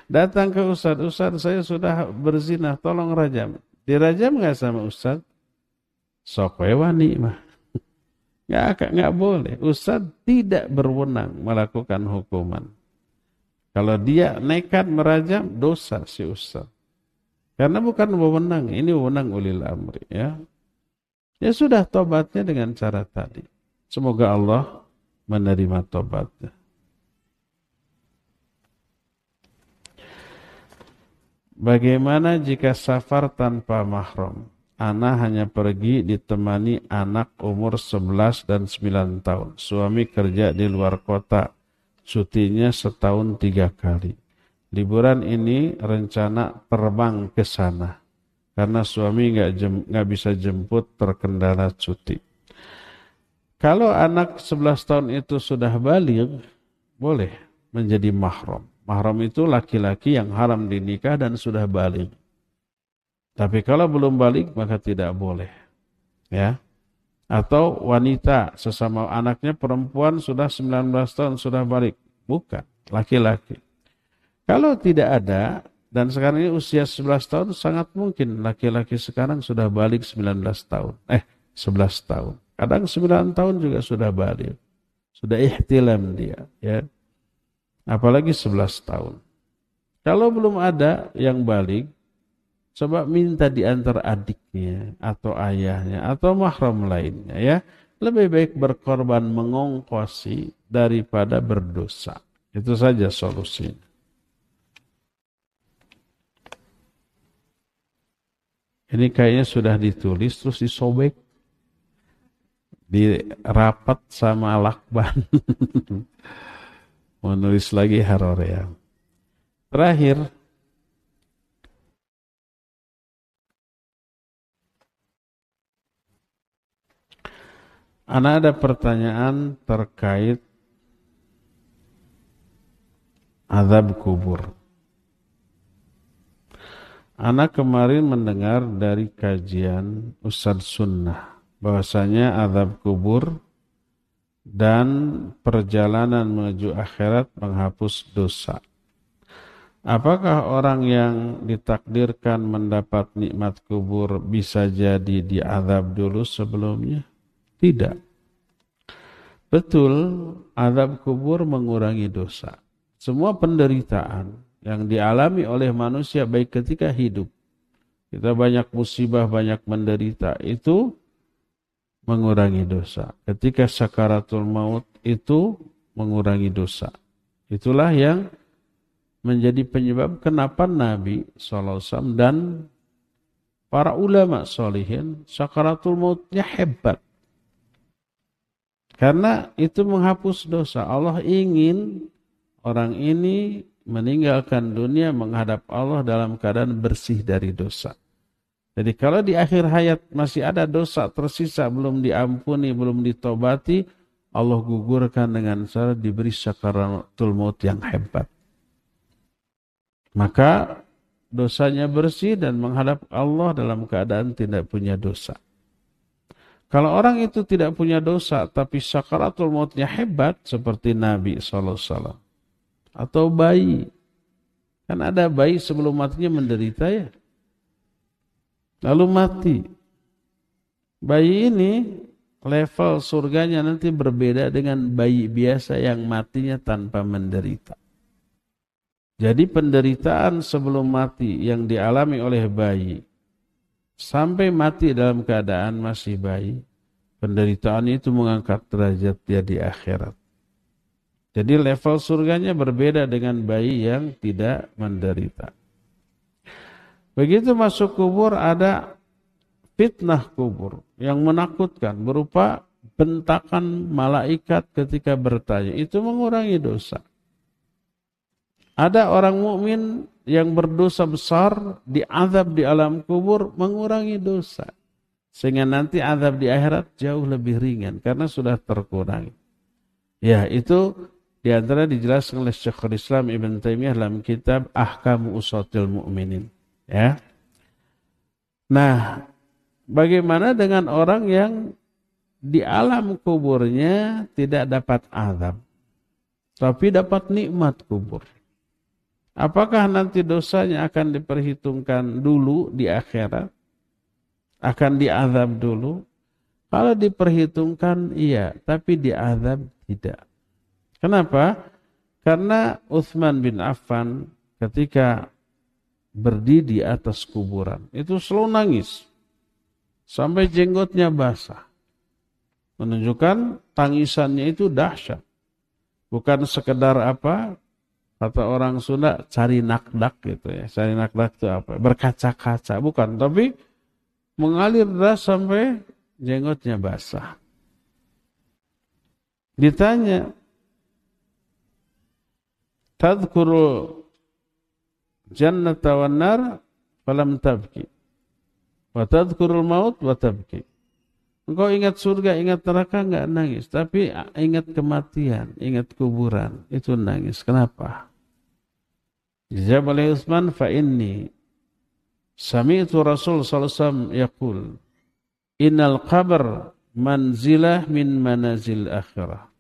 Datang 0.09 0.49
ke 0.49 0.61
ustad, 0.65 0.97
ustad 1.05 1.37
saya 1.37 1.61
sudah 1.61 2.09
berzina, 2.09 2.73
tolong 2.81 3.13
rajam. 3.13 3.61
Dirajam 3.85 4.41
nggak 4.41 4.57
sama 4.57 4.81
ustad? 4.81 5.21
Sok 6.23 6.63
mah. 6.63 7.37
Nggak, 8.47 8.91
nggak 8.91 9.13
boleh. 9.15 9.55
Ustad 9.63 10.03
tidak 10.27 10.67
berwenang 10.67 11.31
melakukan 11.43 12.03
hukuman. 12.07 12.63
Kalau 13.71 13.95
dia 13.97 14.37
nekat 14.37 14.85
merajam, 14.85 15.47
dosa 15.47 16.03
si 16.05 16.27
ustaz. 16.27 16.67
Karena 17.55 17.79
bukan 17.79 18.13
wewenang, 18.19 18.67
ini 18.69 18.91
wewenang 18.91 19.31
ulil 19.31 19.63
amri 19.63 20.03
ya. 20.11 20.35
Ya 21.39 21.51
sudah 21.51 21.87
tobatnya 21.87 22.43
dengan 22.43 22.75
cara 22.75 23.07
tadi. 23.07 23.41
Semoga 23.87 24.35
Allah 24.35 24.82
menerima 25.27 25.79
tobatnya. 25.87 26.51
Bagaimana 31.53 32.41
jika 32.41 32.75
safar 32.75 33.31
tanpa 33.31 33.85
mahram? 33.87 34.51
Ana 34.75 35.15
hanya 35.21 35.47
pergi 35.47 36.03
ditemani 36.03 36.89
anak 36.91 37.39
umur 37.39 37.79
11 37.79 38.43
dan 38.49 38.67
9 38.67 39.23
tahun. 39.23 39.49
Suami 39.55 40.09
kerja 40.09 40.51
di 40.51 40.65
luar 40.67 40.99
kota 41.05 41.53
cutinya 42.03 42.67
setahun 42.73 43.39
tiga 43.39 43.71
kali. 43.71 44.11
Liburan 44.73 45.23
ini 45.23 45.77
rencana 45.77 46.67
terbang 46.67 47.31
ke 47.31 47.45
sana 47.45 48.01
karena 48.57 48.81
suami 48.81 49.37
nggak 49.37 49.51
nggak 49.87 50.07
bisa 50.09 50.33
jemput 50.33 50.97
terkendala 50.97 51.69
cuti. 51.73 52.32
Kalau 53.63 53.95
anak 53.95 54.43
11 54.43 54.83
tahun 54.83 55.05
itu 55.23 55.39
sudah 55.39 55.71
balik, 55.79 56.27
boleh 56.99 57.31
menjadi 57.71 58.11
mahram. 58.11 58.67
Mahram 58.83 59.15
itu 59.23 59.47
laki-laki 59.47 60.19
yang 60.19 60.35
haram 60.35 60.67
dinikah 60.67 61.15
dan 61.15 61.39
sudah 61.39 61.63
balik. 61.63 62.11
Tapi 63.39 63.63
kalau 63.63 63.87
belum 63.87 64.19
balik 64.19 64.51
maka 64.51 64.75
tidak 64.75 65.15
boleh. 65.15 65.47
Ya 66.27 66.59
atau 67.33 67.81
wanita 67.81 68.53
sesama 68.59 69.07
anaknya 69.09 69.55
perempuan 69.55 70.19
sudah 70.19 70.51
19 70.51 70.93
tahun 71.17 71.33
sudah 71.41 71.63
balik 71.63 71.95
bukan 72.29 72.61
laki-laki 72.91 73.57
kalau 74.45 74.75
tidak 74.75 75.23
ada 75.23 75.65
dan 75.89 76.13
sekarang 76.13 76.45
ini 76.45 76.51
usia 76.53 76.83
11 76.83 77.31
tahun 77.31 77.47
sangat 77.55 77.89
mungkin 77.95 78.43
laki-laki 78.43 78.99
sekarang 78.99 79.39
sudah 79.39 79.71
balik 79.71 80.03
19 80.03 80.45
tahun 80.67 80.93
eh 81.07 81.23
11 81.55 82.11
tahun 82.11 82.35
kadang 82.55 82.83
9 82.85 83.37
tahun 83.37 83.55
juga 83.59 83.79
sudah 83.83 84.09
balik 84.13 84.55
sudah 85.13 85.37
ihtilam 85.37 86.17
dia 86.17 86.45
ya 86.59 86.85
apalagi 87.85 88.31
11 88.31 88.89
tahun 88.89 89.15
kalau 90.03 90.27
belum 90.29 90.59
ada 90.59 91.09
yang 91.15 91.41
balik 91.47 91.87
Coba 92.73 93.05
minta 93.05 93.53
di 93.53 93.61
antara 93.61 94.01
adiknya 94.01 94.97
atau 94.97 95.37
ayahnya 95.37 96.09
atau 96.09 96.33
mahram 96.33 96.89
lainnya 96.89 97.37
ya. 97.37 97.57
Lebih 98.01 98.27
baik 98.33 98.51
berkorban 98.57 99.23
mengongkosi 99.23 100.51
daripada 100.67 101.39
berdosa. 101.39 102.19
Itu 102.51 102.73
saja 102.75 103.07
solusinya. 103.07 103.87
Ini 108.91 109.07
kayaknya 109.09 109.45
sudah 109.47 109.75
ditulis 109.79 110.35
terus 110.41 110.59
disobek. 110.59 111.15
Di 112.93 113.17
rapat 113.41 114.05
sama 114.05 114.53
lakban. 114.61 115.25
Menulis 117.25 117.73
lagi 117.73 118.05
Harorea. 118.05 118.69
Terakhir, 119.73 120.29
Ana 128.05 128.37
ada 128.37 128.53
pertanyaan 128.53 129.57
terkait 129.65 130.37
azab 133.49 133.97
kubur. 133.97 134.53
Anak 137.17 137.57
kemarin 137.57 138.05
mendengar 138.05 138.61
dari 138.61 139.09
kajian 139.09 140.13
Ustadz 140.21 140.67
Sunnah 140.67 141.32
bahwasanya 141.63 142.43
azab 142.43 142.83
kubur 142.83 143.39
dan 144.43 144.87
perjalanan 145.39 146.27
menuju 146.27 146.75
akhirat 146.75 147.31
menghapus 147.39 148.11
dosa. 148.11 148.59
Apakah 149.83 150.47
orang 150.47 150.83
yang 150.83 151.15
ditakdirkan 151.47 152.43
mendapat 152.43 153.07
nikmat 153.15 153.63
kubur 153.63 154.19
bisa 154.19 154.67
jadi 154.67 155.23
diazab 155.23 155.95
dulu 155.95 156.27
sebelumnya? 156.27 157.07
Tidak. 157.59 157.95
Betul, 159.47 159.93
azab 160.55 161.03
kubur 161.03 161.47
mengurangi 161.47 162.11
dosa. 162.11 162.59
Semua 162.99 163.35
penderitaan 163.35 164.35
yang 164.63 164.87
dialami 164.87 165.43
oleh 165.43 165.71
manusia 165.75 166.23
baik 166.23 166.63
ketika 166.63 166.87
hidup, 166.87 167.27
kita 168.07 168.31
banyak 168.31 168.71
musibah, 168.71 169.27
banyak 169.27 169.59
menderita, 169.67 170.39
itu 170.39 170.95
mengurangi 172.03 172.67
dosa. 172.67 173.15
Ketika 173.23 173.67
sakaratul 173.67 174.43
maut 174.43 174.87
itu 175.03 175.55
mengurangi 175.95 176.51
dosa. 176.51 176.91
Itulah 177.47 177.93
yang 177.93 178.27
menjadi 179.23 179.63
penyebab 179.63 180.19
kenapa 180.19 180.67
Nabi 180.67 181.23
SAW 181.39 181.79
dan 182.19 182.67
para 183.71 183.95
ulama 183.95 184.43
solihin 184.43 185.23
sakaratul 185.23 185.95
mautnya 185.95 186.43
hebat. 186.43 186.99
Karena 188.93 189.49
itu 189.57 189.81
menghapus 189.83 190.45
dosa. 190.45 190.85
Allah 190.85 191.19
ingin 191.23 192.07
orang 192.61 192.93
ini 192.95 193.65
meninggalkan 193.83 194.71
dunia 194.71 195.11
menghadap 195.11 195.67
Allah 195.67 196.05
dalam 196.05 196.39
keadaan 196.39 196.79
bersih 196.79 197.19
dari 197.25 197.51
dosa. 197.51 197.95
Jadi 198.73 198.91
kalau 198.97 199.21
di 199.21 199.37
akhir 199.37 199.69
hayat 199.69 200.01
masih 200.09 200.41
ada 200.41 200.65
dosa 200.65 201.05
tersisa 201.05 201.69
belum 201.69 202.01
diampuni, 202.01 202.73
belum 202.73 203.05
ditobati, 203.05 203.85
Allah 204.33 204.59
gugurkan 204.65 205.29
dengan 205.29 205.69
cara 205.69 205.93
diberi 205.93 206.33
syakaratul 206.33 207.37
maut 207.37 207.61
yang 207.61 207.77
hebat. 207.85 208.25
Maka 210.17 210.81
dosanya 211.29 211.85
bersih 211.85 212.33
dan 212.33 212.57
menghadap 212.57 213.05
Allah 213.13 213.53
dalam 213.53 213.85
keadaan 213.85 214.33
tidak 214.33 214.65
punya 214.69 214.97
dosa. 214.97 215.37
Kalau 216.73 216.89
orang 216.97 217.21
itu 217.21 217.45
tidak 217.45 217.77
punya 217.77 218.01
dosa 218.01 218.49
tapi 218.49 218.81
syakaratul 218.81 219.53
mautnya 219.53 219.85
hebat 219.85 220.41
seperti 220.41 220.97
Nabi 220.97 221.37
SAW 221.37 222.17
atau 222.89 223.29
bayi. 223.29 223.85
Kan 224.89 225.05
ada 225.05 225.29
bayi 225.29 225.61
sebelum 225.61 225.93
matinya 225.93 226.41
menderita 226.41 226.89
ya 226.89 227.13
lalu 228.83 229.05
mati. 229.07 229.57
Bayi 231.03 231.51
ini 231.51 231.71
level 232.43 232.99
surganya 232.99 233.63
nanti 233.63 233.91
berbeda 233.91 234.51
dengan 234.51 234.91
bayi 234.91 235.31
biasa 235.31 235.79
yang 235.79 236.03
matinya 236.03 236.59
tanpa 236.59 237.03
menderita. 237.03 237.75
Jadi 239.19 239.47
penderitaan 239.47 240.43
sebelum 240.43 240.83
mati 240.83 241.47
yang 241.47 241.63
dialami 241.63 242.19
oleh 242.19 242.43
bayi 242.51 242.99
sampai 243.95 244.51
mati 244.51 244.91
dalam 244.91 245.23
keadaan 245.23 245.79
masih 245.79 246.19
bayi, 246.19 246.59
penderitaan 247.23 247.87
itu 247.87 248.11
mengangkat 248.11 248.59
derajat 248.67 249.15
dia 249.23 249.39
di 249.39 249.55
akhirat. 249.63 250.15
Jadi 251.33 251.53
level 251.57 251.97
surganya 251.97 252.53
berbeda 252.53 253.09
dengan 253.09 253.41
bayi 253.41 253.87
yang 253.87 254.13
tidak 254.21 254.69
menderita. 254.77 255.49
Begitu 257.13 257.53
masuk 257.53 257.93
kubur 257.93 258.33
ada 258.33 258.97
fitnah 259.77 260.33
kubur 260.33 260.81
yang 260.97 261.21
menakutkan 261.21 261.93
berupa 262.01 262.65
bentakan 262.97 263.89
malaikat 263.89 264.65
ketika 264.73 265.13
bertanya. 265.13 265.73
Itu 265.77 266.01
mengurangi 266.01 266.57
dosa. 266.57 267.01
Ada 268.73 269.13
orang 269.13 269.37
mukmin 269.37 269.81
yang 270.25 270.57
berdosa 270.57 271.05
besar 271.05 271.83
diazab 271.85 272.57
di 272.57 272.65
alam 272.65 273.05
kubur 273.05 273.53
mengurangi 273.53 274.17
dosa. 274.17 274.65
Sehingga 275.33 275.65
nanti 275.65 275.97
azab 275.97 276.37
di 276.37 276.49
akhirat 276.49 276.93
jauh 276.97 277.25
lebih 277.25 277.57
ringan 277.57 277.97
karena 278.01 278.29
sudah 278.29 278.57
terkurangi. 278.57 279.33
Ya, 280.21 280.45
itu 280.45 280.93
di 281.41 281.49
antara 281.51 281.89
dijelaskan 281.89 282.45
oleh 282.45 282.53
Syekhul 282.53 282.95
Islam 282.95 283.33
Ibn 283.33 283.59
Taimiyah 283.59 283.97
dalam 283.97 284.21
kitab 284.21 284.69
Ahkamu 284.71 285.33
Usatil 285.33 285.89
Mu'minin. 285.89 286.52
Ya. 286.87 287.19
Nah, 288.67 289.27
bagaimana 289.87 290.51
dengan 290.51 290.87
orang 290.91 291.23
yang 291.29 291.53
di 292.43 292.59
alam 292.59 293.15
kuburnya 293.19 294.27
tidak 294.35 294.67
dapat 294.67 295.01
azab, 295.07 295.55
tapi 296.59 296.91
dapat 296.91 297.31
nikmat 297.31 297.81
kubur? 297.87 298.23
Apakah 299.33 299.89
nanti 299.89 300.21
dosanya 300.21 300.85
akan 300.85 301.17
diperhitungkan 301.17 302.21
dulu 302.21 302.69
di 302.69 302.85
akhirat? 302.85 303.49
Akan 304.61 305.01
diazab 305.01 305.57
dulu? 305.57 306.05
Kalau 306.69 306.93
diperhitungkan 306.93 308.13
iya, 308.13 308.53
tapi 308.65 308.97
diazab 308.97 309.65
tidak. 309.89 310.25
Kenapa? 311.01 311.57
Karena 312.23 312.79
Uthman 312.87 313.43
bin 313.43 313.59
Affan 313.59 314.31
ketika 314.61 315.32
berdiri 316.13 316.61
di 316.61 316.79
atas 316.79 317.25
kuburan. 317.25 317.89
Itu 317.89 318.21
selalu 318.21 318.47
nangis. 318.53 319.03
Sampai 320.05 320.45
jenggotnya 320.47 321.09
basah. 321.09 321.65
Menunjukkan 322.77 323.59
tangisannya 323.73 324.53
itu 324.53 324.69
dahsyat. 324.69 325.21
Bukan 326.13 326.45
sekedar 326.45 326.93
apa, 327.01 327.57
kata 328.21 328.43
orang 328.45 328.77
Sunda, 328.77 329.25
cari 329.33 329.65
nakdak 329.65 330.21
gitu 330.21 330.53
ya. 330.53 330.69
Cari 330.69 330.93
nakdak 330.93 331.33
itu 331.41 331.49
apa? 331.49 331.81
Berkaca-kaca. 331.81 332.77
Bukan, 332.77 333.17
tapi 333.17 333.57
mengalir 334.37 334.85
deras 334.85 335.25
sampai 335.25 335.81
jenggotnya 336.21 336.77
basah. 336.77 337.41
Ditanya, 339.57 340.29
Tadkurul 343.01 344.02
jannata 345.33 345.97
wan 345.97 346.15
nar 346.21 346.41
falam 347.03 347.41
tabki. 347.41 347.89
Wa 348.93 349.09
tadhkurul 349.09 349.65
maut 349.65 349.97
wa 349.99 350.13
tabki. 350.13 350.61
Engkau 351.43 351.67
ingat 351.67 351.99
surga, 351.99 352.39
ingat 352.39 352.63
neraka 352.63 353.03
enggak 353.03 353.27
nangis, 353.27 353.67
tapi 353.67 354.07
ingat 354.31 354.71
kematian, 354.71 355.51
ingat 355.59 355.91
kuburan, 355.91 356.63
itu 356.71 356.95
nangis. 356.95 357.43
Kenapa? 357.43 358.07
Jawab 359.51 359.91
oleh 359.91 360.15
Utsman 360.15 360.55
fa 360.55 360.71
inni 360.71 361.27
sami'tu 362.39 363.03
Rasul 363.03 363.43
sallallahu 363.43 363.67
alaihi 363.67 363.75
wasallam 363.75 364.03
yaqul 364.15 364.59
innal 365.59 365.99
qabr 366.07 366.71
manzilah 366.95 367.91
min 367.91 368.23
manazil 368.23 368.87
akhirah. 368.87 369.51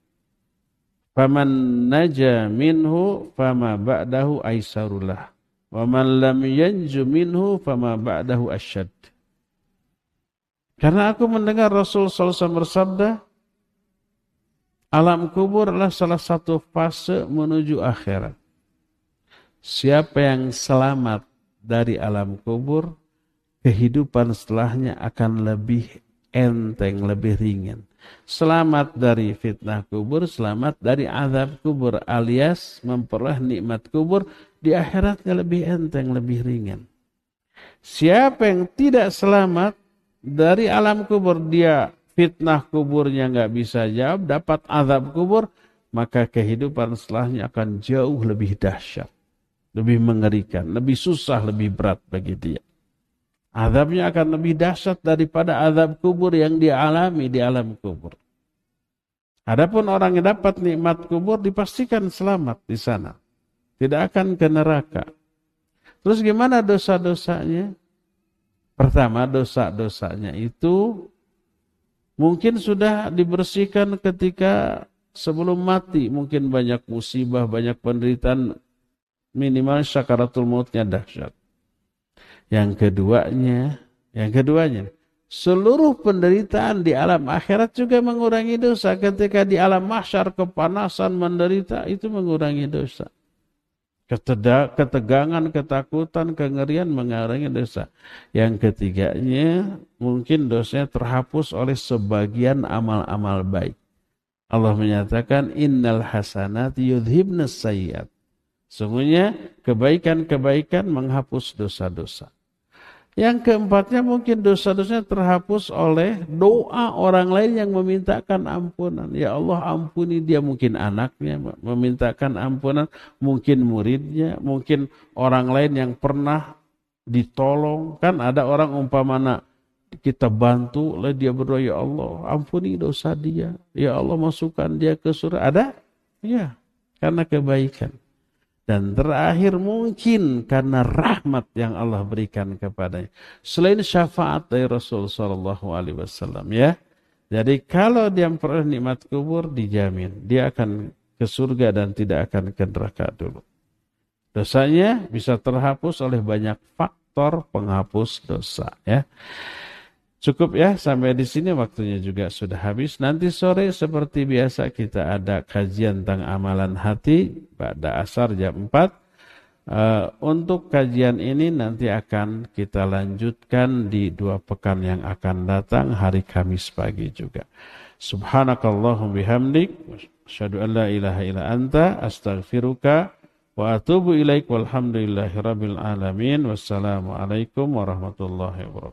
Faman 1.13 1.49
naja 1.91 2.47
minhu 2.47 3.27
fama 3.35 3.75
ba'dahu 3.75 4.39
aisarullah. 4.39 5.32
Wa 5.73 5.89
man 5.89 6.21
lam 6.21 6.45
yanju 6.45 7.01
minhu 7.01 7.57
fama 7.57 7.97
ba'dahu 7.97 8.53
asyad. 8.53 8.93
Karena 10.77 11.09
aku 11.09 11.25
mendengar 11.25 11.73
Rasul 11.73 12.13
SAW 12.13 12.61
bersabda, 12.61 13.17
alam 14.93 15.33
kubur 15.33 15.73
adalah 15.73 15.89
salah 15.89 16.21
satu 16.21 16.61
fase 16.61 17.25
menuju 17.25 17.81
akhirat. 17.81 18.37
Siapa 19.63 20.21
yang 20.21 20.53
selamat 20.53 21.25
dari 21.57 21.97
alam 21.97 22.37
kubur, 22.37 22.93
kehidupan 23.65 24.35
setelahnya 24.35 24.93
akan 25.01 25.41
lebih 25.41 25.89
enteng, 26.33 27.05
lebih 27.05 27.37
ringan. 27.37 27.85
Selamat 28.27 28.91
dari 28.97 29.31
fitnah 29.31 29.87
kubur, 29.87 30.27
selamat 30.27 30.75
dari 30.81 31.07
azab 31.07 31.55
kubur 31.63 32.03
alias 32.03 32.83
memperoleh 32.83 33.39
nikmat 33.39 33.87
kubur 33.87 34.27
di 34.59 34.75
akhiratnya 34.75 35.39
lebih 35.39 35.61
enteng, 35.63 36.11
lebih 36.11 36.43
ringan. 36.43 36.83
Siapa 37.79 38.49
yang 38.49 38.67
tidak 38.67 39.13
selamat 39.13 39.77
dari 40.19 40.67
alam 40.67 41.07
kubur, 41.07 41.39
dia 41.39 41.95
fitnah 42.17 42.65
kuburnya 42.67 43.29
nggak 43.29 43.51
bisa 43.53 43.87
jawab, 43.87 44.27
dapat 44.27 44.59
azab 44.67 45.13
kubur, 45.15 45.47
maka 45.93 46.25
kehidupan 46.25 46.97
setelahnya 46.97 47.47
akan 47.47 47.79
jauh 47.79 48.19
lebih 48.25 48.57
dahsyat, 48.57 49.07
lebih 49.77 50.01
mengerikan, 50.01 50.65
lebih 50.73 50.97
susah, 50.97 51.43
lebih 51.45 51.69
berat 51.71 52.01
bagi 52.09 52.35
dia. 52.35 52.61
Azabnya 53.53 54.09
akan 54.09 54.33
lebih 54.33 54.57
dahsyat 54.57 54.97
daripada 55.05 55.61
azab 55.61 56.01
kubur 56.01 56.33
yang 56.33 56.57
dialami 56.57 57.29
di 57.29 57.37
alam 57.37 57.77
kubur. 57.77 58.17
Adapun 59.45 59.85
orang 59.93 60.17
yang 60.17 60.25
dapat 60.25 60.57
nikmat 60.57 61.05
kubur 61.05 61.37
dipastikan 61.37 62.09
selamat 62.09 62.65
di 62.65 62.79
sana 62.79 63.13
tidak 63.83 64.15
akan 64.15 64.39
ke 64.39 64.47
neraka. 64.47 65.03
Terus 65.99 66.23
gimana 66.23 66.63
dosa-dosanya? 66.63 67.75
Pertama, 68.79 69.27
dosa-dosanya 69.27 70.31
itu 70.39 71.07
mungkin 72.15 72.57
sudah 72.57 73.11
dibersihkan 73.11 73.99
ketika 73.99 74.87
sebelum 75.11 75.59
mati. 75.59 76.07
Mungkin 76.07 76.47
banyak 76.47 76.87
musibah, 76.87 77.43
banyak 77.43 77.75
penderitaan, 77.83 78.55
minimal 79.35 79.83
syakaratul 79.83 80.47
mautnya 80.47 80.87
dahsyat. 80.87 81.35
Yang 82.51 82.69
keduanya, 82.79 83.79
yang 84.11 84.29
keduanya, 84.31 84.81
seluruh 85.29 85.99
penderitaan 85.99 86.83
di 86.83 86.95
alam 86.95 87.27
akhirat 87.27 87.75
juga 87.75 88.01
mengurangi 88.01 88.59
dosa. 88.59 88.95
Ketika 88.95 89.45
di 89.45 89.59
alam 89.59 89.85
mahsyar 89.85 90.31
kepanasan 90.31 91.15
menderita, 91.15 91.85
itu 91.87 92.09
mengurangi 92.09 92.69
dosa 92.69 93.07
ketegangan, 94.77 95.49
ketakutan, 95.49 96.37
kengerian 96.37 96.89
mengarungi 96.91 97.49
dosa. 97.49 97.89
Yang 98.35 98.69
ketiganya 98.69 99.79
mungkin 99.97 100.51
dosanya 100.51 100.85
terhapus 100.91 101.55
oleh 101.55 101.77
sebagian 101.77 102.67
amal-amal 102.67 103.41
baik. 103.41 103.75
Allah 104.51 104.77
menyatakan 104.77 105.49
innal 105.57 106.05
hasanat 106.05 106.77
yudhibna 106.77 107.49
sayyat. 107.49 108.05
Sungguhnya 108.73 109.37
kebaikan-kebaikan 109.61 110.89
menghapus 110.89 111.53
dosa-dosa. 111.53 112.33
Yang 113.13 113.45
keempatnya 113.45 114.01
mungkin 114.01 114.41
dosa-dosanya 114.41 115.05
terhapus 115.05 115.69
oleh 115.69 116.25
doa 116.25 116.89
orang 116.97 117.29
lain 117.29 117.61
yang 117.61 117.69
memintakan 117.69 118.49
ampunan. 118.49 119.13
Ya 119.13 119.37
Allah 119.37 119.61
ampuni 119.77 120.17
dia 120.17 120.41
mungkin 120.41 120.73
anaknya 120.73 121.37
memintakan 121.61 122.33
ampunan, 122.41 122.89
mungkin 123.21 123.61
muridnya, 123.61 124.41
mungkin 124.41 124.89
orang 125.13 125.53
lain 125.53 125.71
yang 125.77 125.91
pernah 125.93 126.57
ditolong. 127.05 128.01
Kan 128.01 128.25
ada 128.25 128.49
orang 128.49 128.73
umpamana 128.73 129.45
kita 130.01 130.33
bantu, 130.33 130.97
oleh 130.97 131.13
dia 131.13 131.29
berdoa, 131.29 131.61
Ya 131.61 131.77
Allah 131.77 132.25
ampuni 132.25 132.73
dosa 132.73 133.13
dia. 133.13 133.53
Ya 133.77 133.93
Allah 133.93 134.17
masukkan 134.17 134.73
dia 134.73 134.97
ke 134.97 135.13
surga. 135.13 135.53
Ada? 135.53 135.65
Ya, 136.25 136.57
karena 136.97 137.21
kebaikan. 137.21 137.93
Dan 138.63 138.95
terakhir 138.95 139.59
mungkin 139.59 140.47
karena 140.47 140.87
rahmat 140.87 141.51
yang 141.51 141.75
Allah 141.75 141.99
berikan 142.07 142.55
kepadanya. 142.55 143.11
Selain 143.43 143.83
syafaat 143.83 144.47
dari 144.47 144.63
Rasul 144.71 145.11
Sallallahu 145.11 145.75
Alaihi 145.75 145.99
Wasallam 145.99 146.47
ya. 146.47 146.79
Jadi 147.27 147.59
kalau 147.67 148.07
dia 148.07 148.31
memperoleh 148.31 148.63
nikmat 148.63 149.03
kubur 149.11 149.51
dijamin 149.51 150.23
dia 150.23 150.47
akan 150.47 150.95
ke 151.19 151.25
surga 151.27 151.75
dan 151.75 151.91
tidak 151.91 152.31
akan 152.31 152.55
ke 152.55 152.63
neraka 152.63 153.11
dulu. 153.11 153.43
Dosanya 154.31 155.11
bisa 155.11 155.35
terhapus 155.35 155.99
oleh 155.99 156.23
banyak 156.23 156.55
faktor 156.79 157.43
penghapus 157.51 158.23
dosa 158.23 158.71
ya. 158.87 159.03
Cukup 160.23 160.55
ya 160.55 160.79
sampai 160.79 161.11
di 161.11 161.27
sini 161.27 161.51
waktunya 161.51 161.99
juga 161.99 162.31
sudah 162.31 162.55
habis. 162.55 162.95
Nanti 163.03 163.27
sore 163.27 163.67
seperti 163.75 164.23
biasa 164.23 164.71
kita 164.71 165.19
ada 165.19 165.43
kajian 165.43 166.07
tentang 166.07 166.23
amalan 166.23 166.79
hati 166.79 167.43
pada 167.59 167.99
asar 167.99 168.31
jam 168.39 168.71
4. 168.71 168.71
Uh, 168.71 168.87
eh, 169.67 170.05
untuk 170.23 170.71
kajian 170.71 171.19
ini 171.19 171.51
nanti 171.51 171.91
akan 171.91 172.47
kita 172.55 172.87
lanjutkan 172.87 173.91
di 173.91 174.15
dua 174.15 174.39
pekan 174.39 174.79
yang 174.79 175.03
akan 175.03 175.43
datang 175.43 175.91
hari 175.91 176.23
Kamis 176.23 176.71
pagi 176.71 177.11
juga. 177.11 177.43
Subhanakallahum 177.99 179.11
bihamdik. 179.11 179.75
Asyhadu 180.23 180.63
an 180.63 180.71
la 180.71 180.87
ilaha 180.87 181.19
illa 181.19 181.51
anta 181.51 181.99
astaghfiruka 181.99 183.11
wa 183.59 183.75
atubu 183.75 184.15
ilaik 184.15 184.47
walhamdulillahi 184.47 185.35
rabbil 185.35 185.75
alamin. 185.75 186.47
Wassalamualaikum 186.47 187.75
warahmatullahi 187.75 188.71
wabarakatuh. 188.71 188.81